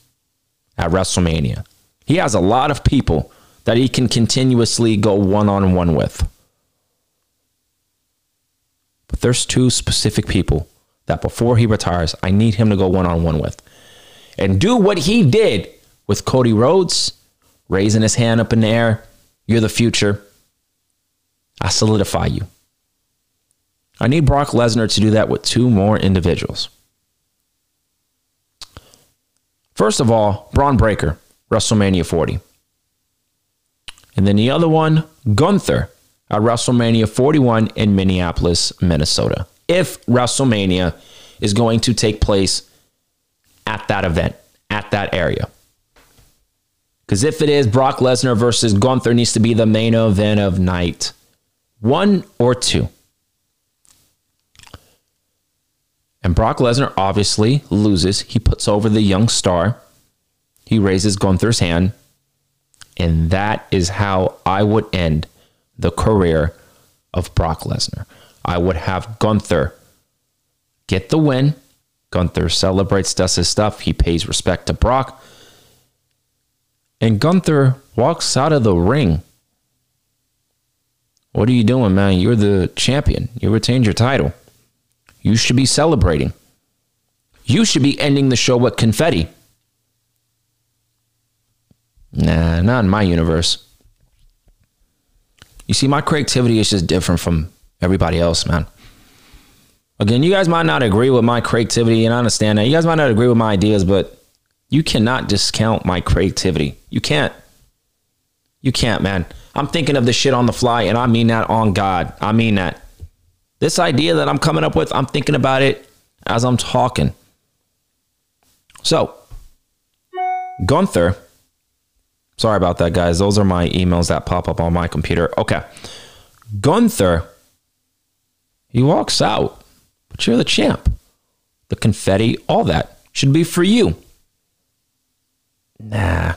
at 0.77 0.91
WrestleMania. 0.91 1.65
He 2.05 2.17
has 2.17 2.33
a 2.33 2.39
lot 2.39 2.71
of 2.71 2.83
people 2.83 3.31
that 3.65 3.77
he 3.77 3.89
can 3.89 4.07
continuously 4.07 4.95
go 4.95 5.13
one 5.13 5.49
on 5.49 5.73
one 5.73 5.95
with. 5.95 6.27
But 9.07 9.21
there's 9.21 9.45
two 9.45 9.69
specific 9.69 10.27
people 10.27 10.67
that 11.07 11.21
before 11.21 11.57
he 11.57 11.65
retires, 11.65 12.15
I 12.21 12.31
need 12.31 12.55
him 12.55 12.69
to 12.69 12.75
go 12.77 12.87
one 12.87 13.05
on 13.05 13.23
one 13.23 13.39
with. 13.39 13.61
And 14.37 14.61
do 14.61 14.75
what 14.75 14.99
he 14.99 15.23
did 15.29 15.69
with 16.05 16.25
Cody 16.25 16.53
Rhodes, 16.53 17.13
raising 17.69 18.03
his 18.03 18.15
hand 18.15 18.39
up 18.39 18.53
in 18.53 18.59
the 18.59 18.67
air, 18.67 19.03
you're 19.47 19.61
the 19.61 19.69
future. 19.69 20.21
I 21.59 21.69
solidify 21.69 22.27
you. 22.27 22.47
I 23.99 24.07
need 24.07 24.25
Brock 24.25 24.49
Lesnar 24.49 24.93
to 24.93 25.01
do 25.01 25.11
that 25.11 25.29
with 25.29 25.41
two 25.41 25.69
more 25.69 25.97
individuals. 25.97 26.69
First 29.73 29.99
of 29.99 30.11
all, 30.11 30.49
Bron 30.53 30.77
Breakker, 30.77 31.17
WrestleMania 31.49 32.05
40. 32.05 32.39
And 34.15 34.27
then 34.27 34.35
the 34.35 34.49
other 34.51 34.67
one, 34.67 35.03
Gunther 35.33 35.89
at 36.29 36.41
WrestleMania 36.41 37.07
41 37.07 37.67
in 37.75 37.95
Minneapolis, 37.95 38.73
Minnesota. 38.81 39.47
If 39.67 40.03
WrestleMania 40.05 40.95
is 41.39 41.53
going 41.53 41.79
to 41.81 41.93
take 41.93 42.21
place 42.21 42.69
at 43.65 43.87
that 43.87 44.05
event, 44.05 44.35
at 44.69 44.91
that 44.91 45.13
area. 45.13 45.49
Because 47.07 47.23
if 47.23 47.41
it 47.41 47.49
is 47.49 47.65
Brock 47.65 47.97
Lesnar 47.97 48.37
versus 48.37 48.73
Gunther 48.73 49.13
needs 49.13 49.31
to 49.33 49.39
be 49.39 49.53
the 49.53 49.65
main 49.65 49.95
event 49.95 50.39
of 50.39 50.59
night 50.59 51.13
one 51.79 52.23
or 52.37 52.55
two. 52.55 52.89
And 56.23 56.35
Brock 56.35 56.57
Lesnar 56.57 56.93
obviously 56.97 57.63
loses. 57.69 58.21
He 58.21 58.39
puts 58.39 58.67
over 58.67 58.89
the 58.89 59.01
young 59.01 59.29
star. 59.29 59.77
He 60.65 60.79
raises 60.79 61.15
Gunther's 61.15 61.59
hand. 61.59 61.93
And 62.97 63.29
that 63.29 63.67
is 63.71 63.89
how 63.89 64.35
I 64.45 64.63
would 64.63 64.85
end 64.93 65.27
the 65.77 65.91
career 65.91 66.55
of 67.13 67.33
Brock 67.35 67.61
Lesnar. 67.61 68.05
I 68.43 68.57
would 68.57 68.75
have 68.75 69.19
Gunther 69.19 69.75
get 70.87 71.09
the 71.09 71.17
win. 71.17 71.53
Gunther 72.09 72.49
celebrates, 72.49 73.13
does 73.13 73.35
his 73.35 73.47
stuff. 73.47 73.81
He 73.81 73.93
pays 73.93 74.27
respect 74.27 74.67
to 74.67 74.73
Brock. 74.73 75.23
And 76.99 77.19
Gunther 77.19 77.75
walks 77.95 78.35
out 78.35 78.53
of 78.53 78.63
the 78.63 78.75
ring. 78.75 79.21
What 81.31 81.47
are 81.49 81.53
you 81.53 81.63
doing, 81.63 81.93
man? 81.93 82.19
You're 82.19 82.35
the 82.35 82.71
champion. 82.75 83.29
You 83.39 83.51
retained 83.51 83.85
your 83.85 83.93
title. 83.93 84.33
You 85.21 85.35
should 85.35 85.55
be 85.55 85.65
celebrating. 85.65 86.33
You 87.45 87.65
should 87.65 87.83
be 87.83 87.99
ending 87.99 88.29
the 88.29 88.35
show 88.35 88.57
with 88.57 88.75
confetti. 88.75 89.29
Nah, 92.11 92.61
not 92.61 92.83
in 92.83 92.89
my 92.89 93.03
universe. 93.03 93.63
You 95.67 95.73
see, 95.73 95.87
my 95.87 96.01
creativity 96.01 96.59
is 96.59 96.69
just 96.69 96.87
different 96.87 97.21
from 97.21 97.51
everybody 97.81 98.19
else, 98.19 98.45
man. 98.45 98.65
Again, 99.99 100.23
you 100.23 100.31
guys 100.31 100.47
might 100.47 100.65
not 100.65 100.83
agree 100.83 101.09
with 101.09 101.23
my 101.23 101.41
creativity, 101.41 102.05
and 102.05 102.13
I 102.13 102.19
understand 102.19 102.57
that. 102.57 102.65
You 102.65 102.71
guys 102.71 102.85
might 102.85 102.95
not 102.95 103.11
agree 103.11 103.27
with 103.27 103.37
my 103.37 103.51
ideas, 103.51 103.83
but 103.83 104.17
you 104.69 104.83
cannot 104.83 105.27
discount 105.27 105.85
my 105.85 106.01
creativity. 106.01 106.76
You 106.89 107.01
can't. 107.01 107.33
You 108.61 108.71
can't, 108.71 109.01
man. 109.01 109.25
I'm 109.55 109.67
thinking 109.67 109.95
of 109.95 110.05
this 110.05 110.15
shit 110.15 110.33
on 110.33 110.45
the 110.45 110.53
fly, 110.53 110.83
and 110.83 110.97
I 110.97 111.07
mean 111.07 111.27
that 111.27 111.49
on 111.49 111.73
God. 111.73 112.13
I 112.21 112.31
mean 112.31 112.55
that. 112.55 112.81
This 113.59 113.79
idea 113.79 114.15
that 114.15 114.29
I'm 114.29 114.37
coming 114.37 114.63
up 114.63 114.75
with, 114.75 114.93
I'm 114.93 115.05
thinking 115.05 115.35
about 115.35 115.61
it 115.61 115.89
as 116.25 116.45
I'm 116.45 116.57
talking. 116.57 117.13
So, 118.83 119.15
Gunther, 120.65 121.17
sorry 122.37 122.57
about 122.57 122.77
that, 122.77 122.93
guys. 122.93 123.19
Those 123.19 123.37
are 123.37 123.45
my 123.45 123.69
emails 123.69 124.09
that 124.09 124.25
pop 124.25 124.47
up 124.47 124.59
on 124.59 124.73
my 124.73 124.87
computer. 124.87 125.33
Okay. 125.39 125.63
Gunther, 126.59 127.27
he 128.69 128.83
walks 128.83 129.21
out, 129.21 129.63
but 130.09 130.25
you're 130.25 130.37
the 130.37 130.43
champ. 130.43 130.91
The 131.69 131.75
confetti, 131.75 132.37
all 132.47 132.63
that 132.65 132.99
should 133.11 133.33
be 133.33 133.43
for 133.43 133.63
you. 133.63 133.95
Nah. 135.79 136.35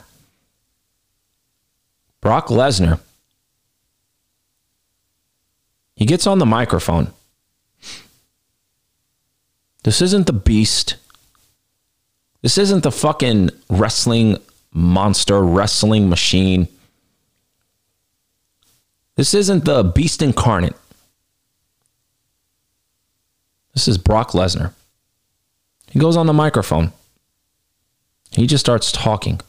Brock 2.20 2.48
Lesnar. 2.48 3.00
He 5.94 6.06
gets 6.06 6.26
on 6.26 6.38
the 6.38 6.46
microphone. 6.46 7.12
This 9.82 10.02
isn't 10.02 10.26
the 10.26 10.32
beast. 10.32 10.96
This 12.42 12.58
isn't 12.58 12.82
the 12.82 12.92
fucking 12.92 13.50
wrestling 13.68 14.38
monster, 14.72 15.42
wrestling 15.42 16.08
machine. 16.08 16.68
This 19.16 19.34
isn't 19.34 19.64
the 19.64 19.82
beast 19.82 20.22
incarnate. 20.22 20.76
This 23.74 23.88
is 23.88 23.98
Brock 23.98 24.30
Lesnar. 24.30 24.72
He 25.90 25.98
goes 25.98 26.16
on 26.16 26.26
the 26.26 26.32
microphone. 26.32 26.92
He 28.32 28.46
just 28.46 28.64
starts 28.64 28.92
talking 28.92 29.40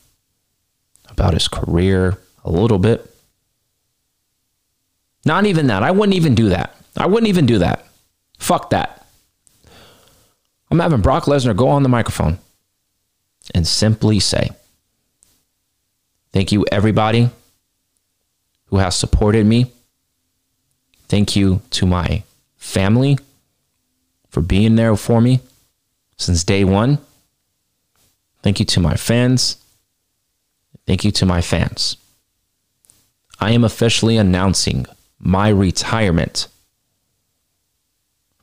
about 1.09 1.33
his 1.33 1.47
career 1.47 2.17
a 2.43 2.51
little 2.51 2.79
bit. 2.79 3.07
Not 5.25 5.45
even 5.45 5.67
that. 5.67 5.83
I 5.83 5.91
wouldn't 5.91 6.15
even 6.15 6.35
do 6.35 6.49
that. 6.49 6.75
I 6.97 7.05
wouldn't 7.05 7.29
even 7.29 7.45
do 7.45 7.59
that. 7.59 7.85
Fuck 8.37 8.71
that. 8.71 9.05
I'm 10.69 10.79
having 10.79 11.01
Brock 11.01 11.25
Lesnar 11.25 11.55
go 11.55 11.67
on 11.67 11.83
the 11.83 11.89
microphone 11.89 12.39
and 13.53 13.67
simply 13.67 14.19
say, 14.19 14.49
Thank 16.31 16.51
you, 16.53 16.65
everybody 16.71 17.29
who 18.67 18.77
has 18.77 18.95
supported 18.95 19.45
me. 19.45 19.71
Thank 21.09 21.35
you 21.35 21.61
to 21.71 21.85
my 21.85 22.23
family 22.55 23.17
for 24.29 24.39
being 24.39 24.77
there 24.77 24.95
for 24.95 25.19
me 25.19 25.41
since 26.15 26.45
day 26.45 26.63
one. 26.63 26.99
Thank 28.43 28.59
you 28.59 28.65
to 28.67 28.79
my 28.79 28.95
fans. 28.95 29.57
Thank 30.87 31.03
you 31.03 31.11
to 31.11 31.25
my 31.25 31.41
fans. 31.41 31.97
I 33.41 33.51
am 33.51 33.63
officially 33.63 34.17
announcing 34.17 34.85
my 35.19 35.49
retirement 35.49 36.47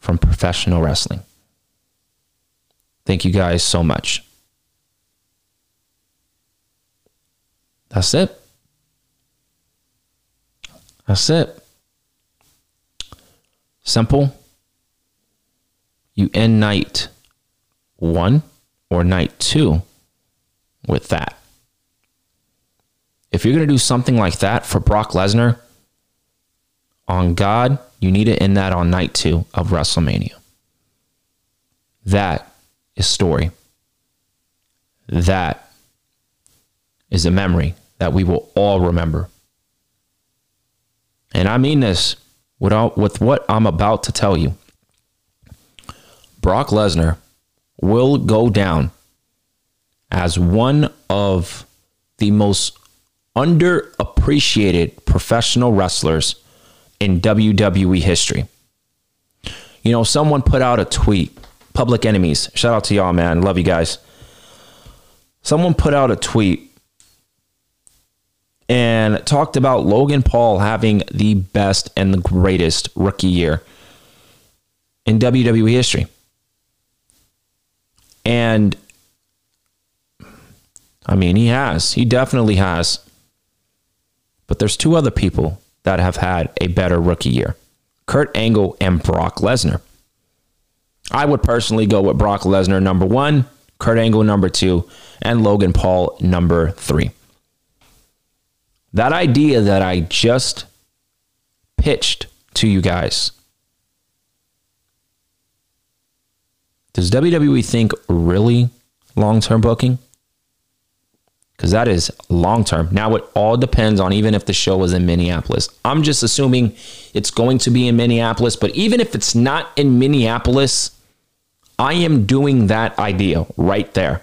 from 0.01 0.19
professional 0.19 0.83
wrestling. 0.83 1.21
Thank 3.07 3.25
you 3.25 3.31
guys 3.31 3.63
so 3.63 3.85
much. 3.85 4.25
That's 7.91 8.13
it. 8.13 8.39
That's 11.07 11.31
it. 11.31 11.65
Simple. 13.85 14.35
You 16.15 16.29
end 16.35 16.59
night 16.59 17.09
one 17.97 18.43
or 18.91 19.05
night 19.05 19.39
two 19.39 19.83
with 20.89 21.09
that. 21.09 21.38
If 23.31 23.45
you're 23.45 23.55
going 23.55 23.67
to 23.67 23.73
do 23.73 23.79
something 23.79 24.17
like 24.17 24.39
that 24.39 24.65
for 24.65 24.81
Brock 24.81 25.11
Lesnar, 25.11 25.59
on 27.07 27.35
God, 27.35 27.79
you 28.01 28.11
need 28.13 28.25
to 28.25 28.37
end 28.37 28.57
that 28.57 28.73
on 28.73 28.91
night 28.91 29.15
two 29.15 29.47
of 29.55 29.69
WrestleMania. 29.69 30.35
That 32.05 32.53
is 32.97 33.07
story. 33.07 33.51
That 35.09 35.71
is 37.11 37.25
a 37.25 37.31
memory 37.31 37.75
that 37.99 38.13
we 38.13 38.25
will 38.25 38.51
all 38.55 38.81
remember. 38.81 39.29
And 41.33 41.49
I 41.49 41.59
mean 41.59 41.81
this 41.81 42.17
without, 42.59 42.99
with 42.99 43.21
what 43.21 43.45
I'm 43.49 43.67
about 43.67 44.03
to 44.05 44.13
tell 44.13 44.37
you. 44.37 44.55
Brock 46.41 46.69
Lesnar 46.69 47.17
will 47.81 48.19
go 48.19 48.51
down 48.51 48.91
as 50.11 50.39
one 50.39 50.93
of 51.11 51.67
the 52.19 52.31
most 52.31 52.78
underappreciated 53.39 55.05
professional 55.05 55.73
wrestlers 55.73 56.43
in 56.99 57.21
WWE 57.21 58.01
history. 58.01 58.47
You 59.83 59.93
know, 59.93 60.03
someone 60.03 60.43
put 60.43 60.61
out 60.61 60.81
a 60.81 60.85
tweet, 60.85 61.39
Public 61.73 62.05
Enemies. 62.05 62.51
Shout 62.55 62.75
out 62.75 62.85
to 62.85 62.95
y'all, 62.97 63.13
man. 63.13 63.43
Love 63.43 63.57
you 63.57 63.63
guys. 63.63 63.99
Someone 65.43 65.73
put 65.73 65.95
out 65.95 66.11
a 66.11 66.17
tweet 66.17 66.77
and 68.69 69.25
talked 69.25 69.57
about 69.57 69.87
Logan 69.87 70.25
Paul 70.25 70.59
having 70.59 71.05
the 71.13 71.35
best 71.35 71.91
and 71.97 72.13
the 72.13 72.19
greatest 72.19 72.89
rookie 72.97 73.29
year 73.29 73.63
in 75.07 75.21
WWE 75.21 75.71
history. 75.71 76.09
And 78.25 78.77
I 81.07 81.15
mean, 81.15 81.37
he 81.37 81.47
has. 81.47 81.93
He 81.93 82.05
definitely 82.05 82.57
has. 82.57 83.08
But 84.49 84.59
there's 84.59 84.77
two 84.77 84.97
other 84.97 85.13
people 85.13 85.63
that 85.85 86.01
have 86.01 86.17
had 86.17 86.51
a 86.61 86.67
better 86.67 87.01
rookie 87.01 87.31
year 87.31 87.55
Kurt 88.07 88.37
Angle 88.37 88.77
and 88.81 89.01
Brock 89.01 89.37
Lesnar. 89.37 89.81
I 91.13 91.25
would 91.25 91.43
personally 91.43 91.87
go 91.87 92.03
with 92.03 92.19
Brock 92.19 92.43
Lesnar 92.43 92.83
number 92.83 93.07
one, 93.07 93.47
Kurt 93.79 93.99
Angle 93.99 94.25
number 94.25 94.49
two, 94.49 94.89
and 95.23 95.45
Logan 95.45 95.73
Paul 95.73 96.17
number 96.21 96.73
three. 96.73 97.11
That 98.93 99.13
idea 99.13 99.61
that 99.61 99.83
I 99.83 100.01
just 100.01 100.65
pitched 101.77 102.27
to 102.55 102.67
you 102.67 102.81
guys. 102.81 103.33
Does 106.95 107.11
WWE 107.11 107.65
think 107.65 107.93
really 108.09 108.71
long 109.15 109.41
term 109.41 109.61
booking? 109.61 109.99
Because 111.59 111.73
that 111.73 111.89
is 111.89 112.11
long 112.29 112.65
term. 112.65 112.89
Now 112.93 113.17
it 113.17 113.25
all 113.35 113.57
depends 113.57 113.99
on 113.99 114.13
even 114.13 114.33
if 114.33 114.47
the 114.47 114.53
show 114.53 114.81
is 114.85 114.93
in 114.93 115.05
Minneapolis. 115.07 115.69
I'm 115.85 116.05
just 116.05 116.23
assuming 116.23 116.77
it's 117.15 117.33
going 117.33 117.59
to 117.59 117.71
be 117.71 117.89
in 117.89 117.97
Minneapolis, 117.97 118.55
but 118.55 118.71
even 118.77 119.01
if 119.01 119.17
it's 119.17 119.35
not 119.35 119.73
in 119.77 119.99
Minneapolis, 119.99 120.93
I 121.77 121.95
am 121.95 122.27
doing 122.27 122.69
that 122.69 122.97
idea 123.01 123.45
right 123.57 123.93
there. 123.95 124.23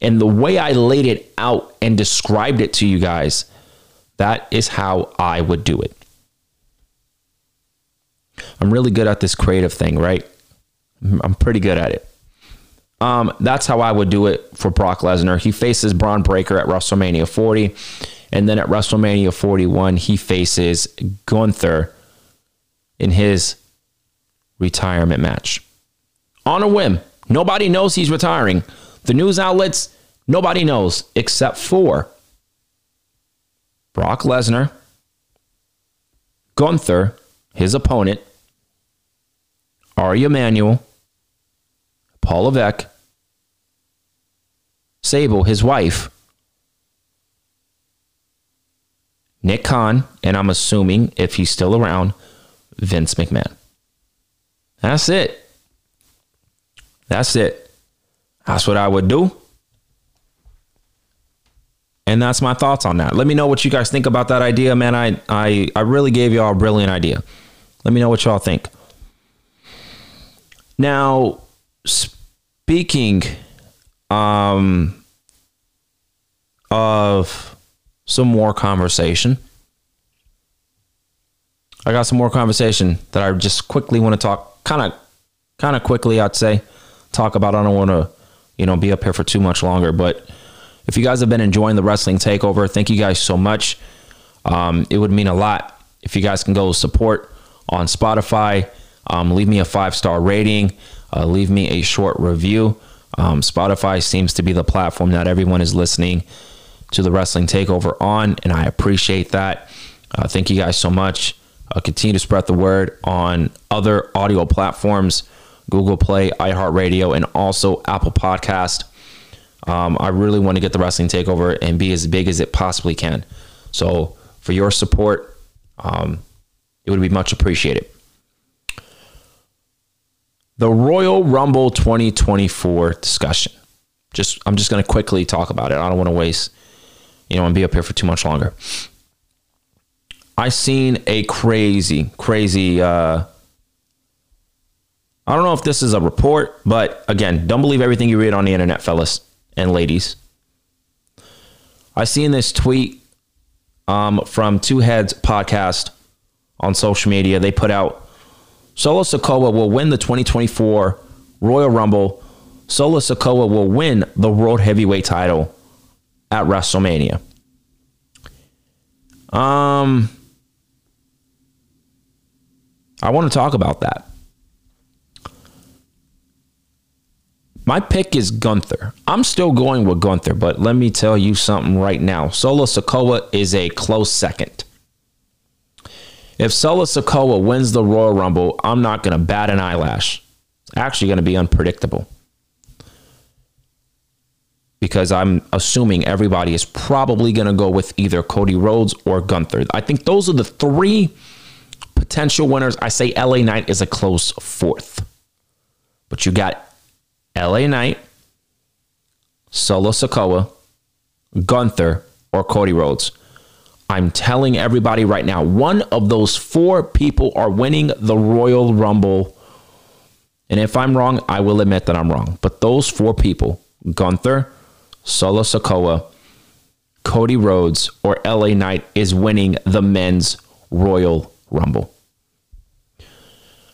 And 0.00 0.18
the 0.18 0.26
way 0.26 0.56
I 0.56 0.72
laid 0.72 1.04
it 1.04 1.34
out 1.36 1.76
and 1.82 1.98
described 1.98 2.62
it 2.62 2.72
to 2.74 2.86
you 2.86 2.98
guys, 2.98 3.44
that 4.16 4.48
is 4.50 4.68
how 4.68 5.14
I 5.18 5.42
would 5.42 5.64
do 5.64 5.78
it. 5.82 5.94
I'm 8.58 8.72
really 8.72 8.90
good 8.90 9.06
at 9.06 9.20
this 9.20 9.34
creative 9.34 9.72
thing, 9.72 9.98
right? 9.98 10.26
I'm 11.02 11.34
pretty 11.34 11.60
good 11.60 11.76
at 11.76 11.92
it. 11.92 12.07
Um, 13.00 13.32
that's 13.40 13.66
how 13.66 13.80
I 13.80 13.92
would 13.92 14.10
do 14.10 14.26
it 14.26 14.48
for 14.54 14.70
Brock 14.70 15.00
Lesnar. 15.00 15.40
He 15.40 15.52
faces 15.52 15.94
Bron 15.94 16.22
Breakker 16.22 16.58
at 16.58 16.66
WrestleMania 16.66 17.28
40. 17.28 17.74
And 18.32 18.48
then 18.48 18.58
at 18.58 18.66
WrestleMania 18.66 19.32
41, 19.32 19.96
he 19.96 20.16
faces 20.16 20.86
Gunther 21.26 21.94
in 22.98 23.12
his 23.12 23.56
retirement 24.58 25.22
match. 25.22 25.64
On 26.44 26.62
a 26.62 26.68
whim. 26.68 27.00
Nobody 27.28 27.68
knows 27.68 27.94
he's 27.94 28.10
retiring. 28.10 28.64
The 29.04 29.14
news 29.14 29.38
outlets, 29.38 29.94
nobody 30.26 30.64
knows 30.64 31.04
except 31.14 31.58
for 31.58 32.08
Brock 33.92 34.22
Lesnar, 34.22 34.72
Gunther, 36.54 37.16
his 37.54 37.74
opponent, 37.74 38.20
Ari 39.96 40.24
Emanuel, 40.24 40.82
Paul 42.28 42.42
Levesque, 42.42 42.86
Sable, 45.02 45.44
his 45.44 45.64
wife, 45.64 46.10
Nick 49.42 49.64
Khan, 49.64 50.04
and 50.22 50.36
I'm 50.36 50.50
assuming 50.50 51.10
if 51.16 51.36
he's 51.36 51.48
still 51.48 51.74
around, 51.74 52.12
Vince 52.76 53.14
McMahon. 53.14 53.54
That's 54.82 55.08
it. 55.08 55.42
That's 57.06 57.34
it. 57.34 57.70
That's 58.44 58.68
what 58.68 58.76
I 58.76 58.88
would 58.88 59.08
do. 59.08 59.34
And 62.06 62.20
that's 62.20 62.42
my 62.42 62.52
thoughts 62.52 62.84
on 62.84 62.98
that. 62.98 63.16
Let 63.16 63.26
me 63.26 63.32
know 63.32 63.46
what 63.46 63.64
you 63.64 63.70
guys 63.70 63.90
think 63.90 64.04
about 64.04 64.28
that 64.28 64.42
idea, 64.42 64.76
man. 64.76 64.94
I 64.94 65.18
I, 65.30 65.68
I 65.74 65.80
really 65.80 66.10
gave 66.10 66.34
y'all 66.34 66.52
a 66.52 66.54
brilliant 66.54 66.90
idea. 66.90 67.22
Let 67.84 67.94
me 67.94 68.02
know 68.02 68.10
what 68.10 68.22
y'all 68.26 68.38
think. 68.38 68.68
Now, 70.76 71.40
speaking 72.68 73.22
um, 74.10 75.02
of 76.70 77.56
some 78.04 78.28
more 78.28 78.52
conversation, 78.52 79.38
I 81.86 81.92
got 81.92 82.02
some 82.02 82.18
more 82.18 82.28
conversation 82.28 82.98
that 83.12 83.22
I 83.22 83.32
just 83.38 83.68
quickly 83.68 83.98
want 84.00 84.12
to 84.12 84.18
talk, 84.18 84.62
kind 84.64 84.82
of, 84.82 85.00
kind 85.56 85.76
of 85.76 85.82
quickly, 85.82 86.20
I'd 86.20 86.36
say, 86.36 86.60
talk 87.10 87.36
about. 87.36 87.54
I 87.54 87.62
don't 87.62 87.74
want 87.74 87.88
to, 87.88 88.10
you 88.58 88.66
know, 88.66 88.76
be 88.76 88.92
up 88.92 89.02
here 89.02 89.14
for 89.14 89.24
too 89.24 89.40
much 89.40 89.62
longer. 89.62 89.90
But 89.90 90.30
if 90.86 90.98
you 90.98 91.02
guys 91.02 91.20
have 91.20 91.30
been 91.30 91.40
enjoying 91.40 91.74
the 91.74 91.82
wrestling 91.82 92.18
takeover, 92.18 92.70
thank 92.70 92.90
you 92.90 92.98
guys 92.98 93.18
so 93.18 93.38
much. 93.38 93.78
Um, 94.44 94.86
it 94.90 94.98
would 94.98 95.10
mean 95.10 95.26
a 95.26 95.34
lot 95.34 95.82
if 96.02 96.14
you 96.14 96.20
guys 96.20 96.44
can 96.44 96.52
go 96.52 96.72
support 96.72 97.34
on 97.70 97.86
Spotify. 97.86 98.68
Um, 99.06 99.30
leave 99.30 99.48
me 99.48 99.58
a 99.58 99.64
five 99.64 99.94
star 99.94 100.20
rating 100.20 100.74
uh, 101.14 101.26
leave 101.26 101.50
me 101.50 101.68
a 101.68 101.82
short 101.82 102.16
review. 102.18 102.76
Um, 103.16 103.40
Spotify 103.40 104.02
seems 104.02 104.34
to 104.34 104.42
be 104.42 104.52
the 104.52 104.64
platform 104.64 105.10
that 105.12 105.26
everyone 105.26 105.60
is 105.60 105.74
listening 105.74 106.24
to 106.90 107.02
the 107.02 107.10
Wrestling 107.10 107.46
Takeover 107.46 107.96
on, 108.00 108.36
and 108.42 108.52
I 108.52 108.64
appreciate 108.64 109.30
that. 109.30 109.70
Uh, 110.14 110.28
thank 110.28 110.50
you 110.50 110.56
guys 110.56 110.76
so 110.76 110.90
much. 110.90 111.36
Uh, 111.70 111.80
continue 111.80 112.12
to 112.12 112.18
spread 112.18 112.46
the 112.46 112.54
word 112.54 112.98
on 113.04 113.50
other 113.70 114.10
audio 114.14 114.46
platforms. 114.46 115.28
Google 115.70 115.98
Play, 115.98 116.30
iHeartRadio, 116.30 117.14
and 117.14 117.26
also 117.34 117.82
Apple 117.86 118.12
Podcast. 118.12 118.84
Um, 119.66 119.98
I 120.00 120.08
really 120.08 120.38
want 120.38 120.56
to 120.56 120.60
get 120.60 120.72
the 120.72 120.78
wrestling 120.78 121.08
takeover 121.08 121.58
and 121.60 121.78
be 121.78 121.92
as 121.92 122.06
big 122.06 122.26
as 122.26 122.40
it 122.40 122.52
possibly 122.52 122.94
can. 122.94 123.24
So 123.70 124.16
for 124.40 124.52
your 124.52 124.70
support, 124.70 125.36
um, 125.78 126.20
it 126.84 126.90
would 126.90 127.02
be 127.02 127.10
much 127.10 127.32
appreciated. 127.32 127.86
The 130.58 130.68
Royal 130.68 131.22
Rumble 131.22 131.70
2024 131.70 132.94
discussion. 132.94 133.52
Just 134.12 134.40
I'm 134.44 134.56
just 134.56 134.70
going 134.70 134.82
to 134.82 134.88
quickly 134.88 135.24
talk 135.24 135.50
about 135.50 135.70
it. 135.70 135.78
I 135.78 135.88
don't 135.88 135.96
want 135.96 136.08
to 136.08 136.14
waste, 136.14 136.52
you 137.30 137.36
know, 137.36 137.46
and 137.46 137.54
be 137.54 137.62
up 137.62 137.72
here 137.72 137.82
for 137.84 137.92
too 137.92 138.06
much 138.06 138.24
longer. 138.24 138.52
I 140.36 140.48
seen 140.48 141.02
a 141.06 141.22
crazy, 141.24 142.10
crazy. 142.16 142.82
Uh, 142.82 143.24
I 145.26 145.34
don't 145.34 145.44
know 145.44 145.52
if 145.52 145.62
this 145.62 145.82
is 145.82 145.92
a 145.92 146.00
report, 146.00 146.60
but 146.64 147.04
again, 147.06 147.46
don't 147.46 147.60
believe 147.60 147.80
everything 147.80 148.08
you 148.08 148.18
read 148.18 148.34
on 148.34 148.44
the 148.44 148.52
internet, 148.52 148.82
fellas 148.82 149.20
and 149.56 149.72
ladies. 149.72 150.16
I 151.94 152.04
seen 152.04 152.30
this 152.30 152.50
tweet 152.50 153.02
um, 153.86 154.22
from 154.26 154.58
Two 154.58 154.78
Heads 154.78 155.12
podcast 155.12 155.90
on 156.58 156.74
social 156.74 157.10
media. 157.10 157.38
They 157.38 157.52
put 157.52 157.70
out 157.70 158.07
Solo 158.78 159.02
Sikoa 159.02 159.52
will 159.52 159.70
win 159.70 159.90
the 159.90 159.98
2024 159.98 161.00
Royal 161.40 161.68
Rumble. 161.68 162.22
Solo 162.68 163.00
Sikoa 163.00 163.50
will 163.50 163.66
win 163.66 164.04
the 164.14 164.30
World 164.30 164.60
Heavyweight 164.60 165.04
title 165.04 165.52
at 166.30 166.44
WrestleMania. 166.44 167.20
Um, 169.32 170.08
I 173.02 173.10
want 173.10 173.30
to 173.30 173.36
talk 173.36 173.54
about 173.54 173.80
that. 173.80 174.06
My 177.66 177.80
pick 177.80 178.14
is 178.14 178.30
Gunther. 178.30 178.94
I'm 179.08 179.24
still 179.24 179.50
going 179.50 179.86
with 179.86 180.00
Gunther, 180.00 180.34
but 180.34 180.60
let 180.60 180.76
me 180.76 180.92
tell 180.92 181.18
you 181.18 181.34
something 181.34 181.80
right 181.80 182.00
now. 182.00 182.28
Solo 182.28 182.64
Sikoa 182.64 183.28
is 183.32 183.56
a 183.56 183.70
close 183.70 184.12
second. 184.12 184.62
If 186.38 186.52
Solo 186.52 186.84
Sikoa 186.84 187.42
wins 187.42 187.72
the 187.72 187.84
Royal 187.84 188.12
Rumble, 188.12 188.60
I'm 188.62 188.80
not 188.80 189.02
going 189.02 189.12
to 189.12 189.18
bat 189.18 189.50
an 189.50 189.58
eyelash. 189.58 190.22
It's 190.62 190.76
actually 190.76 191.08
going 191.08 191.18
to 191.18 191.22
be 191.22 191.36
unpredictable. 191.36 192.08
Because 194.80 195.10
I'm 195.10 195.42
assuming 195.52 196.04
everybody 196.04 196.54
is 196.54 196.64
probably 196.64 197.32
going 197.32 197.48
to 197.48 197.52
go 197.52 197.68
with 197.68 197.92
either 197.96 198.22
Cody 198.22 198.54
Rhodes 198.54 198.94
or 199.04 199.20
Gunther. 199.20 199.64
I 199.74 199.80
think 199.80 200.04
those 200.04 200.28
are 200.28 200.34
the 200.34 200.44
three 200.44 201.10
potential 201.96 202.46
winners. 202.46 202.76
I 202.80 202.88
say 202.88 203.12
LA 203.14 203.38
Knight 203.38 203.68
is 203.68 203.82
a 203.82 203.86
close 203.86 204.30
fourth. 204.32 205.04
But 206.08 206.24
you 206.24 206.30
got 206.30 206.72
LA 207.34 207.66
Knight, 207.66 207.98
Solo 209.50 209.90
Sikoa, 209.90 210.50
Gunther, 211.44 212.04
or 212.32 212.44
Cody 212.44 212.72
Rhodes. 212.72 213.10
I'm 213.88 214.10
telling 214.10 214.56
everybody 214.58 215.04
right 215.04 215.24
now, 215.24 215.42
one 215.42 215.82
of 215.82 216.08
those 216.08 216.36
four 216.36 216.82
people 216.82 217.32
are 217.34 217.50
winning 217.50 217.90
the 217.96 218.16
Royal 218.16 218.74
Rumble. 218.74 219.34
And 220.50 220.60
if 220.60 220.76
I'm 220.76 220.96
wrong, 220.96 221.24
I 221.28 221.40
will 221.40 221.60
admit 221.60 221.86
that 221.86 221.96
I'm 221.96 222.12
wrong. 222.12 222.38
But 222.42 222.60
those 222.60 222.88
four 222.88 223.14
people, 223.14 223.62
Gunther, 223.94 224.52
Solo 225.04 225.42
Sikoa, 225.42 226.04
Cody 227.02 227.36
Rhodes, 227.36 227.90
or 228.02 228.18
LA 228.26 228.48
Knight, 228.48 228.84
is 228.94 229.14
winning 229.14 229.56
the 229.64 229.80
men's 229.80 230.36
Royal 230.70 231.32
Rumble. 231.50 231.94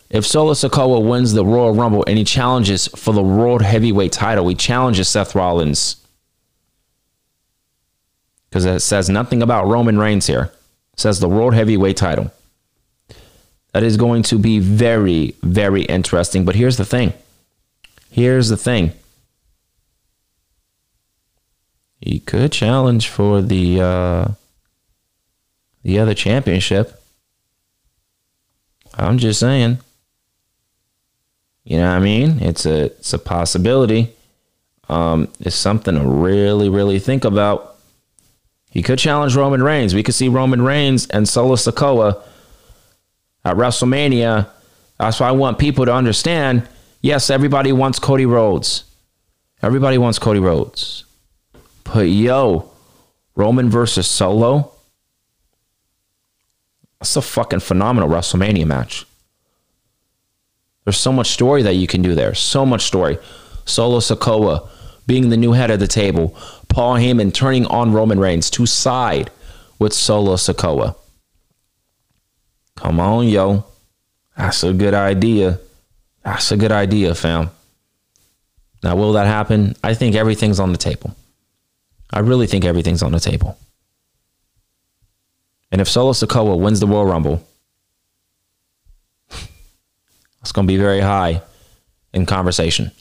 If 0.09 0.25
Solo 0.25 0.53
Sikoa 0.53 1.05
wins 1.05 1.33
the 1.33 1.43
Royal 1.43 1.73
Rumble 1.73 2.05
and 2.07 2.17
he 2.17 2.23
challenges 2.23 2.87
for 2.87 3.13
the 3.13 3.23
World 3.23 3.63
Heavyweight 3.63 4.13
title, 4.13 4.47
he 4.47 4.55
challenges 4.55 5.09
Seth 5.09 5.35
Rollins 5.35 6.04
because 8.55 8.63
it 8.63 8.79
says 8.79 9.09
nothing 9.09 9.41
about 9.41 9.67
Roman 9.67 9.99
Reigns 9.99 10.27
here. 10.27 10.49
It 10.93 10.99
says 11.01 11.19
the 11.19 11.27
World 11.27 11.53
Heavyweight 11.53 11.97
title. 11.97 12.31
That 13.73 13.83
is 13.83 13.97
going 13.97 14.23
to 14.23 14.39
be 14.39 14.59
very, 14.59 15.35
very 15.43 15.81
interesting. 15.81 16.45
But 16.45 16.55
here's 16.55 16.77
the 16.77 16.85
thing. 16.85 17.11
Here's 18.09 18.47
the 18.47 18.55
thing. 18.55 18.93
He 21.99 22.21
could 22.21 22.53
challenge 22.53 23.09
for 23.09 23.41
the 23.41 23.81
uh, 23.81 24.27
the 25.83 25.99
other 25.99 26.13
championship. 26.13 26.97
I'm 28.93 29.17
just 29.17 29.41
saying. 29.41 29.79
You 31.65 31.75
know 31.75 31.89
what 31.89 31.97
I 31.97 31.99
mean? 31.99 32.41
It's 32.41 32.65
a 32.65 32.85
it's 32.85 33.11
a 33.11 33.19
possibility. 33.19 34.13
Um, 34.87 35.27
it's 35.41 35.57
something 35.57 35.95
to 35.95 36.07
really, 36.07 36.69
really 36.69 36.99
think 36.99 37.25
about. 37.25 37.74
He 38.75 38.83
could 38.83 38.99
challenge 38.99 39.37
Roman 39.37 39.63
Reigns. 39.63 39.95
We 39.95 40.03
could 40.03 40.15
see 40.15 40.27
Roman 40.27 40.61
Reigns 40.61 41.07
and 41.07 41.29
Solo 41.29 41.55
Sikoa 41.55 42.21
at 43.45 43.55
WrestleMania. 43.55 44.49
That's 44.99 45.21
why 45.21 45.29
I 45.29 45.31
want 45.31 45.57
people 45.57 45.85
to 45.85 45.93
understand. 45.93 46.67
Yes, 47.01 47.29
everybody 47.29 47.71
wants 47.71 47.99
Cody 47.99 48.25
Rhodes. 48.25 48.83
Everybody 49.63 49.97
wants 49.97 50.19
Cody 50.19 50.41
Rhodes. 50.41 51.05
But 51.85 52.09
yo, 52.09 52.69
Roman 53.35 53.69
versus 53.69 54.07
Solo. 54.07 54.73
That's 56.99 57.15
a 57.15 57.21
fucking 57.21 57.61
phenomenal 57.61 58.09
WrestleMania 58.09 58.65
match. 58.65 59.05
There's 60.83 60.97
so 60.97 61.13
much 61.13 61.29
story 61.29 61.61
that 61.63 61.75
you 61.75 61.87
can 61.87 62.01
do 62.01 62.13
there. 62.13 62.35
So 62.35 62.65
much 62.65 62.83
story. 62.83 63.19
Solo 63.63 63.99
Sikoa 63.99 64.67
being 65.07 65.29
the 65.29 65.37
new 65.37 65.53
head 65.53 65.71
of 65.71 65.79
the 65.79 65.87
table. 65.87 66.35
Paul 66.75 66.95
Heyman 66.95 67.33
turning 67.33 67.65
on 67.67 67.93
Roman 67.93 68.19
Reigns 68.19 68.49
to 68.49 68.65
side 68.65 69.31
with 69.79 69.93
Solo 69.93 70.35
Sikoa. 70.35 70.97
Come 72.75 72.99
on, 72.99 73.29
yo. 73.29 73.63
That's 74.35 74.61
a 74.61 74.73
good 74.73 74.93
idea. 74.93 75.57
That's 76.25 76.51
a 76.51 76.57
good 76.57 76.73
idea, 76.73 77.15
fam. 77.15 77.49
Now, 78.83 78.97
will 78.97 79.13
that 79.13 79.25
happen? 79.25 79.77
I 79.85 79.93
think 79.93 80.15
everything's 80.17 80.59
on 80.59 80.73
the 80.73 80.77
table. 80.77 81.15
I 82.11 82.19
really 82.19 82.45
think 82.45 82.65
everything's 82.65 83.01
on 83.01 83.13
the 83.13 83.21
table. 83.21 83.57
And 85.71 85.79
if 85.79 85.87
Solo 85.87 86.11
Sikoa 86.11 86.59
wins 86.59 86.81
the 86.81 86.87
Royal 86.87 87.05
Rumble, 87.05 87.41
it's 90.41 90.51
going 90.51 90.67
to 90.67 90.73
be 90.73 90.77
very 90.77 90.99
high 90.99 91.41
in 92.11 92.25
conversation 92.25 92.91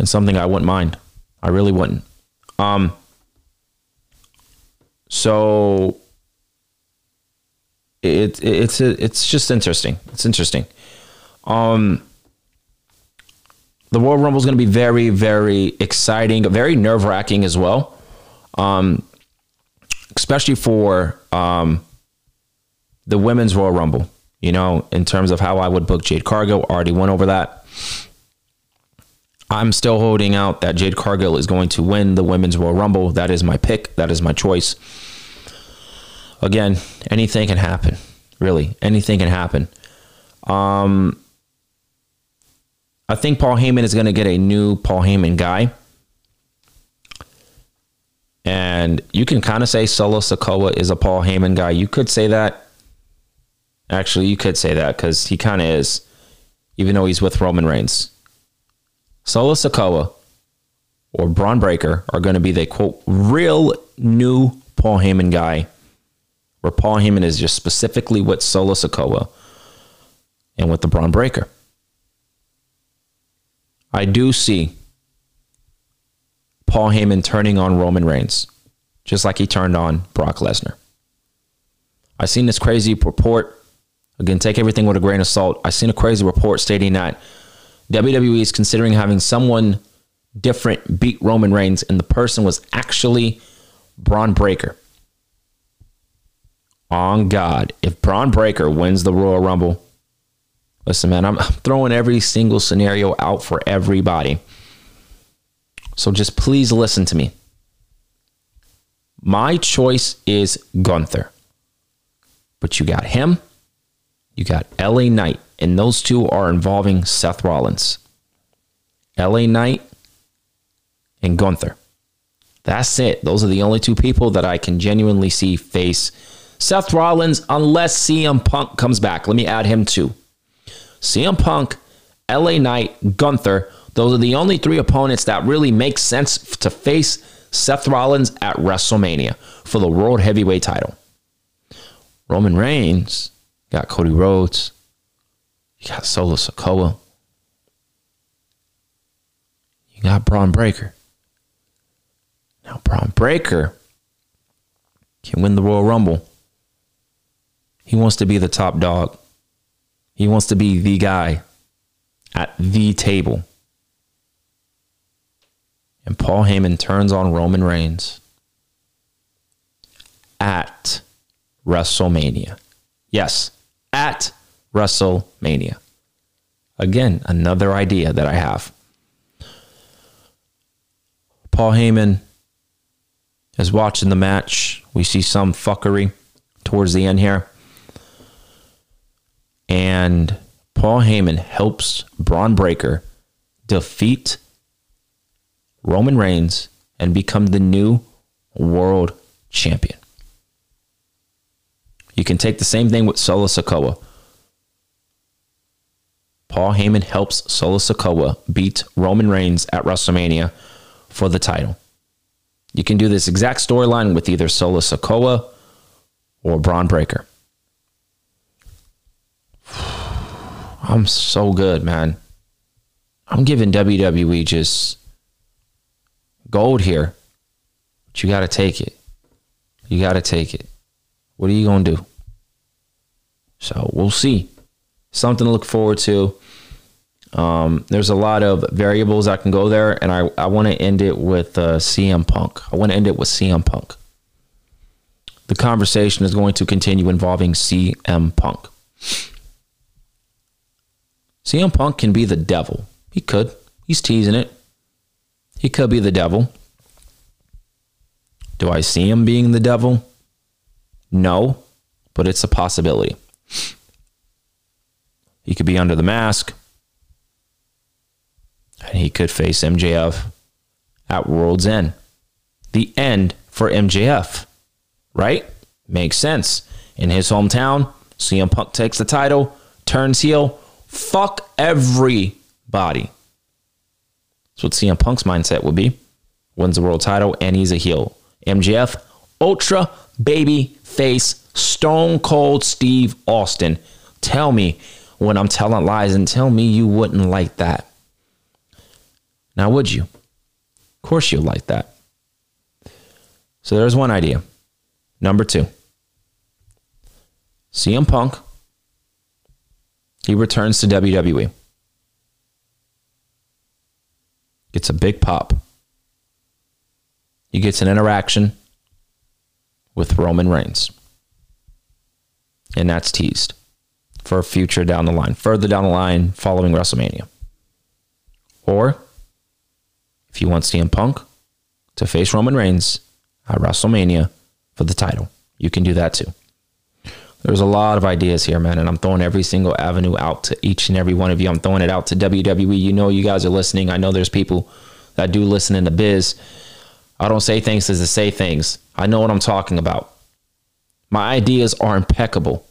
and 0.00 0.08
something 0.08 0.36
I 0.36 0.46
wouldn't 0.46 0.66
mind. 0.66 0.98
I 1.44 1.50
really 1.50 1.70
wouldn't. 1.70 2.02
Um, 2.60 2.92
so 5.08 5.96
it, 8.02 8.42
it 8.42 8.44
it's 8.44 8.80
it's 8.80 9.26
just 9.26 9.50
interesting. 9.50 9.98
It's 10.12 10.26
interesting. 10.26 10.66
Um, 11.44 12.02
the 13.90 14.00
Royal 14.00 14.18
Rumble 14.18 14.38
is 14.38 14.44
going 14.44 14.56
to 14.56 14.64
be 14.64 14.70
very 14.70 15.08
very 15.08 15.74
exciting, 15.80 16.48
very 16.50 16.76
nerve 16.76 17.04
wracking 17.04 17.44
as 17.44 17.56
well. 17.56 17.96
Um, 18.58 19.02
especially 20.16 20.54
for 20.54 21.18
um, 21.32 21.84
the 23.06 23.18
women's 23.18 23.56
Royal 23.56 23.72
Rumble. 23.72 24.10
You 24.40 24.52
know, 24.52 24.86
in 24.90 25.04
terms 25.04 25.30
of 25.30 25.40
how 25.40 25.58
I 25.58 25.68
would 25.68 25.86
book 25.86 26.02
Jade 26.02 26.24
Cargill, 26.24 26.64
already 26.64 26.92
went 26.92 27.10
over 27.10 27.26
that. 27.26 27.66
I'm 29.50 29.72
still 29.72 29.98
holding 29.98 30.36
out 30.36 30.60
that 30.60 30.76
Jade 30.76 30.94
Cargill 30.94 31.36
is 31.36 31.46
going 31.46 31.68
to 31.70 31.82
win 31.82 32.14
the 32.14 32.22
Women's 32.22 32.56
Royal 32.56 32.72
Rumble. 32.72 33.10
That 33.10 33.30
is 33.30 33.42
my 33.42 33.56
pick. 33.56 33.96
That 33.96 34.10
is 34.10 34.22
my 34.22 34.32
choice. 34.32 34.76
Again, 36.40 36.76
anything 37.10 37.48
can 37.48 37.58
happen. 37.58 37.96
Really, 38.38 38.76
anything 38.80 39.18
can 39.18 39.28
happen. 39.28 39.68
Um, 40.44 41.22
I 43.08 43.16
think 43.16 43.40
Paul 43.40 43.56
Heyman 43.56 43.82
is 43.82 43.92
going 43.92 44.06
to 44.06 44.12
get 44.12 44.28
a 44.28 44.38
new 44.38 44.76
Paul 44.76 45.02
Heyman 45.02 45.36
guy. 45.36 45.72
And 48.44 49.02
you 49.12 49.26
can 49.26 49.40
kind 49.40 49.62
of 49.62 49.68
say 49.68 49.84
Solo 49.84 50.20
Sikoa 50.20 50.76
is 50.78 50.90
a 50.90 50.96
Paul 50.96 51.22
Heyman 51.22 51.56
guy. 51.56 51.70
You 51.70 51.88
could 51.88 52.08
say 52.08 52.28
that. 52.28 52.66
Actually, 53.90 54.26
you 54.26 54.36
could 54.36 54.56
say 54.56 54.74
that 54.74 54.96
because 54.96 55.26
he 55.26 55.36
kind 55.36 55.60
of 55.60 55.66
is, 55.68 56.06
even 56.76 56.94
though 56.94 57.06
he's 57.06 57.20
with 57.20 57.40
Roman 57.40 57.66
Reigns. 57.66 58.12
Solo 59.24 59.54
Sikoa 59.54 60.12
or 61.12 61.28
Bron 61.28 61.60
Breakker 61.60 62.04
are 62.12 62.20
going 62.20 62.34
to 62.34 62.40
be 62.40 62.52
the 62.52 62.66
quote 62.66 63.02
real 63.06 63.74
new 63.98 64.52
Paul 64.76 64.98
Heyman 64.98 65.30
guy, 65.30 65.66
where 66.60 66.70
Paul 66.70 66.96
Heyman 66.96 67.24
is 67.24 67.38
just 67.38 67.54
specifically 67.54 68.20
with 68.20 68.42
Solo 68.42 68.74
Sikoa 68.74 69.28
and 70.56 70.70
with 70.70 70.80
the 70.80 70.88
Bron 70.88 71.10
Breakker. 71.10 71.48
I 73.92 74.04
do 74.04 74.32
see 74.32 74.76
Paul 76.66 76.90
Heyman 76.90 77.24
turning 77.24 77.58
on 77.58 77.78
Roman 77.78 78.04
Reigns, 78.04 78.46
just 79.04 79.24
like 79.24 79.38
he 79.38 79.46
turned 79.46 79.76
on 79.76 80.04
Brock 80.14 80.36
Lesnar. 80.36 80.74
I 82.18 82.26
seen 82.26 82.46
this 82.46 82.58
crazy 82.58 82.94
report. 82.94 83.56
Again, 84.18 84.38
take 84.38 84.58
everything 84.58 84.86
with 84.86 84.96
a 84.96 85.00
grain 85.00 85.20
of 85.20 85.26
salt. 85.26 85.60
I 85.64 85.70
seen 85.70 85.90
a 85.90 85.94
crazy 85.94 86.24
report 86.24 86.60
stating 86.60 86.92
that 86.92 87.18
WWE 87.92 88.40
is 88.40 88.52
considering 88.52 88.92
having 88.92 89.20
someone 89.20 89.80
different 90.38 91.00
beat 91.00 91.18
Roman 91.20 91.52
Reigns, 91.52 91.82
and 91.82 91.98
the 91.98 92.04
person 92.04 92.44
was 92.44 92.60
actually 92.72 93.40
Bron 93.98 94.32
Breakker. 94.32 94.76
On 96.90 97.28
God, 97.28 97.72
if 97.82 98.00
Bron 98.00 98.30
Breakker 98.30 98.70
wins 98.70 99.02
the 99.02 99.12
Royal 99.12 99.40
Rumble, 99.40 99.82
listen, 100.86 101.10
man, 101.10 101.24
I'm 101.24 101.36
throwing 101.36 101.92
every 101.92 102.20
single 102.20 102.60
scenario 102.60 103.14
out 103.18 103.42
for 103.42 103.60
everybody. 103.66 104.40
So 105.96 106.12
just 106.12 106.36
please 106.36 106.72
listen 106.72 107.04
to 107.06 107.16
me. 107.16 107.32
My 109.22 109.56
choice 109.56 110.16
is 110.26 110.64
Gunther. 110.80 111.30
But 112.58 112.78
you 112.78 112.86
got 112.86 113.04
him, 113.04 113.38
you 114.34 114.44
got 114.44 114.66
LA 114.78 115.08
Knight, 115.08 115.40
and 115.58 115.78
those 115.78 116.02
two 116.02 116.28
are 116.28 116.50
involving 116.50 117.04
Seth 117.04 117.44
Rollins. 117.44 117.98
LA 119.18 119.46
Knight 119.46 119.82
and 121.22 121.38
Gunther. 121.38 121.76
That's 122.62 122.98
it. 122.98 123.24
Those 123.24 123.42
are 123.42 123.48
the 123.48 123.62
only 123.62 123.80
two 123.80 123.94
people 123.94 124.30
that 124.30 124.44
I 124.44 124.58
can 124.58 124.78
genuinely 124.78 125.30
see 125.30 125.56
face 125.56 126.12
Seth 126.58 126.92
Rollins 126.92 127.44
unless 127.48 127.98
CM 127.98 128.44
Punk 128.44 128.76
comes 128.76 129.00
back. 129.00 129.26
Let 129.26 129.36
me 129.36 129.46
add 129.46 129.66
him 129.66 129.84
too. 129.84 130.14
CM 131.00 131.38
Punk, 131.38 131.76
LA 132.30 132.58
Knight, 132.58 133.16
Gunther. 133.16 133.72
Those 133.94 134.12
are 134.12 134.18
the 134.18 134.34
only 134.34 134.58
three 134.58 134.78
opponents 134.78 135.24
that 135.24 135.44
really 135.44 135.72
make 135.72 135.98
sense 135.98 136.38
to 136.58 136.70
face 136.70 137.18
Seth 137.50 137.88
Rollins 137.88 138.36
at 138.42 138.56
WrestleMania 138.56 139.36
for 139.64 139.78
the 139.78 139.88
World 139.88 140.20
Heavyweight 140.20 140.62
title. 140.62 140.96
Roman 142.28 142.56
Reigns, 142.56 143.30
got 143.70 143.88
Cody 143.88 144.10
Rhodes, 144.10 144.72
you 145.78 145.88
got 145.88 146.04
Solo 146.04 146.34
Sikoa, 146.34 146.96
you 149.90 150.02
got 150.02 150.24
Bron 150.24 150.50
Breakker. 150.50 150.94
Now, 152.64 152.80
Bron 152.84 153.12
Breakker 153.14 153.74
can 155.22 155.42
win 155.42 155.54
the 155.54 155.62
Royal 155.62 155.84
Rumble. 155.84 156.26
He 157.84 157.96
wants 157.96 158.16
to 158.16 158.26
be 158.26 158.38
the 158.38 158.48
top 158.48 158.78
dog. 158.78 159.18
He 160.14 160.28
wants 160.28 160.46
to 160.46 160.56
be 160.56 160.78
the 160.78 160.98
guy 160.98 161.42
at 162.34 162.54
the 162.58 162.92
table. 162.92 163.42
And 166.06 166.18
Paul 166.18 166.44
Heyman 166.44 166.78
turns 166.78 167.12
on 167.12 167.32
Roman 167.32 167.64
Reigns 167.64 168.20
at 170.38 171.02
WrestleMania. 171.66 172.58
Yes, 173.10 173.50
at 174.00 174.32
WrestleMania. 174.74 175.76
Again, 176.78 177.20
another 177.26 177.74
idea 177.74 178.14
that 178.14 178.26
I 178.26 178.32
have. 178.32 178.72
Paul 181.50 181.72
Heyman 181.72 182.20
is 183.58 183.70
watching 183.70 184.08
the 184.08 184.16
match. 184.16 184.82
We 184.94 185.04
see 185.04 185.20
some 185.20 185.52
fuckery 185.52 186.12
towards 186.64 186.94
the 186.94 187.04
end 187.04 187.20
here. 187.20 187.46
And 189.68 190.38
Paul 190.72 191.02
Heyman 191.02 191.36
helps 191.38 192.04
Bron 192.18 192.54
Breakker 192.54 193.04
defeat 193.66 194.38
Roman 195.82 196.16
Reigns 196.16 196.70
and 196.98 197.12
become 197.12 197.48
the 197.48 197.60
new 197.60 198.00
world 198.54 199.12
champion. 199.50 199.99
You 202.20 202.24
can 202.24 202.36
take 202.36 202.58
the 202.58 202.66
same 202.66 202.90
thing 202.90 203.06
with 203.06 203.16
Solo 203.16 203.46
Sikoa. 203.46 203.96
Paul 206.48 206.74
Heyman 206.74 207.02
helps 207.02 207.50
Solo 207.50 207.78
Sikoa 207.78 208.36
beat 208.52 208.84
Roman 208.94 209.30
Reigns 209.30 209.66
at 209.72 209.84
WrestleMania 209.84 210.52
for 211.08 211.30
the 211.30 211.38
title. 211.38 211.78
You 212.74 212.84
can 212.84 212.98
do 212.98 213.08
this 213.08 213.26
exact 213.26 213.60
storyline 213.60 214.14
with 214.14 214.28
either 214.28 214.50
Solo 214.50 214.80
Sikoa 214.80 215.48
or 216.42 216.60
Bron 216.60 216.86
Breakker. 216.88 217.24
I'm 220.82 221.06
so 221.06 221.54
good, 221.54 221.82
man. 221.82 222.18
I'm 223.28 223.44
giving 223.44 223.72
WWE 223.72 224.44
just 224.44 224.98
gold 226.50 226.82
here. 226.82 227.14
But 228.08 228.22
you 228.22 228.28
got 228.28 228.40
to 228.40 228.48
take 228.48 228.82
it. 228.82 228.94
You 229.88 230.00
got 230.00 230.12
to 230.12 230.20
take 230.20 230.52
it. 230.52 230.68
What 231.38 231.48
are 231.48 231.54
you 231.54 231.64
going 231.64 231.84
to 231.84 231.96
do? 231.96 232.06
So 233.60 233.90
we'll 233.92 234.10
see. 234.10 234.48
Something 235.12 235.44
to 235.46 235.50
look 235.50 235.64
forward 235.64 235.98
to. 235.98 236.34
Um, 237.32 237.84
there's 237.88 238.10
a 238.10 238.14
lot 238.14 238.42
of 238.42 238.64
variables 238.72 239.26
that 239.26 239.42
can 239.42 239.50
go 239.52 239.68
there, 239.68 240.02
and 240.02 240.10
I, 240.10 240.30
I 240.36 240.46
want 240.46 240.66
to 240.68 240.74
end 240.74 241.00
it 241.00 241.16
with 241.16 241.56
uh, 241.56 241.76
CM 241.76 242.26
Punk. 242.26 242.72
I 242.72 242.76
want 242.76 242.90
to 242.90 242.96
end 242.96 243.06
it 243.06 243.16
with 243.16 243.28
CM 243.28 243.64
Punk. 243.64 243.94
The 245.46 245.54
conversation 245.54 246.24
is 246.24 246.34
going 246.34 246.54
to 246.54 246.66
continue 246.66 247.08
involving 247.08 247.52
CM 247.52 248.34
Punk. 248.34 248.66
CM 251.44 251.72
Punk 251.72 251.98
can 251.98 252.12
be 252.12 252.24
the 252.24 252.36
devil. 252.36 252.86
He 253.12 253.20
could. 253.20 253.52
He's 253.86 254.00
teasing 254.00 254.34
it. 254.34 254.52
He 255.58 255.68
could 255.68 255.90
be 255.90 256.00
the 256.00 256.12
devil. 256.12 256.52
Do 258.58 258.70
I 258.70 258.80
see 258.80 259.08
him 259.08 259.24
being 259.24 259.52
the 259.52 259.60
devil? 259.60 260.04
No, 261.10 261.62
but 262.14 262.28
it's 262.28 262.44
a 262.44 262.48
possibility. 262.48 263.16
He 265.42 265.54
could 265.54 265.66
be 265.66 265.78
under 265.78 265.96
the 265.96 266.02
mask, 266.02 266.52
and 268.86 268.98
he 268.98 269.10
could 269.10 269.30
face 269.30 269.62
MJF 269.62 270.26
at 271.08 271.28
World's 271.28 271.66
End. 271.66 271.92
The 272.72 272.92
end 272.96 273.34
for 273.48 273.70
MJF, 273.70 274.46
right? 275.12 275.44
Makes 275.88 276.18
sense. 276.18 276.68
In 276.96 277.10
his 277.10 277.30
hometown, 277.30 277.92
CM 278.18 278.50
Punk 278.50 278.72
takes 278.72 278.98
the 278.98 279.04
title, 279.04 279.56
turns 279.86 280.20
heel, 280.20 280.60
fuck 280.86 281.50
everybody. 281.58 283.10
That's 284.54 284.62
what 284.62 284.72
CM 284.72 284.98
Punk's 284.98 285.24
mindset 285.24 285.64
would 285.64 285.74
be. 285.74 285.98
Wins 286.54 286.76
the 286.76 286.82
world 286.82 287.00
title, 287.00 287.34
and 287.40 287.56
he's 287.56 287.72
a 287.72 287.76
heel. 287.76 288.16
MJF, 288.46 288.96
ultra 289.40 289.90
baby 290.22 290.76
face, 290.82 291.48
stone 291.54 292.18
cold 292.18 292.64
Steve 292.64 293.14
Austin. 293.26 293.78
Tell 294.20 294.52
me 294.52 294.78
when 295.18 295.36
I'm 295.36 295.48
telling 295.48 295.84
lies 295.84 296.14
and 296.14 296.26
tell 296.26 296.50
me 296.50 296.66
you 296.66 296.86
wouldn't 296.86 297.26
like 297.26 297.56
that. 297.56 297.86
Now, 299.56 299.70
would 299.70 299.90
you? 299.90 300.02
Of 300.02 301.02
course, 301.02 301.32
you'll 301.32 301.42
like 301.42 301.66
that. 301.66 301.94
So 303.62 303.76
there's 303.76 303.96
one 303.96 304.10
idea. 304.10 304.42
Number 305.20 305.44
two 305.44 305.66
CM 307.72 308.08
Punk, 308.08 308.34
he 310.26 310.34
returns 310.34 310.80
to 310.80 310.86
WWE. 310.86 311.50
Gets 314.72 314.88
a 314.88 314.94
big 314.94 315.20
pop. 315.20 315.52
He 317.50 317.60
gets 317.60 317.82
an 317.82 317.88
interaction 317.88 318.56
with 319.94 320.18
Roman 320.18 320.48
Reigns. 320.48 320.90
And 322.76 322.88
that's 322.88 323.10
teased 323.10 323.54
for 324.22 324.38
a 324.38 324.44
future 324.44 324.84
down 324.84 325.06
the 325.06 325.12
line, 325.12 325.34
further 325.34 325.66
down 325.66 325.84
the 325.84 325.90
line 325.90 326.32
following 326.32 326.72
WrestleMania. 326.72 327.26
Or 328.64 328.96
if 330.28 330.40
you 330.40 330.48
want 330.48 330.64
CM 330.64 330.90
Punk 330.90 331.20
to 331.96 332.06
face 332.06 332.32
Roman 332.32 332.54
Reigns 332.54 333.00
at 333.48 333.58
WrestleMania 333.58 334.30
for 334.74 334.84
the 334.84 334.94
title, 334.94 335.28
you 335.58 335.70
can 335.70 335.82
do 335.82 335.94
that 335.94 336.14
too. 336.14 336.32
There's 337.42 337.60
a 337.60 337.66
lot 337.66 337.96
of 337.96 338.04
ideas 338.04 338.44
here, 338.44 338.58
man, 338.58 338.78
and 338.78 338.88
I'm 338.88 338.98
throwing 338.98 339.22
every 339.22 339.42
single 339.42 339.74
avenue 339.78 340.16
out 340.18 340.44
to 340.44 340.58
each 340.62 340.90
and 340.90 340.98
every 340.98 341.14
one 341.14 341.30
of 341.30 341.40
you. 341.40 341.48
I'm 341.48 341.58
throwing 341.58 341.80
it 341.82 341.88
out 341.88 342.06
to 342.08 342.16
WWE. 342.16 342.78
You 342.78 342.92
know, 342.92 343.08
you 343.08 343.24
guys 343.24 343.46
are 343.46 343.50
listening. 343.50 343.88
I 343.88 343.96
know 343.96 344.12
there's 344.12 344.28
people 344.28 344.68
that 345.14 345.32
do 345.32 345.42
listen 345.42 345.74
in 345.74 345.84
the 345.84 345.90
biz. 345.90 346.34
I 347.20 347.28
don't 347.28 347.42
say 347.42 347.60
things 347.60 347.90
as 347.90 348.00
to 348.00 348.06
say 348.06 348.30
things. 348.30 348.78
I 348.96 349.06
know 349.06 349.20
what 349.20 349.30
I'm 349.30 349.38
talking 349.38 349.78
about. 349.78 350.12
My 351.10 351.34
ideas 351.34 351.74
are 351.74 351.96
impeccable. 351.96 352.66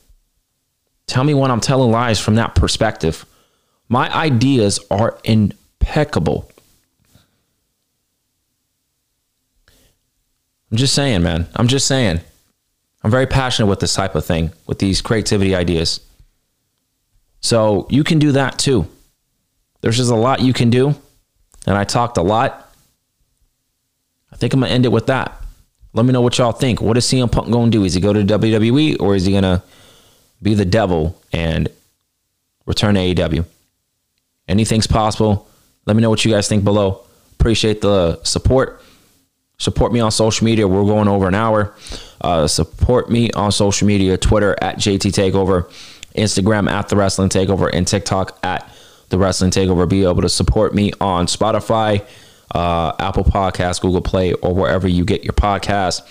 Tell 1.05 1.23
me 1.23 1.35
when 1.35 1.51
I'm 1.51 1.61
telling 1.61 1.91
lies 1.91 2.19
from 2.19 2.35
that 2.35 2.55
perspective. 2.55 3.25
My 3.89 4.13
ideas 4.13 4.79
are 4.89 5.19
impeccable. 5.23 6.51
I'm 10.71 10.77
just 10.77 10.95
saying, 10.95 11.21
man. 11.21 11.47
I'm 11.55 11.67
just 11.67 11.85
saying. 11.85 12.19
I'm 13.03 13.11
very 13.11 13.27
passionate 13.27 13.67
with 13.67 13.79
this 13.79 13.93
type 13.93 14.15
of 14.15 14.25
thing, 14.25 14.51
with 14.65 14.79
these 14.79 15.01
creativity 15.01 15.53
ideas. 15.53 15.99
So 17.41 17.87
you 17.89 18.03
can 18.03 18.17
do 18.19 18.31
that 18.31 18.57
too. 18.57 18.87
There's 19.81 19.97
just 19.97 20.11
a 20.11 20.15
lot 20.15 20.41
you 20.41 20.53
can 20.53 20.69
do. 20.69 20.95
And 21.67 21.77
I 21.77 21.83
talked 21.83 22.17
a 22.17 22.21
lot. 22.21 22.68
Think 24.39 24.53
I'm 24.53 24.61
to 24.61 24.67
end 24.67 24.85
it 24.85 24.89
with 24.89 25.07
that. 25.07 25.41
Let 25.93 26.05
me 26.05 26.13
know 26.13 26.21
what 26.21 26.37
y'all 26.37 26.51
think. 26.51 26.81
What 26.81 26.97
is 26.97 27.05
CM 27.05 27.31
Punk 27.31 27.47
to 27.47 27.69
do? 27.69 27.83
Is 27.83 27.93
he 27.93 28.01
go 28.01 28.13
to 28.13 28.23
WWE 28.23 28.99
or 28.99 29.15
is 29.15 29.25
he 29.25 29.33
to 29.33 29.63
be 30.41 30.53
the 30.53 30.65
devil 30.65 31.19
and 31.33 31.67
return 32.65 32.95
to 32.95 33.01
AEW? 33.01 33.45
Anything's 34.47 34.87
possible. 34.87 35.47
Let 35.85 35.95
me 35.95 36.01
know 36.01 36.09
what 36.09 36.23
you 36.23 36.31
guys 36.31 36.47
think 36.47 36.63
below. 36.63 37.01
Appreciate 37.39 37.81
the 37.81 38.21
support. 38.23 38.81
Support 39.57 39.91
me 39.91 39.99
on 39.99 40.11
social 40.11 40.45
media. 40.45 40.67
We're 40.67 40.85
going 40.85 41.07
over 41.07 41.27
an 41.27 41.35
hour. 41.35 41.75
Uh, 42.21 42.47
support 42.47 43.09
me 43.09 43.31
on 43.31 43.51
social 43.51 43.87
media 43.87 44.17
Twitter 44.17 44.55
at 44.61 44.77
JT 44.77 45.11
Takeover, 45.11 45.69
Instagram 46.15 46.69
at 46.69 46.89
The 46.89 46.95
Wrestling 46.95 47.29
Takeover, 47.29 47.69
and 47.71 47.87
TikTok 47.87 48.39
at 48.43 48.69
The 49.09 49.17
Wrestling 49.17 49.51
Takeover. 49.51 49.87
Be 49.87 50.03
able 50.03 50.21
to 50.21 50.29
support 50.29 50.73
me 50.73 50.93
on 51.01 51.25
Spotify, 51.27 52.05
uh, 52.53 52.93
Apple 52.99 53.23
Podcasts, 53.23 53.81
Google 53.81 54.01
Play, 54.01 54.33
or 54.33 54.53
wherever 54.53 54.87
you 54.87 55.05
get 55.05 55.23
your 55.23 55.33
podcasts. 55.33 56.01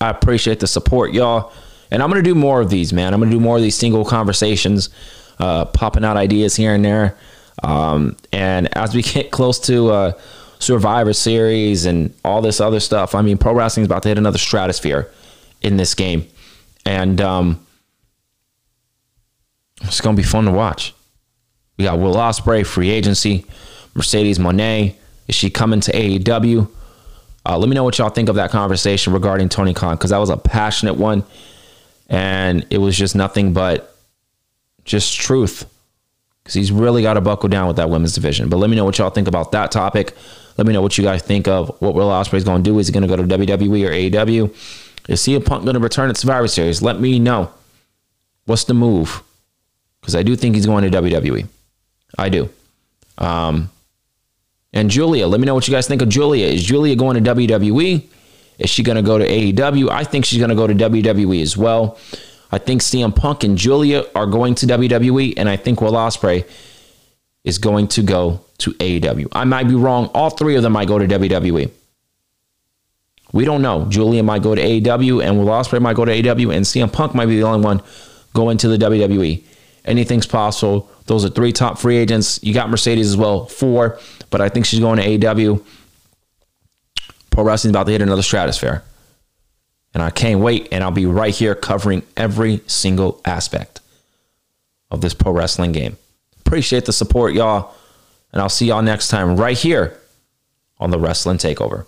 I 0.00 0.10
appreciate 0.10 0.60
the 0.60 0.66
support, 0.66 1.12
y'all. 1.12 1.52
And 1.90 2.02
I'm 2.02 2.10
going 2.10 2.22
to 2.22 2.28
do 2.28 2.34
more 2.34 2.60
of 2.60 2.70
these, 2.70 2.92
man. 2.92 3.14
I'm 3.14 3.20
going 3.20 3.30
to 3.30 3.36
do 3.36 3.40
more 3.40 3.56
of 3.56 3.62
these 3.62 3.76
single 3.76 4.04
conversations, 4.04 4.90
uh, 5.38 5.64
popping 5.66 6.04
out 6.04 6.16
ideas 6.16 6.56
here 6.56 6.74
and 6.74 6.84
there. 6.84 7.16
Um, 7.62 8.16
and 8.32 8.74
as 8.76 8.94
we 8.94 9.02
get 9.14 9.30
close 9.30 9.58
to 9.60 9.90
uh, 9.90 10.12
Survivor 10.58 11.12
Series 11.12 11.86
and 11.86 12.14
all 12.24 12.42
this 12.42 12.60
other 12.60 12.80
stuff, 12.80 13.14
I 13.14 13.22
mean, 13.22 13.38
pro 13.38 13.54
wrestling 13.54 13.82
is 13.82 13.86
about 13.86 14.02
to 14.02 14.08
hit 14.08 14.18
another 14.18 14.38
stratosphere 14.38 15.10
in 15.62 15.76
this 15.76 15.94
game. 15.94 16.26
And 16.84 17.20
um, 17.20 17.66
it's 19.82 20.00
going 20.00 20.16
to 20.16 20.22
be 20.22 20.26
fun 20.26 20.44
to 20.44 20.52
watch. 20.52 20.94
We 21.76 21.84
got 21.84 21.98
Will 21.98 22.14
Ospreay, 22.14 22.66
free 22.66 22.90
agency, 22.90 23.46
Mercedes 23.94 24.38
Moné. 24.38 24.94
Is 25.28 25.34
she 25.34 25.50
coming 25.50 25.80
to 25.80 25.92
AEW? 25.92 26.68
Uh, 27.46 27.58
let 27.58 27.68
me 27.68 27.74
know 27.74 27.84
what 27.84 27.98
y'all 27.98 28.10
think 28.10 28.28
of 28.28 28.34
that 28.34 28.50
conversation 28.50 29.12
regarding 29.12 29.48
Tony 29.48 29.72
Khan 29.72 29.96
because 29.96 30.10
that 30.10 30.18
was 30.18 30.30
a 30.30 30.36
passionate 30.36 30.94
one, 30.94 31.24
and 32.08 32.66
it 32.70 32.78
was 32.78 32.96
just 32.96 33.14
nothing 33.14 33.52
but 33.52 33.96
just 34.84 35.18
truth 35.18 35.66
because 36.42 36.54
he's 36.54 36.72
really 36.72 37.02
got 37.02 37.14
to 37.14 37.20
buckle 37.20 37.48
down 37.48 37.68
with 37.68 37.76
that 37.76 37.90
women's 37.90 38.14
division. 38.14 38.48
But 38.48 38.56
let 38.56 38.70
me 38.70 38.76
know 38.76 38.84
what 38.84 38.98
y'all 38.98 39.10
think 39.10 39.28
about 39.28 39.52
that 39.52 39.70
topic. 39.70 40.14
Let 40.56 40.66
me 40.66 40.72
know 40.72 40.82
what 40.82 40.98
you 40.98 41.04
guys 41.04 41.22
think 41.22 41.46
of 41.46 41.68
what 41.80 41.94
Will 41.94 42.08
Ospreay 42.08 42.38
is 42.38 42.44
going 42.44 42.64
to 42.64 42.70
do. 42.70 42.78
Is 42.78 42.88
he 42.88 42.92
going 42.92 43.06
to 43.06 43.08
go 43.08 43.16
to 43.16 43.22
WWE 43.22 43.86
or 43.86 43.92
AEW? 44.26 44.48
Is 45.08 45.20
CM 45.22 45.44
Punk 45.44 45.64
going 45.64 45.74
to 45.74 45.80
return 45.80 46.10
at 46.10 46.16
Survivor 46.16 46.48
Series? 46.48 46.82
Let 46.82 47.00
me 47.00 47.18
know. 47.18 47.50
What's 48.46 48.64
the 48.64 48.74
move? 48.74 49.22
Because 50.00 50.16
I 50.16 50.22
do 50.22 50.36
think 50.36 50.54
he's 50.54 50.66
going 50.66 50.90
to 50.90 51.02
WWE. 51.02 51.46
I 52.16 52.28
do. 52.28 52.50
Um, 53.18 53.70
and 54.72 54.90
Giulia, 54.90 55.26
let 55.26 55.40
me 55.40 55.46
know 55.46 55.54
what 55.54 55.66
you 55.66 55.72
guys 55.72 55.88
think 55.88 56.02
of 56.02 56.08
Giulia. 56.08 56.46
Is 56.46 56.64
Giulia 56.64 56.94
going 56.96 57.22
to 57.22 57.34
WWE? 57.34 58.06
Is 58.58 58.70
she 58.70 58.82
going 58.82 58.96
to 58.96 59.02
go 59.02 59.18
to 59.18 59.26
AEW? 59.26 59.88
I 59.90 60.04
think 60.04 60.24
she's 60.24 60.38
going 60.38 60.50
to 60.50 60.56
go 60.56 60.66
to 60.66 60.74
WWE 60.74 61.40
as 61.40 61.56
well. 61.56 61.98
I 62.50 62.58
think 62.58 62.82
CM 62.82 63.14
Punk 63.14 63.44
and 63.44 63.56
Giulia 63.56 64.04
are 64.14 64.26
going 64.26 64.54
to 64.56 64.66
WWE, 64.66 65.34
and 65.36 65.48
I 65.48 65.56
think 65.56 65.80
Will 65.80 65.92
Ospreay 65.92 66.48
is 67.44 67.58
going 67.58 67.88
to 67.88 68.02
go 68.02 68.40
to 68.58 68.72
AEW. 68.72 69.28
I 69.32 69.44
might 69.44 69.68
be 69.68 69.74
wrong. 69.74 70.10
All 70.14 70.30
three 70.30 70.56
of 70.56 70.62
them 70.62 70.72
might 70.72 70.88
go 70.88 70.98
to 70.98 71.06
WWE. 71.06 71.70
We 73.32 73.44
don't 73.44 73.60
know. 73.60 73.86
Giulia 73.88 74.22
might 74.22 74.42
go 74.42 74.54
to 74.54 74.62
AEW, 74.62 75.24
and 75.24 75.38
Will 75.38 75.46
Ospreay 75.46 75.80
might 75.80 75.96
go 75.96 76.04
to 76.04 76.12
AEW, 76.12 76.54
and 76.54 76.64
CM 76.64 76.92
Punk 76.92 77.14
might 77.14 77.26
be 77.26 77.36
the 77.36 77.46
only 77.46 77.64
one 77.64 77.82
going 78.34 78.56
to 78.58 78.68
the 78.68 78.78
WWE. 78.78 79.42
Anything's 79.88 80.26
possible. 80.26 80.88
Those 81.06 81.24
are 81.24 81.30
three 81.30 81.52
top 81.52 81.78
free 81.78 81.96
agents. 81.96 82.38
You 82.42 82.52
got 82.52 82.68
Mercedes 82.68 83.08
as 83.08 83.16
well, 83.16 83.46
four, 83.46 83.98
but 84.30 84.40
I 84.40 84.48
think 84.48 84.66
she's 84.66 84.80
going 84.80 84.98
to 84.98 85.28
AW. 85.28 85.58
Pro 87.30 87.44
wrestling's 87.44 87.72
about 87.72 87.86
to 87.86 87.92
hit 87.92 88.02
another 88.02 88.22
stratosphere. 88.22 88.84
And 89.94 90.02
I 90.02 90.10
can't 90.10 90.40
wait, 90.40 90.68
and 90.70 90.84
I'll 90.84 90.90
be 90.90 91.06
right 91.06 91.34
here 91.34 91.54
covering 91.54 92.02
every 92.16 92.60
single 92.66 93.20
aspect 93.24 93.80
of 94.90 95.00
this 95.00 95.14
pro 95.14 95.32
wrestling 95.32 95.72
game. 95.72 95.96
Appreciate 96.40 96.84
the 96.84 96.92
support, 96.92 97.32
y'all. 97.32 97.74
And 98.32 98.42
I'll 98.42 98.48
see 98.50 98.66
y'all 98.66 98.82
next 98.82 99.08
time 99.08 99.36
right 99.36 99.56
here 99.56 99.98
on 100.78 100.90
the 100.90 100.98
Wrestling 100.98 101.38
Takeover. 101.38 101.86